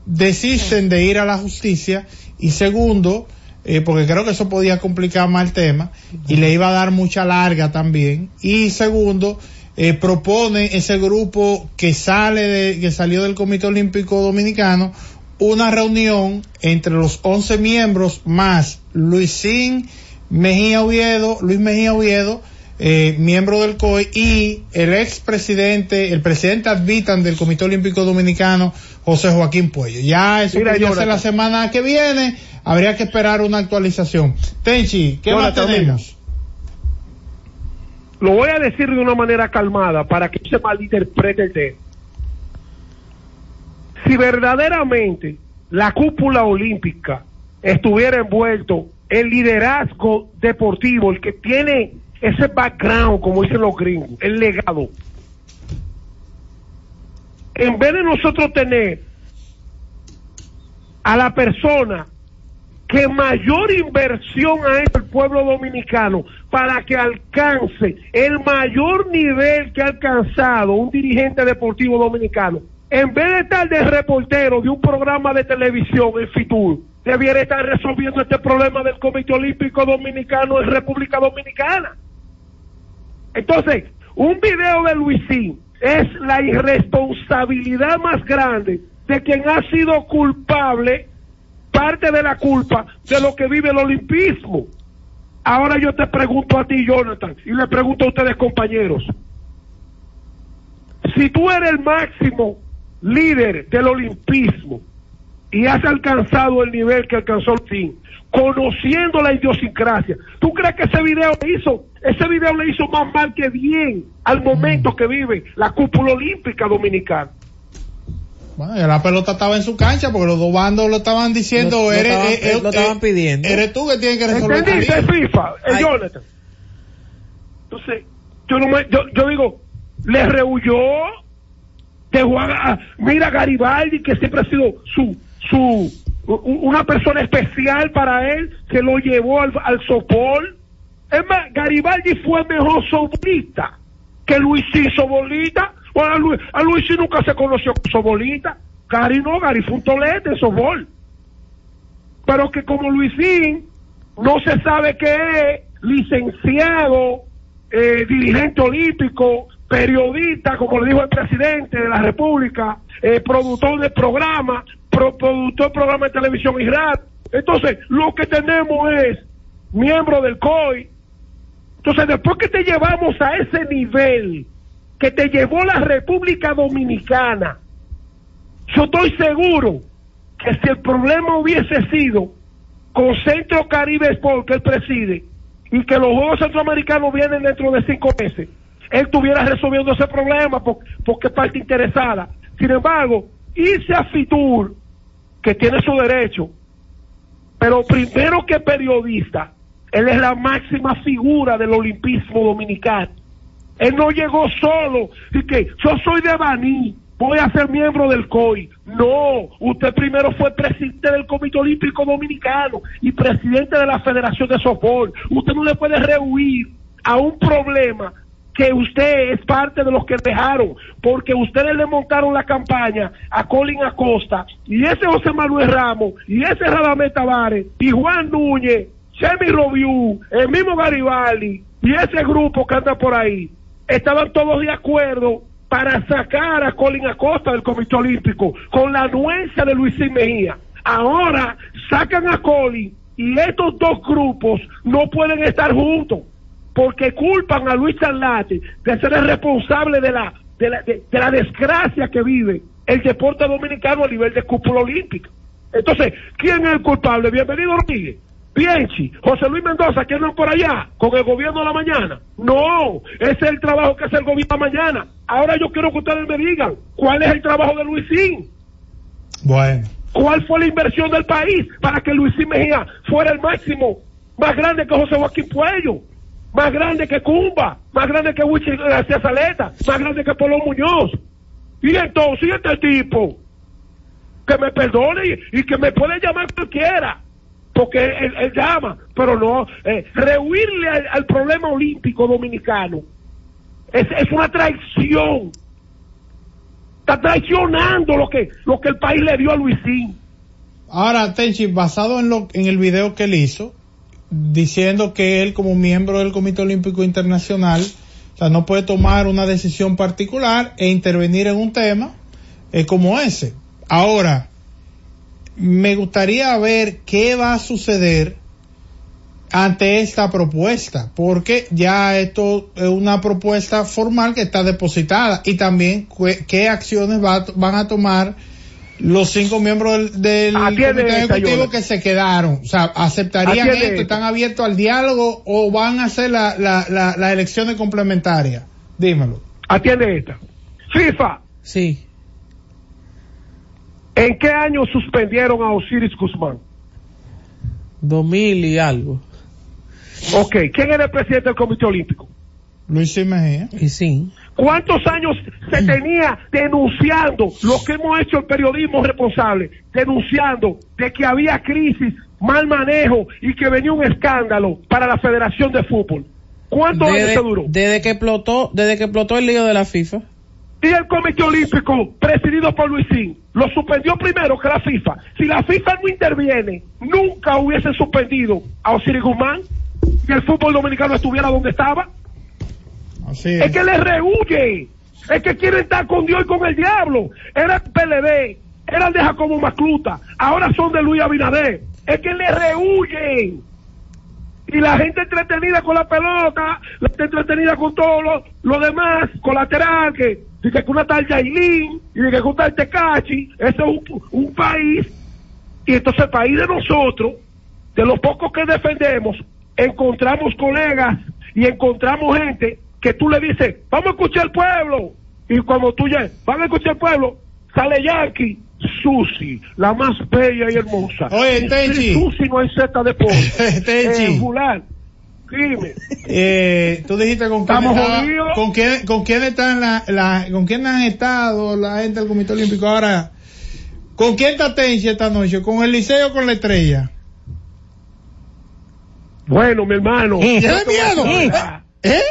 desisten 0.08 0.90
de 0.90 1.06
ir 1.06 1.20
a 1.20 1.26
la 1.26 1.38
justicia 1.38 2.08
y 2.42 2.52
segundo, 2.52 3.28
eh, 3.64 3.82
porque 3.82 4.06
creo 4.06 4.26
que 4.26 4.32
eso 4.32 4.50
podía 4.50 4.80
complicar 4.80 5.30
más 5.30 5.48
el 5.48 5.54
tema 5.54 5.92
y 6.28 6.36
le 6.36 6.52
iba 6.52 6.68
a 6.68 6.72
dar 6.72 6.92
mucha 6.92 7.24
larga 7.24 7.72
también. 7.72 8.30
Y 8.42 8.72
segundo, 8.72 9.40
eh, 9.78 9.94
propone 9.94 10.76
ese 10.76 10.98
grupo 10.98 11.70
que 11.78 11.94
sale 11.94 12.42
de, 12.42 12.80
que 12.80 12.92
salió 12.92 13.24
del 13.24 13.36
Comité 13.36 13.68
Olímpico 13.68 14.22
Dominicano 14.22 14.92
una 15.40 15.72
reunión 15.72 16.44
entre 16.62 16.94
los 16.94 17.20
11 17.24 17.58
miembros 17.58 18.22
más 18.26 18.80
Luisín 18.94 19.90
Mejía 20.30 20.84
Oviedo, 20.84 21.40
Luis 21.42 21.60
Mejía 21.60 21.94
Oviedo, 21.94 22.42
eh, 22.84 23.16
miembro 23.20 23.62
del 23.62 23.78
COI 23.78 24.10
y 24.16 24.64
el 24.74 24.92
ex 24.96 25.20
presidente, 25.20 26.12
el 26.14 26.22
presidente 26.22 26.68
advitan 26.68 27.22
del 27.22 27.38
Comité 27.38 27.66
Olímpico 27.66 28.04
Dominicano, 28.06 28.74
José 29.04 29.30
Joaquín 29.30 29.70
Puello. 29.70 30.00
Ya 30.00 30.42
eso 30.42 30.58
Mira, 30.58 30.78
Jonathan. 30.78 31.08
la 31.08 31.20
semana 31.20 31.70
que 31.70 31.84
viene, 31.84 32.36
habría 32.64 32.98
que 32.98 33.04
esperar 33.04 33.42
una 33.42 33.60
actualización. 33.60 34.34
Tenchi, 34.64 35.20
¿qué 35.22 35.30
Jonathan, 35.30 35.66
más 35.68 35.76
tenemos? 35.76 36.18
Lo 38.20 38.32
voy 38.32 38.50
a 38.50 38.58
decir 38.58 38.90
de 38.90 38.98
una 38.98 39.14
manera 39.14 39.52
calmada 39.52 40.04
para 40.06 40.32
que 40.32 40.40
se 40.50 40.58
malinterprete 40.58 41.44
el 41.44 41.54
tema. 41.54 41.78
Si 44.08 44.18
verdaderamente 44.18 45.38
la 45.70 45.92
cúpula 45.92 46.46
olímpica 46.46 47.26
estuviera 47.62 48.22
envuelto 48.22 48.88
el 49.08 49.30
liderazgo 49.30 50.32
deportivo, 50.42 51.12
el 51.12 51.22
que 51.22 51.34
tiene 51.34 51.92
ese 52.22 52.48
background, 52.48 53.20
como 53.20 53.42
dicen 53.42 53.62
los 53.62 53.76
gringos, 53.76 54.10
el 54.22 54.40
legado. 54.40 54.90
En 57.56 57.78
vez 57.78 57.94
de 57.94 58.04
nosotros 58.04 58.54
tener 58.54 59.02
a 61.04 61.18
la 61.18 61.34
persona 61.34 62.08
que 62.88 63.08
mayor 63.08 63.72
inversión 63.72 64.60
ha 64.66 64.82
hecho 64.82 64.98
el 64.98 65.06
pueblo 65.06 65.44
dominicano 65.46 66.26
para 66.50 66.84
que 66.84 66.96
alcance 66.96 67.96
el 68.12 68.40
mayor 68.40 69.08
nivel 69.08 69.72
que 69.72 69.82
ha 69.82 69.88
alcanzado 69.88 70.74
un 70.74 70.92
dirigente 70.92 71.46
deportivo 71.46 71.98
dominicano, 71.98 72.60
en 72.90 73.14
vez 73.14 73.26
de 73.26 73.40
estar 73.40 73.70
de 73.70 73.84
reportero 73.84 74.62
de 74.62 74.70
un 74.70 74.82
programa 74.82 75.34
de 75.34 75.46
televisión 75.46 76.12
en 76.20 76.28
Fitur, 76.30 76.80
debiera 77.06 77.42
estar 77.42 77.66
resolviendo 77.66 78.22
este 78.22 78.38
problema 78.40 78.84
del 78.84 79.00
Comité 79.00 79.34
Olímpico 79.34 79.86
Dominicano 79.86 80.62
en 80.62 80.70
República 80.70 81.18
Dominicana. 81.18 81.96
Entonces, 83.34 83.86
un 84.16 84.40
video 84.40 84.84
de 84.84 84.96
Luisín 84.96 85.60
es 85.82 86.14
la 86.22 86.42
irresponsabilidad 86.42 87.98
más 88.00 88.24
grande 88.26 88.82
de 89.08 89.22
quien 89.24 89.48
ha 89.50 89.62
sido 89.70 90.06
culpable, 90.06 91.08
parte 91.72 92.12
de 92.12 92.22
la 92.22 92.38
culpa 92.38 92.86
de 93.10 93.20
lo 93.20 93.36
que 93.36 93.48
vive 93.48 93.70
el 93.70 93.78
olimpismo. 93.78 94.68
Ahora 95.44 95.78
yo 95.80 95.94
te 95.96 96.06
pregunto 96.08 96.60
a 96.60 96.66
ti, 96.66 96.86
Jonathan, 96.86 97.36
y 97.46 97.52
le 97.52 97.68
pregunto 97.68 98.06
a 98.06 98.10
ustedes, 98.10 98.36
compañeros. 98.36 99.04
Si 101.16 101.30
tú 101.30 101.50
eres 101.50 101.72
el 101.72 101.80
máximo 101.80 102.60
líder 103.02 103.68
del 103.70 103.88
olimpismo 103.88 104.82
y 105.52 105.66
has 105.66 105.84
alcanzado 105.84 106.64
el 106.64 106.72
nivel 106.72 107.08
que 107.08 107.16
alcanzó 107.16 107.54
el 107.54 107.68
fin, 107.68 108.00
conociendo 108.30 109.22
la 109.22 109.34
idiosincrasia, 109.34 110.16
¿tú 110.40 110.54
crees 110.54 110.76
que 110.76 110.84
ese 110.84 111.02
video 111.02 111.32
le 111.42 111.54
hizo, 111.56 111.86
ese 112.02 112.28
video 112.28 112.54
le 112.56 112.72
hizo 112.72 112.88
más 112.88 113.14
mal 113.14 113.34
que 113.34 113.50
bien 113.50 114.06
al 114.24 114.44
momento 114.44 114.96
que 114.96 115.08
vive 115.08 115.44
la 115.56 115.72
cúpula 115.72 116.14
olímpica 116.14 116.68
dominicana? 116.68 117.32
Bueno, 118.58 118.88
la 118.88 119.02
pelota 119.02 119.32
estaba 119.34 119.56
en 119.56 119.64
su 119.64 119.76
cancha 119.78 120.12
porque 120.12 120.28
los 120.28 120.38
dos 120.40 120.54
bandos 120.54 120.90
lo 120.90 120.98
estaban 120.98 121.34
diciendo, 121.34 121.78
Lo- 121.78 121.84
lo 121.86 121.92
eres, 121.94 122.12
estaban- 122.12 122.32
eh, 122.34 122.40
eh, 122.42 122.60
lo 122.62 122.70
estaban 122.70 122.98
eh, 122.98 123.00
pidiendo. 123.02 123.48
eres 123.48 123.74
tú 123.74 123.88
que 123.88 123.98
tienes 123.98 124.18
que 124.18 124.28
resolver. 124.28 124.58
¿Entendiste. 124.58 125.02
FIFA? 125.04 125.54
El 125.66 125.76
Ay. 125.76 125.84
Jonathan. 125.84 126.24
Entonces, 127.64 128.04
yo, 128.50 128.60
no 128.60 128.68
me- 128.68 128.88
yo, 128.92 129.00
yo 129.16 129.28
digo, 129.30 129.62
le 130.04 130.26
rehuyó, 130.26 130.78
dejó 132.12 132.40
a, 132.40 132.72
a- 132.74 132.80
mira 132.98 133.28
a 133.28 133.32
Garibaldi, 133.32 134.02
que 134.04 134.16
siempre 134.18 134.42
ha 134.42 134.50
sido 134.50 134.74
su, 134.94 135.18
su, 135.50 135.92
u- 136.28 136.36
una 136.68 136.84
persona 136.84 137.22
especial 137.22 137.92
para 137.92 138.30
él, 138.34 138.52
se 138.70 138.82
lo 138.82 138.98
llevó 138.98 139.42
al, 139.42 139.54
al 139.64 139.80
sopor. 139.88 140.58
Es 141.12 141.28
más, 141.28 141.52
Garibaldi 141.54 142.16
fue 142.18 142.44
mejor 142.46 142.84
sobolista 142.90 143.78
que 144.26 144.40
Luisín 144.40 144.90
Sobolita. 144.96 145.74
Bueno, 145.94 146.16
a, 146.16 146.18
Luis, 146.64 146.92
a 146.94 146.96
nunca 146.98 147.22
se 147.24 147.36
conoció 147.36 147.74
con 147.74 147.92
Sobolita. 147.92 148.58
Gary 148.90 149.22
no, 149.22 149.40
Gary 149.40 149.62
fue 149.64 149.76
un 149.76 149.84
tolete 149.84 150.36
sobol 150.38 150.88
pero 152.26 152.50
que 152.52 152.64
como 152.64 152.90
Luisín 152.90 153.66
no 154.22 154.40
se 154.40 154.60
sabe 154.62 154.96
qué 154.98 155.16
es, 155.16 155.62
licenciado, 155.82 157.24
eh, 157.72 158.06
dirigente 158.08 158.62
olímpico, 158.62 159.48
periodista, 159.68 160.56
como 160.58 160.80
le 160.80 160.90
dijo 160.90 161.02
el 161.02 161.10
presidente 161.10 161.78
de 161.80 161.90
la 161.90 162.02
República, 162.02 162.78
eh, 163.02 163.20
productor 163.22 163.80
de 163.80 163.90
programa, 163.90 164.64
pro- 164.90 165.18
productor 165.18 165.68
de 165.68 165.74
programa 165.74 166.06
de 166.08 166.12
televisión 166.14 166.62
y 166.62 166.66
radio. 166.66 167.02
Entonces, 167.32 167.80
lo 167.90 168.14
que 168.14 168.26
tenemos 168.28 168.92
es 168.94 169.20
miembro 169.74 170.22
del 170.22 170.38
COI. 170.38 170.90
Entonces, 171.84 172.08
después 172.08 172.38
que 172.38 172.48
te 172.48 172.64
llevamos 172.64 173.16
a 173.20 173.38
ese 173.38 173.66
nivel 173.66 174.46
que 175.00 175.10
te 175.12 175.30
llevó 175.30 175.64
la 175.66 175.80
República 175.80 176.54
Dominicana, 176.54 177.58
yo 178.76 178.84
estoy 178.84 179.12
seguro 179.18 179.80
que 180.38 180.54
si 180.54 180.70
el 180.70 180.80
problema 180.82 181.38
hubiese 181.38 181.82
sido 181.90 182.32
con 182.94 183.16
Centro 183.24 183.68
Caribe 183.68 184.10
Sport 184.14 184.48
que 184.48 184.54
él 184.56 184.62
preside 184.62 185.24
y 185.72 185.84
que 185.86 185.98
los 185.98 186.10
Juegos 186.10 186.40
Centroamericanos 186.40 187.12
vienen 187.14 187.42
dentro 187.44 187.72
de 187.72 187.84
cinco 187.84 188.10
meses, 188.20 188.48
él 188.92 189.02
estuviera 189.06 189.44
resolviendo 189.44 189.94
ese 189.94 190.08
problema 190.08 190.64
por- 190.64 190.78
porque 191.04 191.28
es 191.28 191.34
parte 191.34 191.58
interesada. 191.58 192.30
Sin 192.60 192.70
embargo, 192.70 193.26
irse 193.56 193.94
a 193.94 194.04
Fitur, 194.06 194.76
que 195.42 195.56
tiene 195.56 195.80
su 195.82 195.94
derecho, 195.96 196.50
pero 197.58 197.82
primero 197.84 198.46
que 198.46 198.60
periodista, 198.60 199.54
él 199.92 200.08
es 200.08 200.18
la 200.18 200.36
máxima 200.36 200.96
figura 201.04 201.58
del 201.58 201.74
olimpismo 201.74 202.44
dominicano. 202.46 203.12
Él 203.80 203.96
no 203.96 204.10
llegó 204.12 204.48
solo 204.60 205.10
y 205.34 205.44
que 205.46 205.68
yo 205.84 205.92
soy 206.04 206.22
de 206.22 206.36
Baní, 206.38 206.96
voy 207.18 207.40
a 207.40 207.50
ser 207.52 207.70
miembro 207.70 208.10
del 208.10 208.28
COI. 208.28 208.70
No, 208.86 209.50
usted 209.60 209.94
primero 209.94 210.32
fue 210.34 210.52
presidente 210.52 211.12
del 211.12 211.26
Comité 211.26 211.58
Olímpico 211.58 212.06
Dominicano 212.06 212.82
y 213.02 213.12
presidente 213.12 213.78
de 213.78 213.86
la 213.86 214.00
Federación 214.00 214.48
de 214.50 214.60
Softball. 214.60 215.12
Usted 215.30 215.54
no 215.54 215.64
le 215.64 215.76
puede 215.76 215.98
rehuir 215.98 216.68
a 217.04 217.18
un 217.18 217.38
problema 217.40 218.14
que 218.54 218.74
usted 218.74 219.32
es 219.32 219.46
parte 219.46 219.84
de 219.84 219.92
los 219.92 220.06
que 220.06 220.16
dejaron, 220.24 220.76
porque 221.02 221.34
ustedes 221.34 221.76
le 221.76 221.86
montaron 221.86 222.34
la 222.34 222.44
campaña 222.44 223.12
a 223.30 223.48
Colin 223.48 223.84
Acosta 223.84 224.46
y 224.66 224.84
ese 224.84 225.06
José 225.06 225.32
Manuel 225.34 225.72
Ramos 225.72 226.14
y 226.28 226.44
ese 226.44 226.66
Radamés 226.66 227.14
Tavares 227.14 227.66
y 227.80 227.90
Juan 227.92 228.30
Núñez, 228.30 228.88
Chemi 229.22 229.52
Robiú, 229.52 230.20
el 230.32 230.50
mismo 230.50 230.76
Garibaldi 230.76 231.64
y 231.84 231.94
ese 231.94 232.24
grupo 232.24 232.66
que 232.66 232.76
anda 232.76 232.98
por 232.98 233.14
ahí, 233.14 233.52
estaban 233.88 234.34
todos 234.34 234.60
de 234.62 234.72
acuerdo 234.72 235.44
para 235.70 236.04
sacar 236.08 236.64
a 236.64 236.72
Colin 236.72 237.06
Acosta 237.06 237.52
del 237.52 237.62
Comité 237.62 237.96
Olímpico 237.96 238.56
con 238.72 238.92
la 238.92 239.04
anuencia 239.04 239.64
de 239.64 239.76
Luisín 239.76 240.14
Mejía. 240.14 240.58
Ahora 240.84 241.56
sacan 241.88 242.28
a 242.28 242.40
Colin 242.40 242.96
y 243.16 243.40
estos 243.40 243.78
dos 243.78 244.02
grupos 244.02 244.60
no 244.84 245.08
pueden 245.12 245.44
estar 245.44 245.72
juntos 245.72 246.22
porque 246.74 247.14
culpan 247.14 247.68
a 247.68 247.76
Luis 247.76 247.96
Salate 248.00 248.60
de 248.84 249.00
ser 249.00 249.14
el 249.14 249.28
responsable 249.28 250.02
de 250.02 250.12
la, 250.12 250.34
de 250.58 250.70
la, 250.72 250.82
de 250.82 251.04
la 251.12 251.30
desgracia 251.30 252.08
que 252.08 252.24
vive 252.24 252.64
el 252.88 253.04
deporte 253.04 253.48
dominicano 253.48 254.04
a 254.04 254.08
nivel 254.08 254.34
de 254.34 254.42
cúpula 254.42 254.82
olímpica. 254.82 255.30
Entonces, 255.74 256.12
¿quién 256.38 256.66
es 256.66 256.74
el 256.74 256.82
culpable? 256.82 257.30
Bienvenido 257.30 257.78
Rodríguez. 257.78 258.18
Bienchi, 258.54 259.12
José 259.24 259.48
Luis 259.50 259.64
Mendoza, 259.64 260.04
que 260.06 260.16
andan 260.16 260.36
por 260.36 260.50
allá 260.50 260.90
con 260.98 261.16
el 261.16 261.24
gobierno 261.24 261.60
de 261.60 261.66
la 261.66 261.74
mañana. 261.74 262.22
No, 262.38 263.02
ese 263.20 263.32
es 263.32 263.42
el 263.44 263.60
trabajo 263.62 263.96
que 263.96 264.06
hace 264.06 264.18
el 264.18 264.24
gobierno 264.24 264.44
de 264.44 264.60
la 264.60 264.70
mañana. 264.70 265.08
Ahora 265.28 265.56
yo 265.58 265.70
quiero 265.72 265.92
que 265.92 266.00
ustedes 266.00 266.28
me 266.28 266.38
digan 266.38 266.76
cuál 266.96 267.24
es 267.24 267.30
el 267.32 267.42
trabajo 267.42 267.78
de 267.78 267.84
Luisín. 267.86 268.50
Bueno. 269.44 269.88
¿Cuál 270.12 270.46
fue 270.46 270.60
la 270.60 270.68
inversión 270.68 271.10
del 271.10 271.26
país 271.26 271.68
para 271.80 272.02
que 272.02 272.14
Luisín 272.14 272.50
Mejía 272.50 272.86
fuera 273.08 273.32
el 273.32 273.40
máximo? 273.40 274.00
Más 274.38 274.56
grande 274.56 274.86
que 274.86 274.96
José 274.96 275.16
Joaquín 275.16 275.48
Puello, 275.48 276.02
más 276.54 276.72
grande 276.74 277.08
que 277.08 277.22
Cumba, 277.22 277.78
más 277.94 278.08
grande 278.08 278.34
que 278.34 278.44
Wichi 278.44 278.76
García 278.76 279.22
Saleta, 279.22 279.72
más 279.88 280.00
grande 280.00 280.24
que 280.24 280.36
Polo 280.36 280.58
Muñoz. 280.66 281.12
Y 281.82 281.96
entonces, 281.96 282.50
¿y 282.50 282.52
este 282.52 282.78
tipo? 282.78 283.38
Que 284.46 284.58
me 284.58 284.72
perdone 284.72 285.22
y, 285.26 285.60
y 285.60 285.64
que 285.64 285.78
me 285.78 285.92
puede 285.94 286.20
llamar 286.20 286.48
cualquiera, 286.54 287.22
porque 287.74 288.04
él, 288.04 288.52
llama, 288.56 288.98
pero 289.16 289.38
no, 289.38 289.66
eh, 289.86 290.06
rehuirle 290.14 290.90
al, 290.90 291.08
al 291.12 291.26
problema 291.26 291.70
olímpico 291.70 292.28
dominicano 292.28 293.02
es, 293.94 294.08
es 294.18 294.32
una 294.32 294.50
traición. 294.50 295.52
Está 297.00 297.20
traicionando 297.20 298.16
lo 298.16 298.30
que, 298.30 298.50
lo 298.66 298.80
que 298.80 298.90
el 298.90 298.98
país 298.98 299.22
le 299.22 299.38
dio 299.38 299.52
a 299.52 299.56
Luisín. 299.56 300.18
Ahora, 300.90 301.34
Tenchi, 301.34 301.68
basado 301.68 302.20
en 302.20 302.30
lo, 302.30 302.48
en 302.54 302.68
el 302.68 302.78
video 302.78 303.16
que 303.16 303.24
él 303.24 303.34
hizo, 303.34 303.74
diciendo 304.30 305.14
que 305.14 305.42
él 305.42 305.54
como 305.54 305.76
miembro 305.76 306.20
del 306.20 306.32
Comité 306.32 306.62
Olímpico 306.62 307.04
Internacional, 307.04 307.82
o 307.82 308.38
sea, 308.38 308.50
no 308.50 308.66
puede 308.66 308.84
tomar 308.84 309.28
una 309.28 309.46
decisión 309.46 309.96
particular 309.96 310.74
e 310.78 310.90
intervenir 310.90 311.48
en 311.48 311.58
un 311.58 311.74
tema 311.74 312.14
eh, 312.72 312.86
como 312.86 313.20
ese. 313.20 313.54
Ahora, 313.90 314.50
me 315.56 315.96
gustaría 315.96 316.58
ver 316.58 317.00
qué 317.06 317.36
va 317.36 317.54
a 317.54 317.60
suceder 317.60 318.36
ante 319.52 320.00
esta 320.02 320.32
propuesta, 320.32 321.12
porque 321.14 321.68
ya 321.72 322.18
esto 322.18 322.72
es 322.76 322.88
una 322.88 323.20
propuesta 323.20 323.84
formal 323.84 324.34
que 324.34 324.42
está 324.42 324.64
depositada 324.64 325.42
y 325.44 325.56
también 325.56 326.08
qué 326.48 326.70
acciones 326.70 327.22
va 327.24 327.46
van 327.56 327.76
a 327.76 327.88
tomar 327.88 328.36
los 329.00 329.32
cinco 329.32 329.60
miembros 329.60 330.22
del, 330.22 330.54
del 330.54 330.54
comité 330.54 331.24
ejecutivo 331.24 331.70
que 331.70 331.82
se 331.82 332.00
quedaron, 332.00 332.62
o 332.64 332.66
sea, 332.66 332.84
aceptarían 332.84 333.70
esto, 333.70 334.02
están 334.02 334.24
abiertos 334.24 334.66
al 334.66 334.76
diálogo 334.76 335.42
o 335.46 335.72
van 335.72 336.00
a 336.00 336.06
hacer 336.06 336.30
la, 336.30 336.56
la, 336.58 336.86
la, 336.90 337.16
las 337.18 337.34
elecciones 337.34 337.76
complementarias. 337.76 338.64
Dímelo. 338.98 339.42
Atiende 339.68 340.18
esta. 340.18 340.40
FIFA. 340.94 341.42
Sí. 341.64 342.06
¿En 344.16 344.38
qué 344.38 344.50
año 344.50 344.82
suspendieron 344.92 345.62
a 345.62 345.72
Osiris 345.74 346.16
Guzmán? 346.16 346.60
2000 348.02 348.66
y 348.66 348.78
algo. 348.78 349.22
Ok, 350.36 350.56
¿quién 350.74 350.92
era 350.92 351.06
el 351.06 351.12
presidente 351.12 351.50
del 351.50 351.56
Comité 351.56 351.86
Olímpico? 351.86 352.28
Luis 352.88 353.18
Mejía. 353.26 353.70
Y 353.72 353.88
sí. 353.90 354.30
¿Cuántos 354.56 355.06
años 355.08 355.38
se 355.70 355.84
tenía 355.84 356.38
denunciando 356.52 357.48
lo 357.64 357.84
que 357.86 357.94
hemos 357.94 358.20
hecho 358.20 358.40
el 358.40 358.46
periodismo 358.46 359.02
responsable? 359.02 359.72
Denunciando 359.94 360.78
de 360.98 361.12
que 361.14 361.26
había 361.26 361.62
crisis, 361.64 362.14
mal 362.40 362.68
manejo 362.68 363.28
y 363.42 363.56
que 363.56 363.70
venía 363.70 363.94
un 363.94 364.04
escándalo 364.04 364.80
para 364.90 365.08
la 365.08 365.18
Federación 365.18 365.72
de 365.72 365.84
Fútbol. 365.84 366.26
¿Cuántos 366.70 367.08
años 367.10 367.30
se 367.30 367.40
duró? 367.40 367.66
desde 367.68 368.02
que 368.02 368.12
explotó, 368.12 368.72
desde 368.74 368.98
que 368.98 369.04
explotó 369.06 369.38
el 369.38 369.46
lío 369.46 369.64
de 369.66 369.74
la 369.74 369.86
FIFA. 369.86 370.22
Y 370.84 370.88
el 370.88 371.08
Comité 371.08 371.44
Olímpico, 371.44 372.12
presidido 372.20 372.74
por 372.74 372.90
Luisín, 372.90 373.38
lo 373.54 373.68
suspendió 373.70 374.16
primero 374.18 374.58
que 374.58 374.68
la 374.68 374.80
FIFA. 374.80 375.16
Si 375.38 375.46
la 375.46 375.62
FIFA 375.64 376.00
no 376.02 376.10
interviene, 376.10 376.84
nunca 377.00 377.58
hubiese 377.58 377.94
suspendido 377.94 378.64
a 378.84 378.94
Osiris 378.94 379.22
Guzmán 379.22 379.62
y 380.28 380.32
el 380.32 380.42
fútbol 380.44 380.74
dominicano 380.74 381.14
estuviera 381.16 381.50
donde 381.50 381.70
estaba. 381.70 382.10
Así 383.28 383.50
Es 383.50 383.62
es. 383.68 383.72
que 383.72 383.84
le 383.84 383.98
rehuye. 383.98 384.88
Es 385.30 385.44
que 385.44 385.56
quieren 385.56 385.82
estar 385.82 386.08
con 386.08 386.26
Dios 386.26 386.42
y 386.44 386.48
con 386.48 386.66
el 386.66 386.76
diablo. 386.76 387.30
Eran 387.54 387.80
PLD, 387.94 388.58
eran 388.88 389.14
de 389.14 389.20
Jacobo 389.20 389.60
Macluta, 389.60 390.20
ahora 390.40 390.74
son 390.76 390.92
de 390.92 391.04
Luis 391.04 391.22
Abinader. 391.22 391.82
Es 392.08 392.20
que 392.22 392.34
le 392.34 392.48
rehuyen. 392.50 393.62
Y 394.68 394.80
la 394.80 394.98
gente 394.98 395.22
entretenida 395.22 395.82
con 395.82 395.96
la 395.96 396.08
pelota, 396.08 396.80
la 397.00 397.10
gente 397.10 397.24
entretenida 397.24 397.76
con 397.76 397.94
todo 397.94 398.22
lo, 398.22 398.44
lo 398.64 398.80
demás, 398.80 399.30
colateral, 399.42 400.14
que 400.14 400.40
dice 400.62 400.84
que 400.84 400.92
una 400.92 401.06
tal 401.06 401.28
Yailin, 401.28 402.02
y 402.16 402.32
que 402.32 402.42
una 402.42 402.56
tal 402.56 402.76
Tecachi, 402.76 403.50
ese 403.58 403.70
es 403.70 403.80
un, 403.80 404.22
un 404.32 404.54
país, 404.54 405.12
y 405.86 405.94
entonces 405.96 406.24
el 406.24 406.30
país 406.30 406.58
de 406.58 406.68
nosotros, 406.68 407.34
de 407.96 408.06
los 408.06 408.20
pocos 408.20 408.52
que 408.52 408.66
defendemos, 408.66 409.38
encontramos 409.76 410.54
colegas 410.56 411.20
y 411.56 411.66
encontramos 411.66 412.38
gente 412.38 412.80
que 413.02 413.14
tú 413.14 413.30
le 413.30 413.40
dices, 413.40 413.78
vamos 413.90 414.08
a 414.08 414.10
escuchar 414.12 414.44
al 414.44 414.52
pueblo. 414.52 415.14
Y 415.50 415.60
cuando 415.60 415.92
tú 415.94 416.08
ya, 416.08 416.30
vamos 416.46 416.62
a 416.62 416.66
escuchar 416.66 416.92
al 416.92 416.98
pueblo, 416.98 417.38
sale 417.74 418.04
Yankee, 418.04 418.60
Susi, 419.04 419.62
la 419.78 419.94
más 419.94 420.18
bella 420.30 420.66
y 420.72 420.76
hermosa. 420.76 421.28
Oye, 421.32 421.68
Tenchi. 421.68 422.14
Susi 422.14 422.44
no 422.50 422.60
hay 422.60 422.70
Z 422.70 423.04
de 423.04 423.14
pollo. 423.14 423.34
Tenchi. 423.86 424.24
Eh, 424.24 424.82
dime. 425.52 425.94
Eh, 426.28 427.04
tú 427.08 427.18
dijiste 427.18 427.50
con 427.50 427.66
quién 427.66 427.78
Estamos 427.78 427.98
estaba- 427.98 428.22
jodidos. 428.22 428.48
con 428.56 428.72
quién, 428.72 429.06
con 429.06 429.24
quién 429.24 429.44
están 429.44 429.80
la, 429.82 430.04
la- 430.08 430.48
con 430.52 430.66
quién 430.66 430.86
han 430.88 431.02
estado 431.04 431.76
la 431.76 432.02
gente 432.02 432.20
del 432.20 432.28
Comité 432.30 432.54
Olímpico 432.54 432.88
ahora. 432.88 433.32
¿Con 434.16 434.36
quién 434.36 434.52
está 434.52 434.74
Tenchi 434.76 435.10
esta 435.10 435.30
noche? 435.30 435.62
¿Con 435.62 435.84
el 435.84 435.92
Liceo 435.92 436.28
o 436.28 436.32
con 436.34 436.46
la 436.46 436.54
Estrella? 436.54 437.12
Bueno, 439.48 439.86
mi 439.86 439.96
hermano. 439.96 440.40
¿Tiene 440.40 440.62
yo 440.62 440.78
te 440.80 440.86
voy 440.86 440.96
a 440.98 441.26
miedo? 441.26 441.82
¿Eh? 442.04 442.22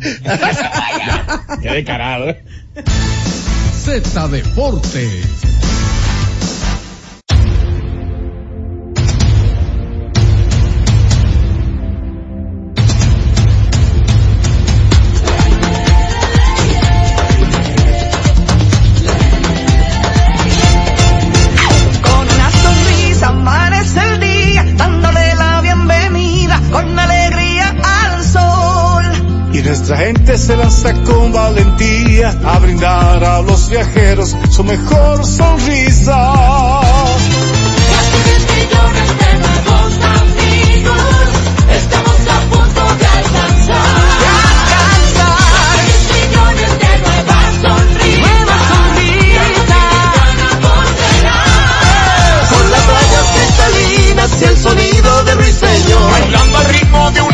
Qué 1.62 1.68
descarado. 1.70 2.34
Z 3.84 4.30
Deportes. 4.30 5.73
Nuestra 29.76 29.96
gente 29.96 30.38
se 30.38 30.56
lanza 30.56 30.92
con 31.02 31.32
valentía 31.32 32.28
a 32.44 32.60
brindar 32.60 33.24
a 33.24 33.42
los 33.42 33.68
viajeros 33.68 34.36
su 34.48 34.62
mejor 34.62 35.26
sonrisa. 35.26 36.32
millones 38.54 39.08
de 39.18 39.34
nuevos 39.42 39.98
amigos, 40.20 41.02
estamos 41.74 42.20
a 42.30 42.38
punto 42.50 42.82
de 43.00 43.06
alcanzar. 43.18 43.98
Seis 45.82 46.02
millones 46.14 46.70
de 46.78 46.92
nuevas 47.02 47.50
sonrisas. 47.60 48.30
Nuevas 48.30 48.62
sonrisas. 48.70 49.34
Con 52.48 52.64
las 52.70 52.82
playas 52.84 53.26
cristalinas 53.34 54.30
y 54.40 54.44
el 54.44 54.56
sonido 54.56 55.24
de 55.24 55.34
ruiseñor. 55.34 56.10
Bailando 56.12 56.58
al 56.58 56.66
ritmo 56.66 57.10
de 57.10 57.23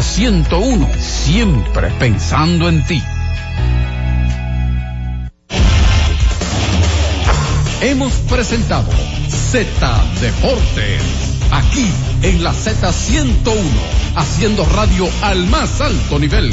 Z101, 0.00 0.98
siempre 0.98 1.90
pensando 1.98 2.68
en 2.68 2.84
ti. 2.86 3.02
Hemos 7.82 8.12
presentado 8.28 8.90
Z 9.28 10.04
Deportes, 10.20 11.02
aquí 11.50 11.86
en 12.22 12.42
la 12.42 12.52
Z101, 12.52 13.54
haciendo 14.16 14.64
radio 14.64 15.08
al 15.20 15.46
más 15.48 15.80
alto 15.80 16.18
nivel. 16.18 16.52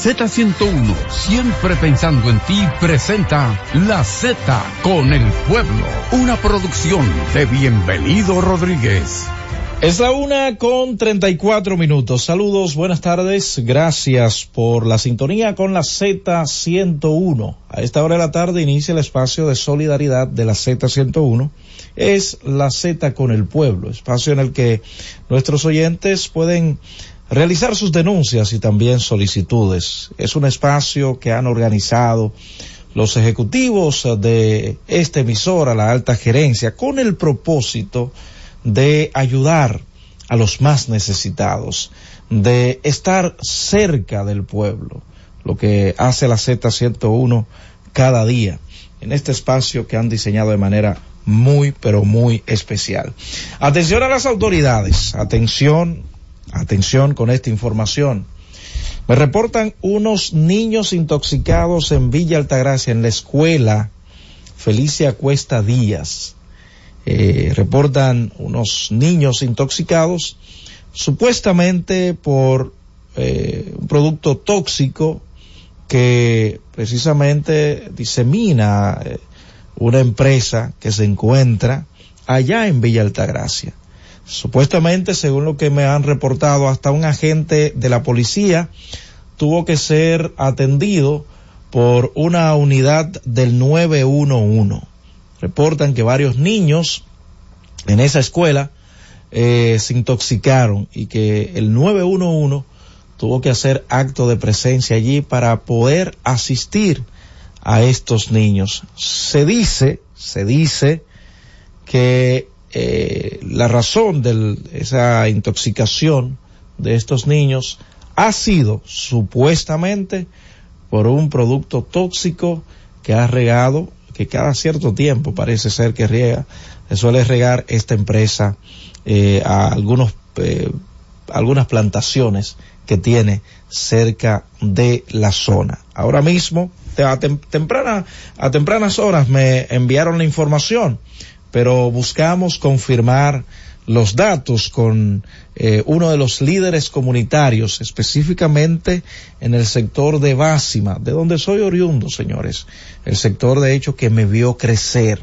Z101, 0.00 1.10
siempre 1.10 1.76
pensando 1.76 2.30
en 2.30 2.38
ti, 2.46 2.58
presenta 2.80 3.60
La 3.86 4.02
Z 4.02 4.34
con 4.82 5.12
el 5.12 5.26
pueblo, 5.46 5.84
una 6.12 6.36
producción 6.36 7.06
de 7.34 7.44
Bienvenido 7.44 8.40
Rodríguez. 8.40 9.26
Es 9.82 9.98
la 9.98 10.12
una 10.12 10.56
con 10.56 10.96
treinta 10.96 11.28
y 11.28 11.36
cuatro 11.36 11.76
minutos. 11.76 12.24
Saludos, 12.24 12.74
buenas 12.74 13.00
tardes. 13.00 13.60
Gracias 13.64 14.44
por 14.44 14.86
la 14.86 14.96
sintonía 14.96 15.54
con 15.54 15.74
la 15.74 15.80
Z101. 15.80 17.56
A 17.68 17.80
esta 17.82 18.04
hora 18.04 18.14
de 18.14 18.20
la 18.20 18.30
tarde 18.30 18.62
inicia 18.62 18.92
el 18.92 18.98
espacio 18.98 19.48
de 19.48 19.54
solidaridad 19.54 20.28
de 20.28 20.44
la 20.44 20.52
Z101. 20.52 21.50
Es 21.96 22.38
la 22.44 22.70
Z 22.70 23.14
con 23.14 23.32
el 23.32 23.44
pueblo, 23.44 23.90
espacio 23.90 24.32
en 24.32 24.38
el 24.38 24.52
que 24.52 24.82
nuestros 25.28 25.64
oyentes 25.64 26.28
pueden 26.28 26.78
realizar 27.30 27.76
sus 27.76 27.92
denuncias 27.92 28.52
y 28.52 28.58
también 28.58 28.98
solicitudes. 28.98 30.10
Es 30.18 30.34
un 30.36 30.44
espacio 30.44 31.18
que 31.18 31.32
han 31.32 31.46
organizado 31.46 32.32
los 32.94 33.16
ejecutivos 33.16 34.06
de 34.18 34.78
esta 34.88 35.20
emisora, 35.20 35.74
la 35.74 35.92
alta 35.92 36.16
gerencia, 36.16 36.74
con 36.74 36.98
el 36.98 37.16
propósito 37.16 38.12
de 38.64 39.10
ayudar 39.14 39.80
a 40.28 40.36
los 40.36 40.60
más 40.60 40.88
necesitados, 40.88 41.92
de 42.30 42.80
estar 42.82 43.36
cerca 43.40 44.24
del 44.24 44.42
pueblo, 44.42 45.02
lo 45.44 45.56
que 45.56 45.94
hace 45.98 46.26
la 46.26 46.36
Z101 46.36 47.46
cada 47.92 48.26
día, 48.26 48.58
en 49.00 49.12
este 49.12 49.30
espacio 49.32 49.86
que 49.86 49.96
han 49.96 50.08
diseñado 50.08 50.50
de 50.50 50.56
manera 50.56 50.98
muy, 51.24 51.72
pero 51.72 52.04
muy 52.04 52.42
especial. 52.46 53.12
Atención 53.60 54.02
a 54.02 54.08
las 54.08 54.26
autoridades, 54.26 55.14
atención 55.14 56.09
Atención 56.52 57.14
con 57.14 57.30
esta 57.30 57.50
información. 57.50 58.26
Me 59.08 59.14
reportan 59.14 59.74
unos 59.80 60.32
niños 60.32 60.92
intoxicados 60.92 61.90
en 61.92 62.10
Villa 62.10 62.38
Altagracia, 62.38 62.92
en 62.92 63.02
la 63.02 63.08
escuela 63.08 63.90
Felicia 64.56 65.14
Cuesta 65.14 65.62
Díaz. 65.62 66.34
Eh, 67.06 67.52
reportan 67.56 68.32
unos 68.38 68.88
niños 68.90 69.42
intoxicados 69.42 70.36
supuestamente 70.92 72.14
por 72.14 72.74
eh, 73.16 73.74
un 73.76 73.88
producto 73.88 74.36
tóxico 74.36 75.22
que 75.88 76.60
precisamente 76.72 77.90
disemina 77.96 79.00
eh, 79.04 79.18
una 79.76 79.98
empresa 79.98 80.72
que 80.78 80.92
se 80.92 81.04
encuentra 81.04 81.86
allá 82.26 82.68
en 82.68 82.80
Villa 82.80 83.02
Altagracia. 83.02 83.72
Supuestamente, 84.30 85.14
según 85.14 85.44
lo 85.44 85.56
que 85.56 85.70
me 85.70 85.86
han 85.86 86.04
reportado, 86.04 86.68
hasta 86.68 86.92
un 86.92 87.04
agente 87.04 87.72
de 87.74 87.88
la 87.88 88.04
policía 88.04 88.68
tuvo 89.36 89.64
que 89.64 89.76
ser 89.76 90.32
atendido 90.36 91.24
por 91.70 92.12
una 92.14 92.54
unidad 92.54 93.06
del 93.24 93.58
911. 93.58 94.86
Reportan 95.40 95.94
que 95.94 96.04
varios 96.04 96.36
niños 96.36 97.02
en 97.88 97.98
esa 97.98 98.20
escuela 98.20 98.70
eh, 99.32 99.78
se 99.80 99.94
intoxicaron 99.94 100.86
y 100.94 101.06
que 101.06 101.54
el 101.56 101.74
911 101.74 102.64
tuvo 103.16 103.40
que 103.40 103.50
hacer 103.50 103.84
acto 103.88 104.28
de 104.28 104.36
presencia 104.36 104.94
allí 104.94 105.22
para 105.22 105.62
poder 105.62 106.16
asistir 106.22 107.02
a 107.62 107.82
estos 107.82 108.30
niños. 108.30 108.84
Se 108.94 109.44
dice, 109.44 110.00
se 110.14 110.44
dice 110.44 111.02
que 111.84 112.49
eh, 112.72 113.40
la 113.42 113.68
razón 113.68 114.22
de 114.22 114.56
esa 114.72 115.28
intoxicación 115.28 116.38
de 116.78 116.94
estos 116.94 117.26
niños 117.26 117.78
ha 118.16 118.32
sido 118.32 118.80
supuestamente 118.84 120.26
por 120.88 121.06
un 121.06 121.30
producto 121.30 121.82
tóxico 121.82 122.62
que 123.02 123.14
ha 123.14 123.26
regado, 123.26 123.88
que 124.14 124.26
cada 124.26 124.54
cierto 124.54 124.92
tiempo 124.94 125.34
parece 125.34 125.70
ser 125.70 125.94
que 125.94 126.06
riega, 126.06 126.46
se 126.88 126.96
suele 126.96 127.24
regar 127.24 127.64
esta 127.68 127.94
empresa 127.94 128.56
eh, 129.04 129.42
a 129.44 129.68
algunos, 129.68 130.14
eh, 130.36 130.70
algunas 131.32 131.66
plantaciones 131.66 132.56
que 132.86 132.98
tiene 132.98 133.40
cerca 133.68 134.44
de 134.60 135.04
la 135.08 135.32
zona. 135.32 135.78
Ahora 135.94 136.22
mismo, 136.22 136.70
a, 136.98 137.18
temprana, 137.18 138.04
a 138.36 138.50
tempranas 138.50 138.98
horas 138.98 139.28
me 139.28 139.66
enviaron 139.70 140.18
la 140.18 140.24
información 140.24 140.98
pero 141.50 141.90
buscamos 141.90 142.58
confirmar 142.58 143.44
los 143.86 144.14
datos 144.14 144.68
con 144.68 145.24
eh, 145.56 145.82
uno 145.84 146.10
de 146.10 146.16
los 146.16 146.40
líderes 146.40 146.90
comunitarios, 146.90 147.80
específicamente 147.80 149.02
en 149.40 149.54
el 149.54 149.66
sector 149.66 150.20
de 150.20 150.34
Básima, 150.34 150.98
de 151.00 151.12
donde 151.12 151.38
soy 151.38 151.60
oriundo, 151.60 152.08
señores, 152.08 152.66
el 153.04 153.16
sector 153.16 153.58
de 153.58 153.74
hecho 153.74 153.96
que 153.96 154.10
me 154.10 154.26
vio 154.26 154.56
crecer. 154.56 155.20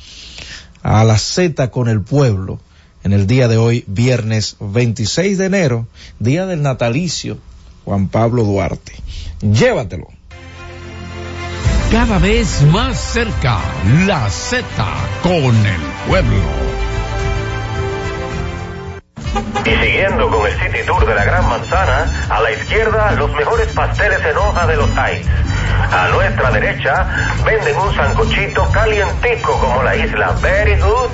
a 0.81 1.03
la 1.03 1.17
Z 1.17 1.69
con 1.69 1.87
el 1.87 2.01
pueblo 2.01 2.59
en 3.03 3.13
el 3.13 3.27
día 3.27 3.47
de 3.47 3.57
hoy, 3.57 3.83
viernes 3.87 4.57
26 4.59 5.37
de 5.37 5.45
enero, 5.45 5.87
día 6.19 6.45
del 6.45 6.61
natalicio 6.61 7.37
Juan 7.85 8.09
Pablo 8.09 8.43
Duarte. 8.43 8.93
Llévatelo. 9.41 10.16
Cada 11.91 12.19
vez 12.19 12.63
más 12.63 12.99
cerca, 12.99 13.59
la 14.05 14.29
Z 14.29 14.65
con 15.23 15.55
el 15.55 15.81
pueblo. 16.05 16.43
Y 19.63 19.69
siguiendo 19.69 20.29
con 20.29 20.45
el 20.45 20.53
City 20.59 20.85
Tour 20.85 21.05
de 21.05 21.15
la 21.15 21.23
Gran 21.23 21.47
Manzana, 21.47 22.11
a 22.29 22.41
la 22.41 22.51
izquierda 22.51 23.13
los 23.13 23.31
mejores 23.33 23.71
pasteles 23.71 24.19
en 24.19 24.35
hoja 24.35 24.67
de 24.67 24.75
los 24.75 24.89
Heights. 24.97 25.29
A 25.93 26.09
nuestra 26.09 26.51
derecha 26.51 27.07
venden 27.45 27.77
un 27.77 27.95
sancochito 27.95 28.69
calientico 28.73 29.57
como 29.57 29.81
la 29.81 29.95
isla 29.95 30.33
Very 30.41 30.77
Good. 30.77 31.11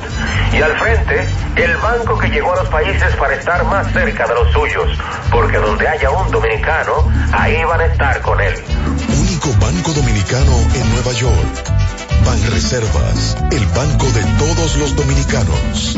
Y 0.53 0.61
al 0.63 0.71
frente, 0.79 1.27
el 1.55 1.77
banco 1.77 2.17
que 2.17 2.29
llegó 2.29 2.53
a 2.53 2.63
los 2.63 2.69
países 2.69 3.15
para 3.17 3.35
estar 3.35 3.63
más 3.65 3.91
cerca 3.93 4.25
de 4.25 4.33
los 4.33 4.51
suyos. 4.51 4.89
Porque 5.29 5.57
donde 5.57 5.87
haya 5.87 6.09
un 6.09 6.31
dominicano, 6.31 7.11
ahí 7.31 7.63
van 7.63 7.81
a 7.81 7.85
estar 7.85 8.21
con 8.21 8.41
él. 8.41 8.55
Banco 9.51 9.91
dominicano 9.91 10.57
en 10.73 10.89
Nueva 10.93 11.11
York. 11.11 11.69
Banreservas, 12.25 13.35
el 13.51 13.65
banco 13.67 14.05
de 14.11 14.23
todos 14.39 14.77
los 14.77 14.95
dominicanos. 14.95 15.97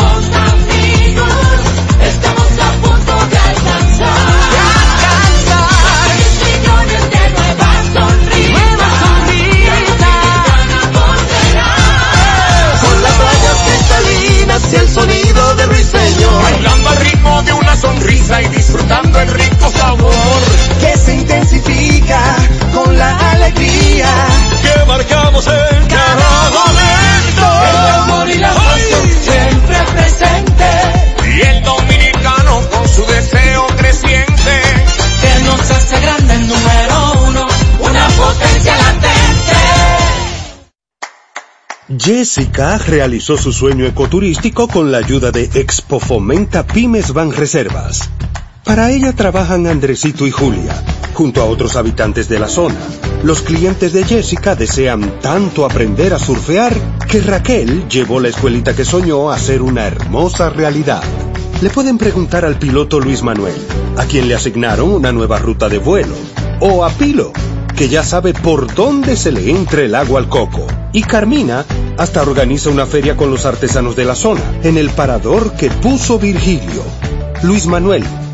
y 18.39 18.47
disfrutando 18.47 19.19
el 19.19 19.27
rico 19.27 19.69
sabor 19.71 20.41
que 20.79 20.97
se 20.97 21.15
intensifica 21.15 22.21
con 22.73 22.97
la 22.97 23.31
alegría 23.31 24.07
que 24.61 24.85
marcamos 24.85 25.45
en 25.47 25.87
cada 25.87 26.49
momento. 26.49 27.45
El 27.69 27.77
amor 28.03 28.29
y 28.29 28.37
la 28.37 28.53
pasión 28.53 29.09
siempre 29.21 29.77
presente. 29.93 30.65
Y 31.35 31.41
el 31.41 31.63
dominicano 31.63 32.61
con 32.71 32.87
su 32.87 33.05
deseo 33.05 33.67
creciente 33.75 34.61
que 35.21 35.43
nos 35.43 35.69
hace 35.69 35.99
grande 35.99 36.33
el 36.35 36.47
número 36.47 37.13
uno, 37.27 37.47
una 37.81 38.07
potencia 38.07 38.77
latente. 38.77 39.11
Jessica 41.97 42.77
realizó 42.77 43.35
su 43.35 43.51
sueño 43.51 43.85
ecoturístico 43.85 44.69
con 44.69 44.91
la 44.91 44.99
ayuda 44.99 45.31
de 45.31 45.49
Expo 45.53 45.99
Fomenta 45.99 46.65
Pymes 46.65 47.11
Van 47.11 47.33
Reservas. 47.33 48.09
Para 48.63 48.91
ella 48.91 49.13
trabajan 49.13 49.65
Andresito 49.65 50.27
y 50.27 50.31
Julia, 50.31 50.83
junto 51.13 51.41
a 51.41 51.45
otros 51.45 51.75
habitantes 51.75 52.29
de 52.29 52.39
la 52.39 52.47
zona. 52.47 52.77
Los 53.23 53.41
clientes 53.41 53.91
de 53.91 54.03
Jessica 54.03 54.55
desean 54.55 55.19
tanto 55.19 55.65
aprender 55.65 56.13
a 56.13 56.19
surfear 56.19 56.73
que 57.09 57.21
Raquel 57.21 57.87
llevó 57.89 58.19
la 58.19 58.29
escuelita 58.29 58.75
que 58.75 58.85
soñó 58.85 59.31
a 59.31 59.39
ser 59.39 59.63
una 59.63 59.87
hermosa 59.87 60.49
realidad. 60.49 61.01
Le 61.61 61.69
pueden 61.71 61.97
preguntar 61.97 62.45
al 62.45 62.59
piloto 62.59 62.99
Luis 62.99 63.23
Manuel, 63.23 63.55
a 63.97 64.05
quien 64.05 64.27
le 64.27 64.35
asignaron 64.35 64.91
una 64.91 65.11
nueva 65.11 65.39
ruta 65.39 65.67
de 65.67 65.79
vuelo, 65.79 66.13
o 66.59 66.85
a 66.85 66.89
Pilo, 66.91 67.33
que 67.75 67.89
ya 67.89 68.03
sabe 68.03 68.33
por 68.33 68.73
dónde 68.75 69.17
se 69.17 69.31
le 69.31 69.49
entra 69.49 69.81
el 69.81 69.95
agua 69.95 70.19
al 70.19 70.29
coco. 70.29 70.67
Y 70.93 71.01
Carmina 71.01 71.65
hasta 71.97 72.21
organiza 72.21 72.69
una 72.69 72.85
feria 72.85 73.17
con 73.17 73.31
los 73.31 73.45
artesanos 73.45 73.95
de 73.95 74.05
la 74.05 74.13
zona, 74.15 74.41
en 74.63 74.77
el 74.77 74.91
parador 74.91 75.53
que 75.53 75.71
puso 75.71 76.19
Virgilio. 76.19 76.83
Luis 77.43 77.65
Manuel, 77.65 78.03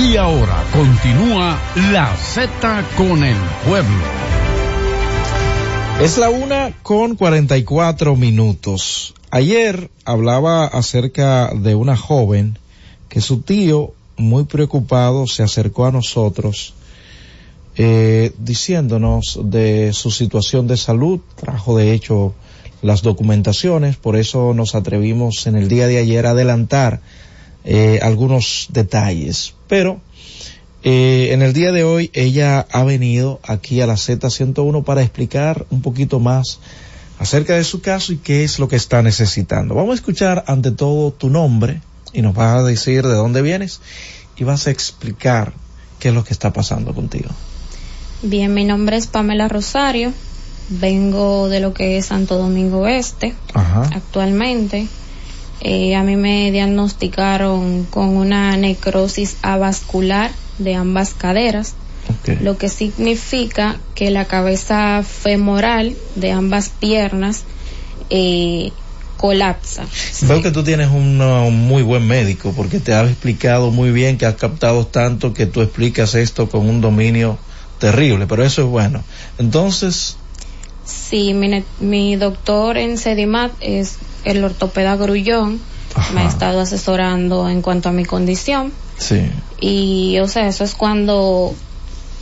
Y 0.00 0.16
ahora 0.16 0.64
continúa 0.72 1.60
la 1.90 2.16
Z 2.16 2.84
con 2.96 3.24
el 3.24 3.36
pueblo. 3.66 4.04
Es 6.00 6.18
la 6.18 6.30
una 6.30 6.72
con 6.84 7.16
44 7.16 8.14
minutos. 8.14 9.12
Ayer 9.32 9.90
hablaba 10.04 10.66
acerca 10.66 11.52
de 11.52 11.74
una 11.74 11.96
joven 11.96 12.58
que 13.08 13.20
su 13.20 13.40
tío, 13.40 13.92
muy 14.16 14.44
preocupado, 14.44 15.26
se 15.26 15.42
acercó 15.42 15.86
a 15.86 15.90
nosotros 15.90 16.74
eh, 17.76 18.32
diciéndonos 18.38 19.40
de 19.42 19.92
su 19.92 20.12
situación 20.12 20.68
de 20.68 20.76
salud. 20.76 21.18
Trajo 21.34 21.76
de 21.76 21.92
hecho 21.92 22.34
las 22.82 23.02
documentaciones, 23.02 23.96
por 23.96 24.14
eso 24.16 24.54
nos 24.54 24.76
atrevimos 24.76 25.48
en 25.48 25.56
el 25.56 25.66
día 25.66 25.88
de 25.88 25.98
ayer 25.98 26.24
a 26.24 26.30
adelantar 26.30 27.00
eh, 27.70 28.00
algunos 28.02 28.68
detalles. 28.70 29.54
Pero 29.68 30.00
eh, 30.82 31.28
en 31.32 31.42
el 31.42 31.52
día 31.52 31.70
de 31.70 31.84
hoy 31.84 32.10
ella 32.14 32.66
ha 32.72 32.82
venido 32.82 33.40
aquí 33.42 33.82
a 33.82 33.86
la 33.86 33.94
Z101 33.94 34.84
para 34.84 35.02
explicar 35.02 35.66
un 35.68 35.82
poquito 35.82 36.18
más 36.18 36.60
acerca 37.18 37.56
de 37.56 37.64
su 37.64 37.82
caso 37.82 38.14
y 38.14 38.16
qué 38.16 38.42
es 38.42 38.58
lo 38.58 38.68
que 38.68 38.76
está 38.76 39.02
necesitando. 39.02 39.74
Vamos 39.74 39.92
a 39.92 39.94
escuchar 39.96 40.44
ante 40.46 40.70
todo 40.70 41.10
tu 41.10 41.28
nombre 41.28 41.82
y 42.14 42.22
nos 42.22 42.34
vas 42.34 42.60
a 42.60 42.62
decir 42.62 43.06
de 43.06 43.12
dónde 43.12 43.42
vienes 43.42 43.82
y 44.38 44.44
vas 44.44 44.66
a 44.66 44.70
explicar 44.70 45.52
qué 45.98 46.08
es 46.08 46.14
lo 46.14 46.24
que 46.24 46.32
está 46.32 46.54
pasando 46.54 46.94
contigo. 46.94 47.28
Bien, 48.22 48.54
mi 48.54 48.64
nombre 48.64 48.96
es 48.96 49.08
Pamela 49.08 49.46
Rosario, 49.46 50.14
vengo 50.70 51.50
de 51.50 51.60
lo 51.60 51.74
que 51.74 51.98
es 51.98 52.06
Santo 52.06 52.38
Domingo 52.38 52.88
Este 52.88 53.34
Ajá. 53.52 53.82
actualmente. 53.94 54.88
Eh, 55.60 55.96
a 55.96 56.02
mí 56.02 56.16
me 56.16 56.50
diagnosticaron 56.52 57.84
con 57.84 58.16
una 58.16 58.56
necrosis 58.56 59.36
avascular 59.42 60.30
de 60.58 60.74
ambas 60.74 61.14
caderas, 61.14 61.74
lo 62.40 62.56
que 62.56 62.68
significa 62.68 63.76
que 63.94 64.10
la 64.10 64.24
cabeza 64.24 65.02
femoral 65.02 65.94
de 66.14 66.32
ambas 66.32 66.70
piernas 66.70 67.42
eh, 68.08 68.72
colapsa. 69.16 69.84
Veo 70.22 70.40
que 70.40 70.50
tú 70.50 70.62
tienes 70.62 70.88
un, 70.88 71.20
un 71.20 71.66
muy 71.66 71.82
buen 71.82 72.06
médico 72.06 72.52
porque 72.56 72.80
te 72.80 72.94
has 72.94 73.08
explicado 73.08 73.70
muy 73.70 73.90
bien, 73.90 74.16
que 74.16 74.26
has 74.26 74.36
captado 74.36 74.86
tanto 74.86 75.34
que 75.34 75.46
tú 75.46 75.60
explicas 75.60 76.14
esto 76.14 76.48
con 76.48 76.68
un 76.68 76.80
dominio 76.80 77.36
terrible, 77.78 78.26
pero 78.26 78.44
eso 78.44 78.62
es 78.62 78.68
bueno. 78.68 79.04
Entonces, 79.38 80.16
Sí, 80.88 81.34
mi, 81.34 81.64
mi 81.80 82.16
doctor 82.16 82.78
en 82.78 82.96
Sedimat 82.96 83.52
es 83.60 83.98
el 84.30 84.44
ortopeda 84.44 84.96
Grullón. 84.96 85.60
Me 86.14 86.20
ha 86.20 86.28
estado 86.28 86.60
asesorando 86.60 87.48
en 87.48 87.62
cuanto 87.62 87.88
a 87.88 87.92
mi 87.92 88.04
condición. 88.04 88.72
sí. 88.98 89.22
Y, 89.60 90.18
o 90.20 90.28
sea, 90.28 90.46
eso 90.46 90.62
es 90.62 90.74
cuando 90.74 91.52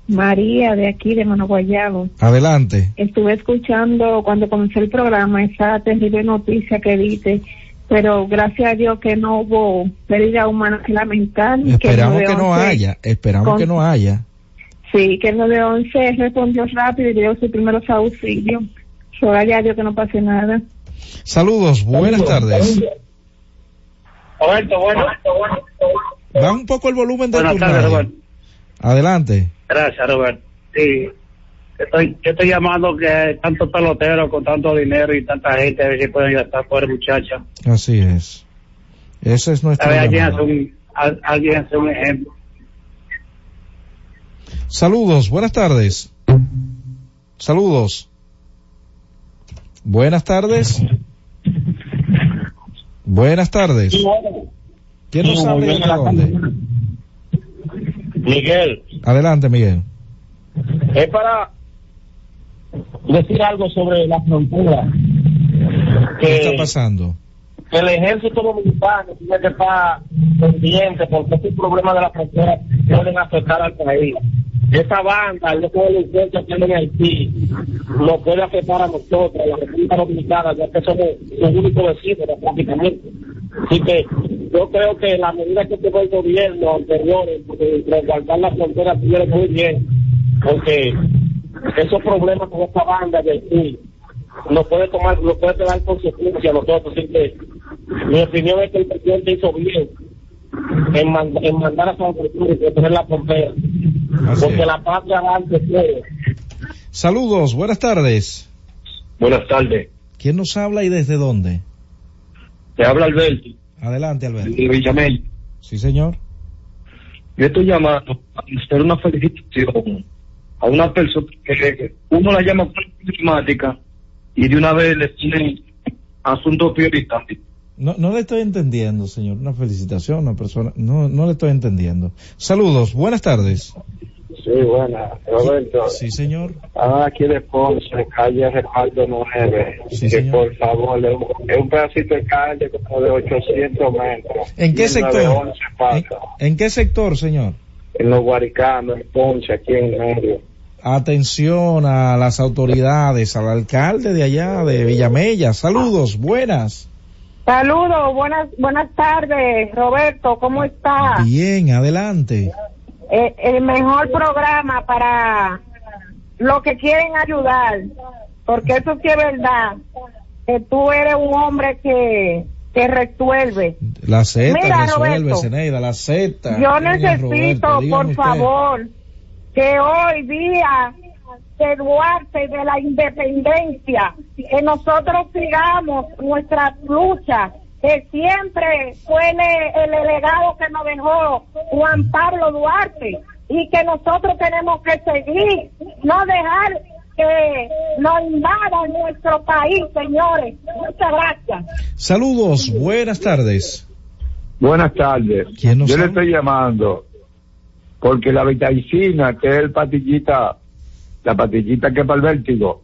María, 0.07 0.76
de 0.76 0.88
aquí, 0.88 1.15
de 1.15 1.26
Manoguayabo. 1.26 2.10
Adelante. 2.19 2.94
Estuve 2.95 3.34
escuchando 3.34 4.23
cuando 4.23 4.49
comenzó 4.49 4.80
el 4.80 4.89
programa 4.89 5.44
esa 5.44 5.80
terrible 5.81 6.23
noticia 6.23 6.80
que 6.80 6.98
diste, 6.98 7.41
pero 7.88 8.27
gracias 8.27 8.73
a 8.73 8.76
Dios 8.76 8.99
que 8.99 9.15
no 9.15 9.41
hubo 9.41 9.89
pérdida 10.07 10.47
humana 10.47 10.81
que 10.85 10.93
lamentar. 10.93 11.59
Esperamos 11.59 12.19
que 12.22 12.27
no 12.35 12.38
911 12.49 12.68
haya. 12.68 12.97
Esperamos 13.03 13.47
con- 13.47 13.57
que 13.57 13.68
no 13.68 13.81
haya. 13.81 14.22
Sí, 14.91 15.19
que 15.22 15.30
el 15.30 15.38
911 15.38 16.15
respondió 16.18 16.65
rápido 16.73 17.09
y 17.09 17.14
dio 17.14 17.35
sus 17.35 17.49
primeros 17.51 17.84
auxilios. 17.89 18.64
Gracias 19.22 19.59
a 19.59 19.61
Dios 19.61 19.76
que 19.76 19.84
no 19.84 19.93
pase 19.95 20.22
nada. 20.22 20.61
Saludos. 21.23 21.84
Buenas 21.84 22.23
tardes. 22.23 22.81
Roberto, 24.39 24.80
bueno. 24.80 25.05
Baja 26.34 26.51
un 26.51 26.65
poco 26.65 26.89
el 26.89 26.95
volumen 26.95 27.31
de 27.31 27.38
Buenas 27.38 27.53
tu 27.53 27.59
tardes, 27.59 27.76
radio. 27.84 27.89
Roberto. 27.89 28.11
Adelante. 28.81 29.47
Gracias, 29.68 30.07
Roberto. 30.07 30.41
Sí, 30.76 31.09
estoy, 31.79 32.17
yo 32.23 32.31
estoy 32.31 32.47
llamando 32.49 32.95
que 32.97 33.39
tantos 33.41 33.69
peloteros 33.69 34.29
con 34.29 34.43
tanto 34.43 34.75
dinero 34.75 35.13
y 35.15 35.23
tanta 35.25 35.53
gente, 35.57 35.83
a 35.83 35.89
ver 35.89 36.01
si 36.01 36.07
pueden 36.07 36.29
ayudar 36.29 36.43
a 36.45 36.47
esta 36.47 36.63
pobre 36.63 36.87
muchacha. 36.87 37.43
Así 37.65 37.99
es. 37.99 38.45
Ese 39.21 39.53
es 39.53 39.63
A 39.63 39.67
nuestro 39.67 39.89
ver, 39.89 39.99
alguien 39.99 40.23
hace 40.23 40.41
un, 40.41 40.75
al- 40.93 41.19
alguien 41.23 41.55
hace 41.57 41.77
un 41.77 41.89
ejemplo. 41.89 42.33
Saludos. 44.67 45.29
Buenas 45.29 45.51
tardes. 45.51 46.11
Saludos. 47.37 48.09
Buenas 49.83 50.23
tardes. 50.23 50.81
Buenas 53.05 53.49
tardes. 53.51 53.95
¿Quién 55.09 55.25
nos 55.27 55.45
habla 55.45 55.65
y 55.65 55.69
desde 55.69 55.87
dónde? 55.87 56.51
Miguel, 58.15 58.83
Adelante, 59.03 59.47
Miguel. 59.47 59.83
es 60.93 61.07
para 61.07 61.51
decir 63.07 63.41
algo 63.41 63.69
sobre 63.69 64.07
la 64.07 64.22
frontera. 64.22 64.88
¿Qué 66.19 66.35
está 66.35 66.52
Que, 66.52 66.57
pasando? 66.57 67.15
que 67.69 67.80
el 67.80 67.88
ejército 67.89 68.41
dominicano 68.41 69.14
tiene 69.19 69.39
que 69.39 69.48
estar 69.48 69.99
pendiente 70.39 71.06
porque 71.07 71.35
estos 71.35 71.53
problemas 71.53 71.95
de 71.95 72.02
la 72.02 72.10
frontera 72.11 72.60
pueden 72.88 73.18
afectar 73.18 73.61
al 73.61 73.73
país. 73.73 74.15
Esa 74.72 75.02
banda, 75.02 75.53
el 75.53 75.61
loco 75.61 75.84
delincuente 75.84 76.45
que 76.45 76.53
anda 76.53 76.65
en 76.65 76.76
Haití, 76.76 77.31
lo 77.99 78.22
puede 78.22 78.41
afectar 78.44 78.81
a 78.81 78.88
nosotros, 78.88 79.31
a 79.41 79.45
la 79.48 79.56
República 79.57 79.95
Dominicana, 79.95 80.53
ya 80.57 80.69
que 80.69 80.81
somos 80.81 81.07
los 81.39 81.49
únicos 81.52 81.84
vecinos 81.95 82.39
prácticamente. 82.41 83.10
Así 83.65 83.80
que 83.81 84.06
yo 84.53 84.69
creo 84.69 84.98
que 84.98 85.18
la 85.18 85.31
medida 85.31 85.65
que 85.65 85.77
tomó 85.77 85.99
el 86.02 86.10
gobierno 86.10 86.76
anterior, 86.76 87.26
de 87.26 87.84
resguardar 87.88 88.39
la 88.39 88.52
frontera, 88.52 88.94
estuvieron 88.94 89.30
muy 89.30 89.48
bien, 89.48 89.88
porque 90.44 90.94
esos 91.77 92.01
problemas 92.03 92.49
con 92.49 92.61
esta 92.61 92.84
banda 92.84 93.21
de 93.21 93.31
Haití 93.31 93.79
nos 94.51 94.67
puede 94.67 94.88
tomar, 94.89 95.21
nos 95.21 95.38
puede 95.38 95.53
tener 95.55 95.84
consecuencias 95.84 96.45
a 96.45 96.53
nosotros. 96.53 96.93
Así 96.95 97.07
que 97.07 97.38
mi 98.07 98.21
opinión 98.21 98.59
es 98.61 98.71
que 98.71 98.77
el 98.79 98.85
presidente 98.88 99.31
hizo 99.34 99.53
bien 99.53 99.89
en, 100.93 101.07
mand- 101.13 101.39
en 101.41 101.55
mandar 101.59 101.89
a 101.89 101.97
San 101.97 102.13
Francisco 102.15 102.47
y 102.51 102.55
proteger 102.55 102.91
la 102.91 103.05
frontera, 103.05 103.51
porque 104.39 104.65
la 104.65 104.84
patria 104.84 105.21
va 105.21 105.35
antes 105.38 105.61
de 105.61 105.67
todo. 105.67 106.03
Saludos, 106.91 107.53
buenas 107.55 107.79
tardes. 107.79 108.49
Buenas 109.19 109.47
tardes. 109.47 109.89
¿Quién 110.17 110.35
nos 110.38 110.55
habla 110.57 110.84
y 110.84 110.89
desde 110.89 111.15
dónde? 111.15 111.61
Te 112.75 112.85
habla 112.85 113.05
Alberto, 113.05 113.49
Adelante, 113.81 114.25
Alberto. 114.27 114.49
de 114.51 114.67
Villamel. 114.67 115.23
Sí, 115.59 115.77
señor. 115.77 116.15
Yo 117.38 117.45
estoy 117.47 117.65
llamando 117.65 118.19
a 118.35 118.41
hacer 118.63 118.81
una 118.81 118.97
felicitación 118.97 120.05
a 120.59 120.65
una 120.67 120.93
persona 120.93 121.27
que 121.43 121.95
uno 122.09 122.31
la 122.31 122.41
llama 122.41 122.71
climática 123.05 123.77
y 124.35 124.47
de 124.47 124.55
una 124.57 124.73
vez 124.73 124.95
le 124.97 125.07
tiene 125.09 125.61
asuntos 126.23 126.73
prioritarios. 126.73 127.39
No, 127.77 127.93
no 127.97 128.11
le 128.11 128.21
estoy 128.21 128.41
entendiendo, 128.41 129.05
señor. 129.05 129.38
Una 129.38 129.53
felicitación, 129.53 130.19
una 130.19 130.35
persona. 130.35 130.73
No, 130.75 131.07
no 131.09 131.25
le 131.27 131.34
estoy 131.34 131.51
entendiendo. 131.51 132.11
Saludos, 132.38 132.93
buenas 132.93 133.21
tardes. 133.21 133.75
Sí, 134.43 134.61
buena, 134.63 135.11
Roberto. 135.27 135.89
Sí, 135.89 136.09
señor. 136.09 136.53
Ah, 136.73 137.05
aquí 137.05 137.25
de 137.25 137.41
Ponce, 137.41 138.07
calle 138.15 138.49
Respaldo 138.49 139.05
9. 139.07 139.81
Sí, 139.89 140.01
que 140.01 140.09
señor. 140.09 140.47
por 140.47 140.55
favor, 140.55 141.05
es 141.05 141.15
un, 141.15 141.49
es 141.49 141.57
un 141.57 141.69
pedacito 141.69 142.15
de 142.15 142.23
calle 142.23 142.69
como 142.69 143.01
de 143.01 143.11
800 143.11 143.93
metros. 143.93 144.53
¿En 144.57 144.73
qué 144.73 144.88
sector? 144.88 145.21
de 145.21 145.27
11 145.27 145.59
pasa. 145.77 146.19
¿En 146.39 146.57
qué 146.57 146.69
sector, 146.69 147.17
señor? 147.17 147.53
En 147.93 148.09
los 148.09 148.21
Guaricanos, 148.21 148.99
en 148.99 149.07
Ponce, 149.09 149.53
aquí 149.53 149.73
en 149.73 149.97
medio. 149.97 150.41
Atención 150.83 151.85
a 151.85 152.17
las 152.17 152.39
autoridades, 152.39 153.35
al 153.35 153.49
alcalde 153.49 154.13
de 154.13 154.23
allá, 154.23 154.63
de 154.63 154.85
Villamella. 154.85 155.53
Saludos, 155.53 156.17
buenas. 156.17 156.87
Saludos, 157.45 158.13
buenas, 158.13 158.49
buenas 158.59 158.93
tardes, 158.95 159.73
Roberto, 159.73 160.37
¿cómo 160.37 160.63
está? 160.65 161.23
Bien, 161.23 161.71
adelante. 161.71 162.51
Eh, 163.09 163.35
el 163.37 163.63
mejor 163.63 164.11
programa 164.11 164.85
para 164.85 165.61
los 166.39 166.61
que 166.61 166.75
quieren 166.75 167.13
ayudar, 167.15 167.83
porque 168.45 168.73
eso 168.73 168.97
sí 169.01 169.07
es 169.07 169.15
verdad, 169.15 169.77
que 170.45 170.59
tú 170.59 170.91
eres 170.91 171.15
un 171.15 171.33
hombre 171.33 171.79
que, 171.81 172.45
que 172.73 172.87
resuelve. 172.87 173.77
La 174.05 174.25
Z 174.25 174.53
Mira, 174.61 174.81
resuelve, 174.81 175.19
Roberto, 175.19 175.41
Zeneida, 175.41 175.79
la 175.79 175.93
Z. 175.93 176.59
Yo 176.59 176.79
necesito, 176.81 177.67
Roberto, 177.67 177.79
por 177.89 178.05
usted. 178.07 178.91
Que 179.57 179.79
hoy 179.79 180.21
día 180.27 180.93
de 181.57 181.75
Duarte 181.77 182.47
de 182.47 182.63
la 182.63 182.79
independencia, 182.79 184.13
que 184.35 184.61
nosotros 184.61 185.25
sigamos 185.34 186.05
nuestra 186.19 186.77
lucha, 186.88 187.51
que 187.81 188.07
siempre 188.11 188.93
fue 189.07 189.31
el, 189.31 189.84
el 189.84 190.07
legado 190.07 190.55
que 190.59 190.69
nos 190.69 190.85
dejó 190.85 191.43
Juan 191.71 192.11
Pablo 192.11 192.51
Duarte 192.51 193.19
y 193.49 193.67
que 193.69 193.84
nosotros 193.84 194.38
tenemos 194.38 194.79
que 194.84 194.99
seguir, 194.99 195.71
no 196.03 196.19
dejar 196.27 196.84
que 197.15 197.69
nos 197.97 198.21
invadan 198.31 198.93
nuestro 198.93 199.43
país, 199.43 199.85
señores. 199.91 200.53
Muchas 200.75 201.11
gracias. 201.11 201.65
Saludos, 201.95 202.71
buenas 202.79 203.19
tardes. 203.19 203.88
Buenas 204.59 204.93
tardes. 204.93 205.47
¿Quién 205.59 205.79
nos 205.79 205.89
Yo 205.89 205.97
le 205.97 206.05
estoy 206.05 206.31
llamando 206.31 207.06
porque 207.99 208.31
la 208.31 208.43
vitacina, 208.43 209.37
que 209.37 209.47
es 209.47 209.55
el 209.55 209.71
patillita, 209.71 210.57
la 211.23 211.35
patillita 211.35 211.91
que 211.91 212.01
es 212.01 212.05
para 212.05 212.15
el 212.17 212.21
vértigo, 212.37 212.81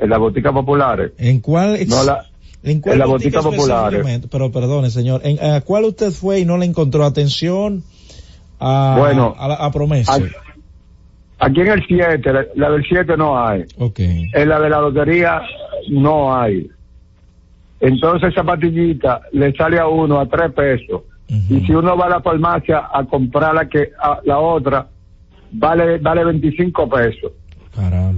en 0.00 0.10
la 0.10 0.18
botica 0.18 0.52
populares. 0.52 1.12
¿En 1.18 1.40
cuál? 1.40 1.76
ex- 1.76 1.90
No 1.90 2.04
la, 2.04 2.24
¿En 2.62 2.80
cuál 2.80 2.94
en 2.94 2.98
la 2.98 3.06
botica 3.06 3.40
botica 3.40 3.56
popular. 3.56 4.20
Pero 4.30 4.50
perdone, 4.52 4.90
señor. 4.90 5.20
¿En, 5.24 5.42
¿A 5.44 5.60
cuál 5.60 5.84
usted 5.84 6.10
fue 6.10 6.40
y 6.40 6.44
no 6.44 6.56
le 6.58 6.66
encontró 6.66 7.04
atención 7.04 7.82
a, 8.58 8.96
Bueno, 8.98 9.34
a, 9.38 9.48
la- 9.48 9.54
a 9.56 9.70
promesa? 9.70 10.18
Aquí, 11.38 11.60
en 11.60 11.66
el 11.68 11.84
7, 11.86 12.32
la, 12.32 12.46
la 12.54 12.70
del 12.70 12.82
7 12.88 13.14
no 13.18 13.38
hay. 13.38 13.64
Ok. 13.78 13.98
En 14.00 14.48
la 14.48 14.58
de 14.58 14.70
la 14.70 14.80
lotería 14.80 15.42
no 15.90 16.34
hay. 16.34 16.66
Entonces 17.80 18.32
esa 18.32 18.42
patillita 18.42 19.20
le 19.32 19.52
sale 19.54 19.78
a 19.78 19.86
uno 19.86 20.18
a 20.18 20.26
tres 20.26 20.50
pesos. 20.52 21.02
Y 21.28 21.60
si 21.66 21.72
uno 21.72 21.96
va 21.96 22.06
a 22.06 22.10
la 22.10 22.20
farmacia 22.20 22.88
a 22.92 23.04
comprar 23.04 23.54
la 23.54 23.68
que 23.68 23.90
a, 24.00 24.20
la 24.24 24.38
otra, 24.38 24.86
vale 25.52 25.98
vale 25.98 26.24
25 26.24 26.88
pesos. 26.88 27.32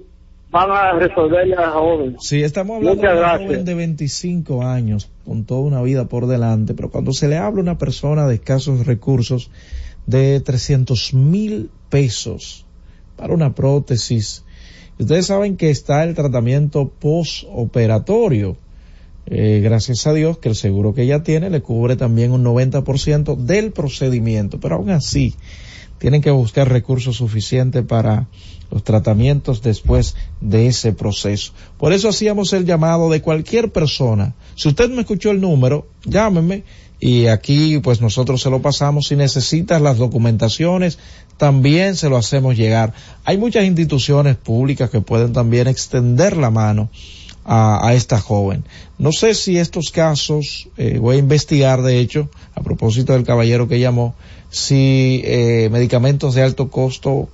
van 0.57 0.71
a 0.71 0.93
resolverle 0.99 1.55
a 1.55 1.61
la 1.61 1.71
joven. 1.71 2.17
Sí, 2.19 2.43
estamos 2.43 2.77
hablando 2.77 2.97
Muchas 2.97 3.13
de 3.13 3.17
un 3.17 3.23
gracias. 3.23 3.49
joven 3.51 3.65
de 3.65 3.75
25 3.75 4.63
años 4.63 5.11
con 5.25 5.45
toda 5.45 5.61
una 5.61 5.83
vida 5.83 6.07
por 6.07 6.27
delante, 6.27 6.75
pero 6.75 6.91
cuando 6.91 7.13
se 7.13 7.29
le 7.29 7.37
habla 7.37 7.61
a 7.61 7.63
una 7.63 7.79
persona 7.79 8.27
de 8.27 8.35
escasos 8.37 8.87
recursos 8.87 9.51
de 10.07 10.41
300 10.41 11.15
mil 11.15 11.71
pesos 11.91 12.65
para 13.17 13.35
una 13.35 13.55
prótesis, 13.55 14.45
ustedes 14.99 15.27
saben 15.27 15.57
que 15.57 15.71
está 15.71 16.05
el 16.05 16.15
tratamiento 16.15 16.89
postoperatorio. 16.89 18.57
Eh, 19.29 19.61
gracias 19.63 20.07
a 20.07 20.15
Dios 20.15 20.39
que 20.39 20.49
el 20.49 20.55
seguro 20.55 20.95
que 20.95 21.03
ella 21.03 21.23
tiene 21.25 21.51
le 21.51 21.61
cubre 21.61 21.97
también 21.97 22.31
un 22.31 22.45
90% 22.45 23.37
del 23.37 23.73
procedimiento, 23.73 24.61
pero 24.61 24.77
aún 24.77 24.91
así 24.91 25.35
tienen 25.99 26.23
que 26.23 26.31
buscar 26.31 26.69
recursos 26.69 27.17
suficientes 27.17 27.85
para 27.85 28.27
los 28.71 28.83
tratamientos 28.83 29.63
después 29.63 30.17
de 30.41 30.67
ese 30.67 30.93
proceso. 30.93 31.53
Por 31.79 31.93
eso 31.93 32.09
hacíamos 32.09 32.53
el 32.53 32.65
llamado 32.65 33.11
de 33.11 33.23
cualquier 33.23 33.71
persona. 33.71 34.35
Si 34.55 34.69
usted 34.69 34.91
me 34.91 35.01
escuchó 35.01 35.31
el 35.31 35.41
número, 35.41 35.87
llámeme 36.05 36.65
y 36.99 37.27
aquí 37.27 37.79
pues 37.79 38.01
nosotros 38.01 38.43
se 38.43 38.51
lo 38.51 38.63
pasamos. 38.63 39.09
Si 39.09 39.17
necesitas 39.17 39.81
las 39.81 39.99
documentaciones, 39.99 40.99
también 41.37 41.97
se 41.97 42.09
lo 42.09 42.17
hacemos 42.17 42.57
llegar. 42.57 42.93
Hay 43.25 43.39
muchas 43.39 43.65
instituciones 43.65 44.37
públicas 44.37 44.91
que 44.91 45.01
pueden 45.01 45.33
también 45.33 45.69
extender 45.69 46.37
la 46.37 46.51
mano 46.51 46.91
a, 47.49 47.95
esta 47.95 48.21
joven. 48.21 48.65
No 48.99 49.13
sé 49.13 49.35
si 49.35 49.59
estos 49.59 49.93
casos, 49.93 50.69
eh, 50.77 50.99
voy 50.99 51.17
a 51.17 51.21
investigar 51.21 51.83
de 51.83 52.01
hecho, 52.01 52.29
a 52.55 52.63
propósito 52.63 53.13
del 53.13 53.25
caballero 53.25 53.69
que 53.69 53.79
llamó, 53.79 54.17
si 54.51 55.23
eh, 55.25 55.69
medicamentos 55.71 56.35
de 56.35 56.43
alto 56.43 56.69
costo 56.71 57.29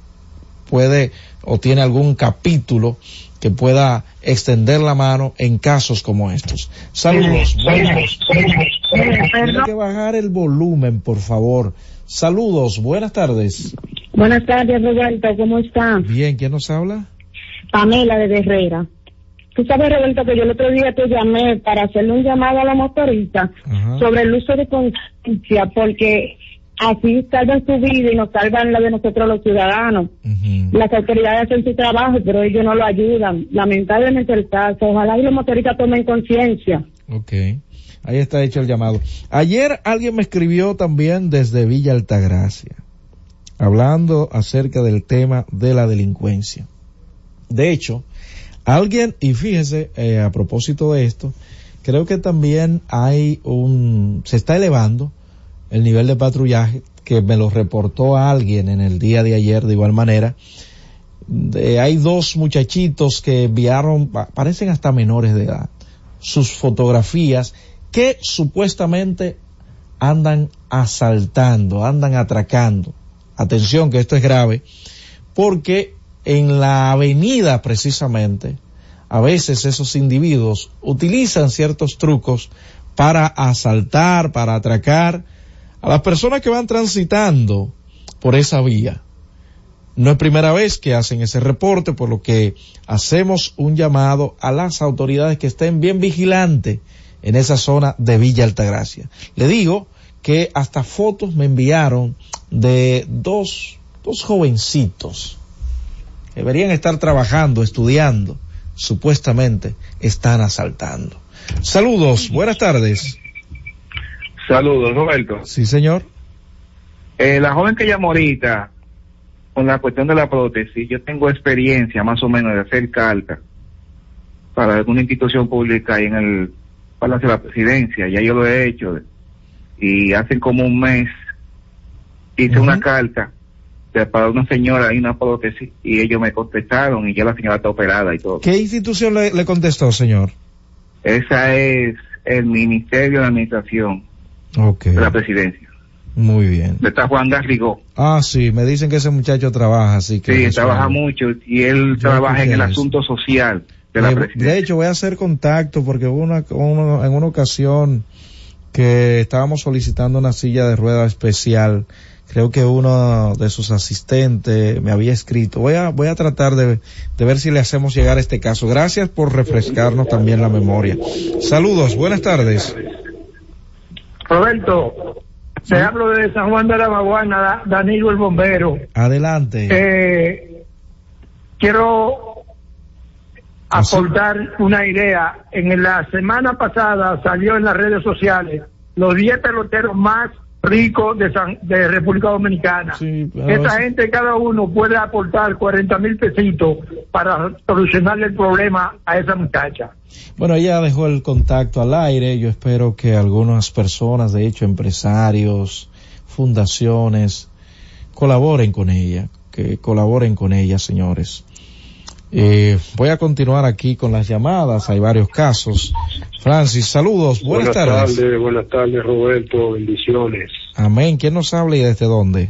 puede 0.69 1.13
o 1.45 1.59
tiene 1.59 1.83
algún 1.83 2.15
capítulo 2.15 2.97
que 3.41 3.51
pueda 3.51 4.05
extender 4.23 4.81
la 4.81 4.95
mano 4.95 5.35
en 5.37 5.59
casos 5.59 6.03
como 6.03 6.31
estos. 6.31 6.71
Saludos. 6.93 7.57
Buenas. 7.65 8.19
Tiene 8.93 9.59
que 9.65 9.75
bajar 9.75 10.15
el 10.15 10.29
volumen, 10.29 11.01
por 11.01 11.19
favor. 11.19 11.75
Saludos. 12.07 12.81
Buenas 12.81 13.13
tardes. 13.13 13.75
Buenas 14.13 14.47
tardes, 14.47 14.81
Roberto, 14.83 15.29
¿cómo 15.37 15.59
está? 15.59 15.99
Bien, 15.99 16.37
¿quién 16.37 16.53
nos 16.53 16.71
habla? 16.71 17.07
Pamela 17.73 18.17
de 18.19 18.39
Herrera. 18.39 18.87
Tú 19.55 19.65
sabes, 19.65 19.89
Roberto, 19.91 20.25
que 20.25 20.37
yo 20.37 20.45
el 20.45 20.51
otro 20.51 20.71
día 20.71 20.95
te 20.95 21.09
llamé 21.09 21.57
para 21.57 21.85
hacerle 21.85 22.13
un 22.13 22.23
llamado 22.23 22.61
a 22.61 22.65
la 22.65 22.75
motorista 22.75 23.51
sobre 23.99 24.23
el 24.23 24.35
uso 24.35 24.55
de 24.55 24.67
conciencia, 24.67 25.67
porque 25.75 26.39
así 26.79 27.27
salvan 27.31 27.65
su 27.65 27.73
vida 27.79 28.13
y 28.13 28.17
nos 28.17 28.31
salvan 28.31 28.73
la 28.73 28.81
de 28.81 28.91
nosotros 28.91 29.29
los 29.29 29.43
ciudadanos. 29.43 30.11
Las 30.73 30.93
autoridades 30.93 31.43
hacen 31.43 31.65
su 31.65 31.75
trabajo, 31.75 32.19
pero 32.25 32.43
ellos 32.43 32.65
no 32.65 32.75
lo 32.75 32.85
ayudan. 32.85 33.47
Lamentablemente 33.51 34.33
el 34.33 34.49
caso. 34.49 34.79
Ojalá 34.81 35.19
y 35.19 35.23
los 35.23 35.33
motoristas 35.33 35.77
tomen 35.77 36.05
conciencia. 36.05 36.85
Ok. 37.09 37.33
Ahí 38.05 38.19
está 38.19 38.43
hecho 38.43 38.61
el 38.61 38.67
llamado. 38.67 39.01
Ayer 39.31 39.81
alguien 39.85 40.17
me 40.17 40.23
escribió 40.23 40.75
también 40.75 41.31
desde 41.31 41.67
Villa 41.67 41.93
Altagracia, 41.93 42.75
hablando 43.59 44.29
acerca 44.33 44.83
del 44.83 45.05
tema 45.05 45.47
de 45.53 45.75
la 45.75 45.87
delincuencia. 45.87 46.67
De 47.49 47.71
hecho, 47.71 48.03
alguien, 48.65 49.15
y 49.21 49.35
fíjese, 49.35 49.91
eh, 49.97 50.19
a 50.19 50.33
propósito 50.33 50.93
de 50.93 51.05
esto, 51.05 51.33
creo 51.83 52.05
que 52.05 52.19
también 52.19 52.81
hay 52.89 53.41
un, 53.45 54.23
se 54.25 54.37
está 54.37 54.57
elevando 54.57 55.13
el 55.73 55.83
nivel 55.83 56.07
de 56.07 56.17
patrullaje, 56.17 56.83
que 57.03 57.23
me 57.23 57.39
lo 57.39 57.49
reportó 57.49 58.19
alguien 58.19 58.69
en 58.69 58.83
el 58.83 58.99
día 58.99 59.23
de 59.23 59.35
ayer 59.35 59.65
de 59.65 59.73
igual 59.73 59.95
manera. 59.95 60.37
hay 61.81 61.97
dos 61.97 62.37
muchachitos 62.37 63.23
que 63.23 63.45
enviaron, 63.45 64.09
parecen 64.09 64.69
hasta 64.69 64.93
menores 64.93 65.35
de 65.35 65.45
edad, 65.45 65.71
sus 66.21 66.53
fotografías 66.53 67.55
que 67.91 68.19
supuestamente 68.21 69.39
andan 69.99 70.51
asaltando, 70.69 71.87
andan 71.87 72.17
atracando. 72.17 72.93
Atención 73.37 73.89
que 73.89 73.99
esto 73.99 74.15
es 74.15 74.23
grave, 74.23 74.63
porque 75.33 75.95
en 76.27 76.61
la 76.61 76.93
avenida 76.93 77.63
precisamente, 77.63 78.59
a 79.09 79.21
veces 79.23 79.65
esos 79.65 79.97
individuos 79.97 80.71
utilizan 80.83 81.49
ciertos 81.51 81.97
trucos 81.97 82.51
para 82.95 83.27
asaltar, 83.27 84.33
para 84.33 84.55
atracar 84.55 85.25
a 85.83 85.89
las 85.89 86.01
personas 86.03 86.41
que 86.41 86.49
van 86.49 86.67
transitando 86.67 87.73
por 88.21 88.37
esa 88.37 88.61
vía. 88.63 89.03
No 89.95 90.13
es 90.13 90.17
primera 90.17 90.53
vez 90.53 90.79
que 90.79 90.95
hacen 90.95 91.21
ese 91.21 91.41
reporte, 91.41 91.93
por 91.93 92.09
lo 92.09 92.23
que 92.23 92.55
hacemos 92.87 93.53
un 93.57 93.77
llamado 93.77 94.37
a 94.41 94.53
las 94.53 94.81
autoridades 94.81 95.37
que 95.37 95.49
estén 95.49 95.81
bien 95.81 96.01
vigilantes 96.01 96.79
en 97.23 97.37
esa 97.37 97.57
zona 97.57 97.95
de 97.99 98.17
Villa 98.17 98.45
Altagracia. 98.45 99.11
Le 99.37 99.49
digo 99.49 99.87
que 100.23 100.51
hasta 100.55 100.83
fotos 100.83 101.35
me 101.35 101.45
enviaron 101.45 102.17
de 102.51 103.05
dos, 103.09 103.79
dos 104.03 104.23
jovencitos 104.23 105.37
que 106.33 106.41
deberían 106.41 106.71
estar 106.71 106.97
trabajando, 106.99 107.63
estudiando, 107.63 108.39
supuestamente 108.75 109.75
están 110.01 110.41
asaltando. 110.41 111.17
Saludos, 111.61 112.31
buenas 112.31 112.57
tardes. 112.57 113.19
Saludos, 114.53 114.95
Roberto. 114.95 115.41
Sí, 115.45 115.65
señor. 115.65 116.03
Eh, 117.17 117.41
la 117.41 117.55
joven 117.55 117.75
que 117.75 117.87
llamó 117.87 118.09
ahorita, 118.09 118.71
con 119.55 119.67
la 119.67 119.79
cuestión 119.79 120.07
de 120.09 120.15
la 120.15 120.29
prótesis, 120.29 120.89
yo 120.91 121.01
tengo 121.01 121.31
experiencia 121.31 122.05
más 122.05 122.23
o 122.23 122.29
menos 122.29 122.53
de 122.53 122.61
hacer 122.61 122.91
carta 122.91 123.39
para 124.55 124.75
alguna 124.75 125.01
institución 125.01 125.49
pública 125.49 125.95
ahí 125.95 126.05
en 126.05 126.15
el 126.15 126.53
Palacio 126.99 127.29
de 127.29 127.35
la 127.35 127.43
Presidencia, 127.43 128.09
ya 128.09 128.21
yo 128.21 128.35
lo 128.35 128.47
he 128.47 128.67
hecho. 128.67 129.01
Y 129.79 130.13
hace 130.13 130.39
como 130.39 130.67
un 130.67 130.79
mes 130.79 131.09
hice 132.37 132.61
una 132.61 132.79
carta 132.79 133.33
para 134.11 134.29
una 134.29 134.47
señora 134.47 134.93
y 134.93 134.99
una 134.99 135.19
prótesis 135.19 135.71
y 135.83 136.01
ellos 136.01 136.21
me 136.21 136.33
contestaron 136.33 137.09
y 137.09 137.15
ya 137.15 137.25
la 137.25 137.35
señora 137.35 137.57
está 137.57 137.71
operada 137.71 138.15
y 138.15 138.19
todo. 138.19 138.41
¿Qué 138.41 138.57
institución 138.57 139.15
le, 139.15 139.33
le 139.33 139.45
contestó, 139.45 139.91
señor? 139.93 140.31
Esa 141.03 141.55
es 141.55 141.97
el 142.25 142.47
Ministerio 142.47 143.21
de 143.21 143.27
Administración 143.27 144.12
de 144.55 145.01
la 145.01 145.11
Presidencia. 145.11 145.69
Muy 146.15 146.47
bien. 146.47 146.77
Está 146.85 147.09
Juan 147.09 147.31
Garrigó. 147.31 147.81
Ah, 147.97 148.21
sí, 148.23 148.53
me 148.53 148.65
dicen 148.65 148.91
que 148.91 148.97
ese 148.97 149.11
muchacho 149.11 149.51
trabaja, 149.51 149.97
así 149.97 150.21
que... 150.21 150.51
Sí, 150.51 150.55
trabaja 150.55 150.89
mucho 150.89 151.27
y 151.47 151.63
él 151.63 151.97
trabaja 151.99 152.45
en 152.45 152.53
el 152.53 152.61
asunto 152.61 153.03
social 153.03 153.65
de 153.95 154.03
la 154.03 154.15
presidencia. 154.15 154.53
de 154.53 154.59
hecho, 154.59 154.77
voy 154.77 154.87
a 154.87 154.91
hacer 154.91 155.17
contacto 155.17 155.83
porque 155.85 156.07
hubo 156.07 156.23
una, 156.23 156.45
uno, 156.51 157.05
en 157.05 157.13
una 157.13 157.27
ocasión 157.27 158.05
que 158.73 159.21
estábamos 159.21 159.63
solicitando 159.63 160.19
una 160.19 160.33
silla 160.33 160.67
de 160.69 160.77
rueda 160.77 161.07
especial. 161.07 161.87
Creo 162.29 162.51
que 162.51 162.65
uno 162.65 163.35
de 163.37 163.51
sus 163.51 163.71
asistentes 163.71 164.81
me 164.81 164.91
había 164.91 165.13
escrito. 165.13 165.61
Voy 165.61 165.75
a, 165.75 165.91
voy 165.91 166.09
a 166.09 166.15
tratar 166.15 166.57
de, 166.57 166.79
de 167.19 167.25
ver 167.25 167.39
si 167.39 167.51
le 167.51 167.61
hacemos 167.61 167.95
llegar 167.95 168.19
este 168.19 168.41
caso. 168.41 168.67
Gracias 168.69 169.11
por 169.11 169.35
refrescarnos 169.35 170.09
también 170.09 170.41
la 170.41 170.49
memoria. 170.49 170.97
Saludos, 171.41 171.95
buenas 171.95 172.23
tardes. 172.23 172.75
Roberto, 174.33 175.23
te 175.69 175.77
hablo 175.77 176.09
de 176.11 176.33
San 176.33 176.49
Juan 176.49 176.67
de 176.67 176.79
la 176.79 176.89
Maguana, 176.89 177.63
Danilo 177.67 178.11
el 178.11 178.17
Bombero. 178.17 178.79
Adelante. 178.95 179.69
Eh, 179.71 180.65
quiero 181.59 182.45
aportar 183.69 184.55
una 184.59 184.87
idea. 184.87 185.45
En 185.51 185.83
la 185.83 186.09
semana 186.11 186.55
pasada 186.55 187.23
salió 187.23 187.57
en 187.57 187.65
las 187.65 187.77
redes 187.77 188.03
sociales 188.03 188.63
los 188.97 189.15
10 189.15 189.39
peloteros 189.39 189.95
más 189.95 190.31
ricos 190.63 191.19
de, 191.19 191.33
San- 191.33 191.59
de 191.63 191.89
República 191.89 192.31
Dominicana. 192.31 192.95
pero 192.99 193.49
Esa 193.49 193.81
gente, 193.81 194.09
cada 194.11 194.37
uno 194.37 194.69
puede 194.69 194.97
aportar 194.97 195.57
40 195.57 195.99
mil 195.99 196.17
pesitos 196.17 196.79
para 197.11 197.53
solucionarle 197.67 198.27
el 198.27 198.35
problema 198.35 198.95
a 199.05 199.19
esa 199.19 199.35
muchacha. 199.35 199.91
Bueno, 200.37 200.55
ella 200.55 200.81
dejó 200.81 201.07
el 201.09 201.23
contacto 201.23 201.81
al 201.83 201.93
aire. 201.95 202.39
Yo 202.39 202.49
espero 202.49 202.95
que 202.95 203.17
algunas 203.17 203.71
personas, 203.71 204.33
de 204.33 204.47
hecho 204.47 204.65
empresarios, 204.65 205.91
fundaciones, 206.27 207.49
colaboren 208.15 208.73
con 208.73 208.91
ella, 208.91 209.29
que 209.51 209.79
colaboren 209.79 210.35
con 210.35 210.53
ella, 210.53 210.79
señores. 210.79 211.45
Eh, 212.31 212.79
voy 212.97 213.11
a 213.11 213.19
continuar 213.19 213.65
aquí 213.65 213.97
con 213.97 214.13
las 214.13 214.27
llamadas. 214.29 214.89
Hay 214.91 214.99
varios 215.01 215.29
casos. 215.29 215.93
Francis, 216.43 216.87
saludos. 216.87 217.43
Buenas, 217.43 217.73
tardes. 217.73 218.41
buenas 218.41 218.69
tardes 218.69 219.03
Roberto, 219.05 219.73
bendiciones. 219.73 220.51
Amén. 220.75 221.17
¿Quién 221.17 221.35
nos 221.35 221.55
habla 221.55 221.77
y 221.77 221.81
desde 221.81 222.07
dónde? 222.07 222.49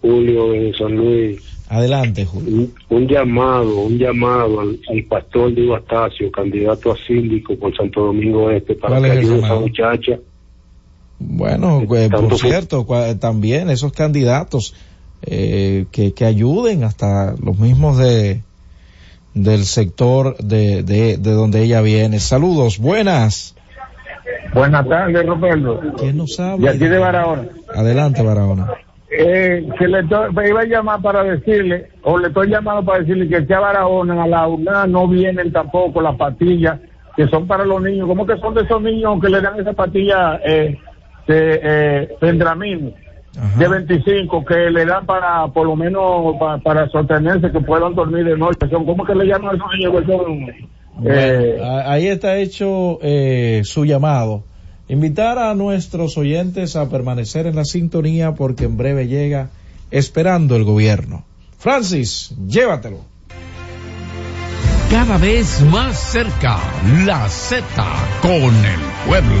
Julio 0.00 0.52
de 0.52 0.72
San 0.78 0.96
Luis. 0.96 1.42
Adelante, 1.68 2.24
Julio. 2.24 2.48
Un, 2.56 2.74
un 2.88 3.06
llamado, 3.06 3.82
un 3.82 3.98
llamado 3.98 4.60
al, 4.60 4.80
al 4.88 5.04
pastor 5.04 5.54
Diego 5.54 5.76
Astacio, 5.76 6.30
candidato 6.32 6.90
a 6.92 6.96
síndico 7.06 7.54
por 7.56 7.76
Santo 7.76 8.06
Domingo 8.06 8.50
Este, 8.50 8.74
para 8.74 8.98
¿Cuál 8.98 9.10
que 9.12 9.18
ayude 9.18 9.34
a 9.34 9.46
esa 9.46 9.54
muchacha. 9.56 10.18
Bueno, 11.18 11.82
eh, 11.82 11.86
por 11.86 12.08
Tanto- 12.08 12.38
cierto, 12.38 12.86
también 13.20 13.68
esos 13.68 13.92
candidatos 13.92 14.74
eh, 15.22 15.84
que, 15.92 16.14
que 16.14 16.24
ayuden 16.24 16.82
hasta 16.82 17.34
los 17.36 17.58
mismos 17.58 17.98
de 17.98 18.40
del 19.34 19.64
sector 19.64 20.36
de, 20.38 20.82
de, 20.82 21.16
de 21.16 21.30
donde 21.32 21.62
ella 21.62 21.80
viene. 21.80 22.20
Saludos, 22.20 22.78
buenas. 22.78 23.54
Buenas 24.52 24.88
tardes, 24.88 25.26
Roberto. 25.26 25.80
¿Quién 25.98 26.16
nos 26.16 26.38
habla? 26.40 26.70
aquí 26.72 26.86
de 26.86 26.98
Barahona. 26.98 27.42
Adelante, 27.74 28.22
Barahona. 28.22 28.68
Eh, 29.10 29.68
que 29.78 29.88
le 29.88 30.02
me 30.02 30.48
iba 30.48 30.60
a 30.60 30.64
llamar 30.64 31.02
para 31.02 31.24
decirle, 31.24 31.88
o 32.02 32.16
le 32.16 32.28
estoy 32.28 32.48
llamando 32.48 32.84
para 32.84 33.00
decirle 33.00 33.28
que 33.28 33.36
aquí 33.36 33.52
a 33.52 33.60
Barahona, 33.60 34.22
a 34.22 34.26
la 34.26 34.46
UNA, 34.46 34.86
no 34.86 35.08
vienen 35.08 35.52
tampoco 35.52 36.00
las 36.00 36.16
pastillas 36.16 36.78
que 37.16 37.26
son 37.28 37.46
para 37.46 37.64
los 37.64 37.82
niños. 37.82 38.06
¿Cómo 38.06 38.26
que 38.26 38.36
son 38.38 38.54
de 38.54 38.62
esos 38.62 38.80
niños 38.80 39.20
que 39.20 39.28
le 39.28 39.40
dan 39.40 39.58
esa 39.58 39.72
pastilla 39.72 40.40
eh, 40.44 40.78
de 41.26 41.60
eh, 41.62 42.16
De 43.58 43.68
25 43.68 44.44
que 44.44 44.70
le 44.70 44.84
dan 44.84 45.06
para, 45.06 45.46
por 45.48 45.66
lo 45.66 45.76
menos, 45.76 46.36
pa- 46.38 46.58
para 46.58 46.88
sostenerse, 46.90 47.50
que 47.52 47.60
puedan 47.60 47.94
dormir 47.94 48.24
de 48.24 48.36
noche? 48.36 48.58
Son, 48.70 48.84
¿Cómo 48.84 49.04
que 49.04 49.14
le 49.14 49.24
llaman 49.26 49.52
a 49.52 49.56
esos 49.56 49.66
niños 49.78 50.00
que 50.00 50.06
son? 50.12 50.70
eh, 51.06 51.60
ahí 51.86 52.08
está 52.08 52.36
hecho 52.38 52.98
eh, 53.02 53.62
su 53.64 53.84
llamado. 53.84 54.42
Invitar 54.88 55.38
a 55.38 55.54
nuestros 55.54 56.18
oyentes 56.18 56.74
a 56.74 56.88
permanecer 56.90 57.46
en 57.46 57.54
la 57.54 57.64
sintonía 57.64 58.32
porque 58.34 58.64
en 58.64 58.76
breve 58.76 59.06
llega 59.06 59.50
esperando 59.92 60.56
el 60.56 60.64
gobierno. 60.64 61.24
Francis, 61.58 62.34
llévatelo. 62.48 62.98
Cada 64.90 65.18
vez 65.18 65.62
más 65.70 65.96
cerca, 65.96 66.58
la 67.06 67.28
Z 67.28 67.64
con 68.22 68.32
el 68.32 68.80
pueblo. 69.06 69.40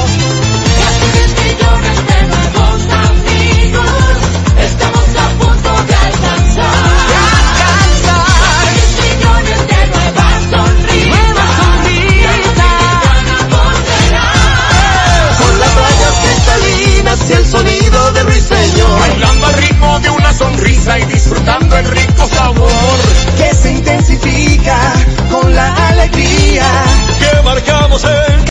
Una 20.31 20.33
sonrisa 20.33 20.99
y 20.99 21.05
disfrutando 21.05 21.77
el 21.77 21.85
rico 21.85 22.27
sabor. 22.27 22.69
Que 23.37 23.53
se 23.55 23.71
intensifica 23.71 24.93
con 25.29 25.53
la 25.53 25.73
alegría. 25.89 26.65
Que 27.19 27.41
marcamos 27.43 28.03
el 28.03 28.50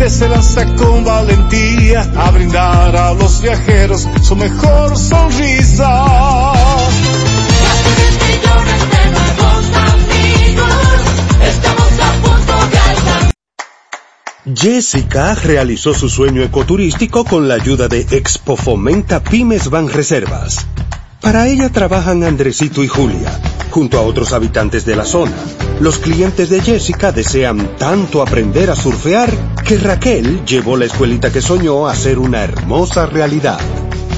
Gente 0.00 0.16
se 0.16 0.28
lanza 0.30 0.64
con 0.76 1.04
valentía 1.04 2.00
a 2.16 2.30
brindar 2.30 2.96
a 2.96 3.12
los 3.12 3.42
viajeros 3.42 4.08
su 4.22 4.34
mejor 4.34 4.96
sonrisa. 4.96 6.06
Jessica 14.54 15.34
realizó 15.34 15.92
su 15.92 16.08
sueño 16.08 16.42
ecoturístico 16.42 17.24
con 17.24 17.46
la 17.46 17.54
ayuda 17.54 17.88
de 17.88 18.00
Expo 18.10 18.56
Fomenta 18.56 19.22
Pymes 19.22 19.68
Ban 19.68 19.88
Reservas. 19.90 20.66
Para 21.20 21.48
ella 21.48 21.68
trabajan 21.68 22.24
Andresito 22.24 22.82
y 22.82 22.88
Julia, 22.88 23.30
junto 23.70 23.98
a 23.98 24.02
otros 24.02 24.32
habitantes 24.32 24.86
de 24.86 24.96
la 24.96 25.04
zona. 25.04 25.36
Los 25.78 25.98
clientes 25.98 26.48
de 26.48 26.62
Jessica 26.62 27.12
desean 27.12 27.76
tanto 27.76 28.22
aprender 28.22 28.70
a 28.70 28.76
surfear 28.76 29.30
que 29.64 29.76
Raquel 29.76 30.44
llevó 30.46 30.78
la 30.78 30.86
escuelita 30.86 31.30
que 31.30 31.42
soñó 31.42 31.86
a 31.86 31.94
ser 31.94 32.18
una 32.18 32.42
hermosa 32.42 33.04
realidad. 33.04 33.60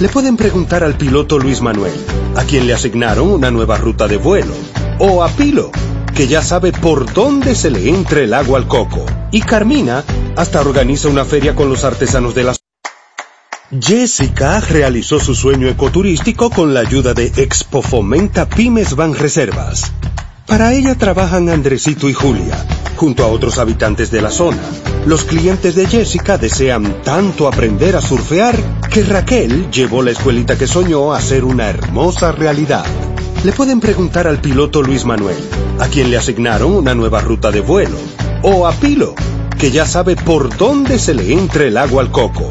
Le 0.01 0.09
pueden 0.09 0.37
preguntar 0.37 0.85
al 0.85 0.97
piloto 0.97 1.39
Luis 1.41 1.61
Manuel, 1.61 1.95
a 2.37 2.45
quien 2.45 2.69
le 2.69 2.75
asignaron 2.75 3.29
una 3.29 3.51
nueva 3.51 3.77
ruta 3.77 4.07
de 4.07 4.17
vuelo, 4.17 4.55
o 5.01 5.25
a 5.25 5.29
Pilo, 5.29 5.73
que 6.15 6.29
ya 6.29 6.41
sabe 6.41 6.73
por 6.73 7.13
dónde 7.13 7.57
se 7.57 7.71
le 7.71 7.89
entra 7.89 8.21
el 8.21 8.33
agua 8.33 8.59
al 8.59 8.69
coco. 8.69 9.05
Y 9.33 9.41
Carmina 9.41 10.05
hasta 10.37 10.61
organiza 10.61 11.09
una 11.09 11.25
feria 11.25 11.57
con 11.57 11.69
los 11.69 11.83
artesanos 11.83 12.35
de 12.35 12.45
la 12.45 12.55
Jessica 13.81 14.61
realizó 14.61 15.19
su 15.19 15.35
sueño 15.35 15.67
ecoturístico 15.67 16.51
con 16.51 16.75
la 16.75 16.81
ayuda 16.81 17.15
de 17.15 17.33
Expo 17.37 17.81
Fomenta 17.81 18.47
Pymes 18.47 18.95
Ban 18.95 19.15
Reservas. 19.15 19.93
Para 20.47 20.75
ella 20.75 20.95
trabajan 20.95 21.49
Andresito 21.49 22.07
y 22.07 22.13
Julia, 22.13 22.67
junto 22.97 23.25
a 23.25 23.29
otros 23.29 23.57
habitantes 23.57 24.11
de 24.11 24.21
la 24.21 24.31
zona. 24.31 24.61
Los 25.07 25.25
clientes 25.25 25.75
de 25.75 25.87
Jessica 25.87 26.37
desean 26.37 27.03
tanto 27.03 27.49
aprender 27.49 27.97
a 27.97 28.03
surfear 28.03 28.55
que 28.91 29.05
Raquel 29.05 29.71
llevó 29.71 30.03
la 30.03 30.11
escuelita 30.11 30.59
que 30.59 30.67
soñó 30.67 31.15
a 31.15 31.21
ser 31.23 31.43
una 31.43 31.71
hermosa 31.71 32.31
realidad. 32.31 32.85
Le 33.43 33.53
pueden 33.53 33.81
preguntar 33.81 34.27
al 34.27 34.43
piloto 34.43 34.83
Luis 34.83 35.07
Manuel, 35.07 35.39
a 35.79 35.89
quien 35.89 36.11
le 36.11 36.19
asignaron 36.19 36.75
una 36.75 36.95
nueva 36.95 37.23
ruta 37.23 37.51
de 37.51 37.63
vuelo, 37.63 37.97
o 38.43 38.67
a 38.67 38.73
Pilo, 38.73 39.15
que 39.59 39.71
ya 39.71 39.87
sabe 39.87 40.15
por 40.15 40.55
dónde 40.59 40.99
se 40.99 41.15
le 41.15 41.33
entra 41.33 41.65
el 41.65 41.79
agua 41.79 42.03
al 42.03 42.11
coco. 42.11 42.51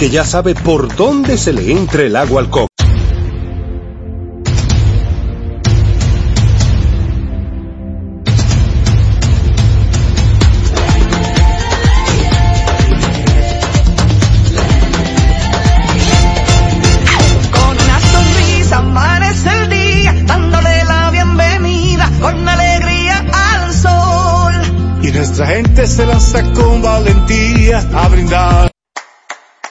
que 0.00 0.08
ya 0.08 0.24
sabe 0.24 0.54
por 0.54 0.96
dónde 0.96 1.36
se 1.36 1.52
le 1.52 1.72
entra 1.72 2.04
el 2.04 2.16
agua 2.16 2.40
al 2.40 2.48
coco. 2.48 2.68
Con 17.52 17.72
una 17.72 18.00
sonrisa, 18.00 18.78
amanece 18.78 19.50
el 19.50 19.68
día, 19.68 20.14
dándole 20.24 20.84
la 20.86 21.10
bienvenida 21.10 22.10
con 22.22 22.48
alegría 22.48 23.22
al 23.34 23.74
sol. 23.74 24.54
Y 25.02 25.10
nuestra 25.12 25.46
gente 25.46 25.86
se 25.86 26.06
lanza 26.06 26.42
con 26.54 26.80
valentía 26.80 27.86
a 27.92 28.08
brindar. 28.08 28.69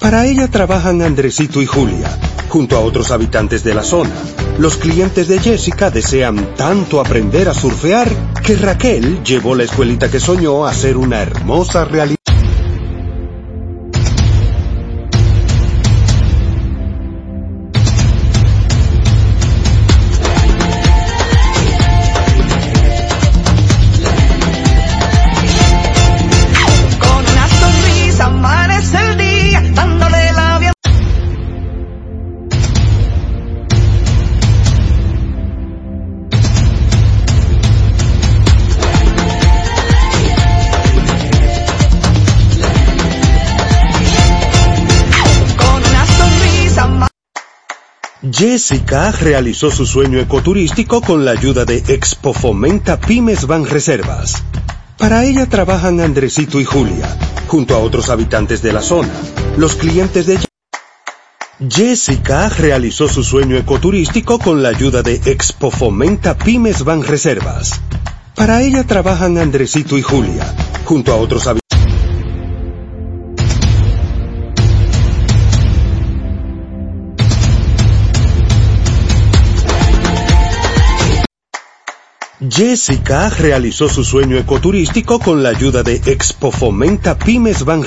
Para 0.00 0.24
ella 0.26 0.48
trabajan 0.48 1.02
Andresito 1.02 1.60
y 1.60 1.66
Julia, 1.66 2.08
junto 2.48 2.74
a 2.76 2.80
otros 2.80 3.10
habitantes 3.10 3.62
de 3.62 3.74
la 3.74 3.82
zona. 3.82 4.10
Los 4.58 4.78
clientes 4.78 5.28
de 5.28 5.38
Jessica 5.38 5.90
desean 5.90 6.54
tanto 6.54 7.00
aprender 7.00 7.50
a 7.50 7.54
surfear 7.54 8.08
que 8.42 8.56
Raquel 8.56 9.22
llevó 9.22 9.54
la 9.54 9.64
escuelita 9.64 10.10
que 10.10 10.18
soñó 10.18 10.64
a 10.64 10.72
ser 10.72 10.96
una 10.96 11.20
hermosa 11.20 11.84
realidad. 11.84 12.19
Jessica 48.40 49.12
realizó 49.12 49.70
su 49.70 49.84
sueño 49.84 50.18
ecoturístico 50.18 51.02
con 51.02 51.26
la 51.26 51.32
ayuda 51.32 51.66
de 51.66 51.84
Expo 51.88 52.32
Fomenta 52.32 52.98
Pymes 52.98 53.46
Van 53.46 53.66
Reservas. 53.66 54.42
Para 54.96 55.26
ella 55.26 55.44
trabajan 55.44 56.00
Andresito 56.00 56.58
y 56.58 56.64
Julia, 56.64 57.18
junto 57.48 57.74
a 57.74 57.80
otros 57.80 58.08
habitantes 58.08 58.62
de 58.62 58.72
la 58.72 58.80
zona. 58.80 59.12
Los 59.58 59.74
clientes 59.74 60.24
de 60.24 60.38
Jessica 61.68 62.48
realizó 62.48 63.08
su 63.08 63.24
sueño 63.24 63.58
ecoturístico 63.58 64.38
con 64.38 64.62
la 64.62 64.70
ayuda 64.70 65.02
de 65.02 65.16
Expo 65.26 65.70
Fomenta 65.70 66.38
Pymes 66.38 66.82
Van 66.82 67.02
Reservas. 67.02 67.78
Para 68.34 68.62
ella 68.62 68.84
trabajan 68.84 69.36
Andresito 69.36 69.98
y 69.98 70.02
Julia, 70.02 70.50
junto 70.86 71.12
a 71.12 71.16
otros 71.16 71.42
habitantes. 71.42 71.59
Jessica 82.50 83.30
realizó 83.30 83.88
su 83.88 84.02
sueño 84.02 84.36
ecoturístico 84.36 85.20
con 85.20 85.42
la 85.42 85.50
ayuda 85.50 85.82
de 85.82 85.96
Expo 86.06 86.50
Fomenta 86.50 87.16
Pymes 87.16 87.64
Van. 87.64 87.84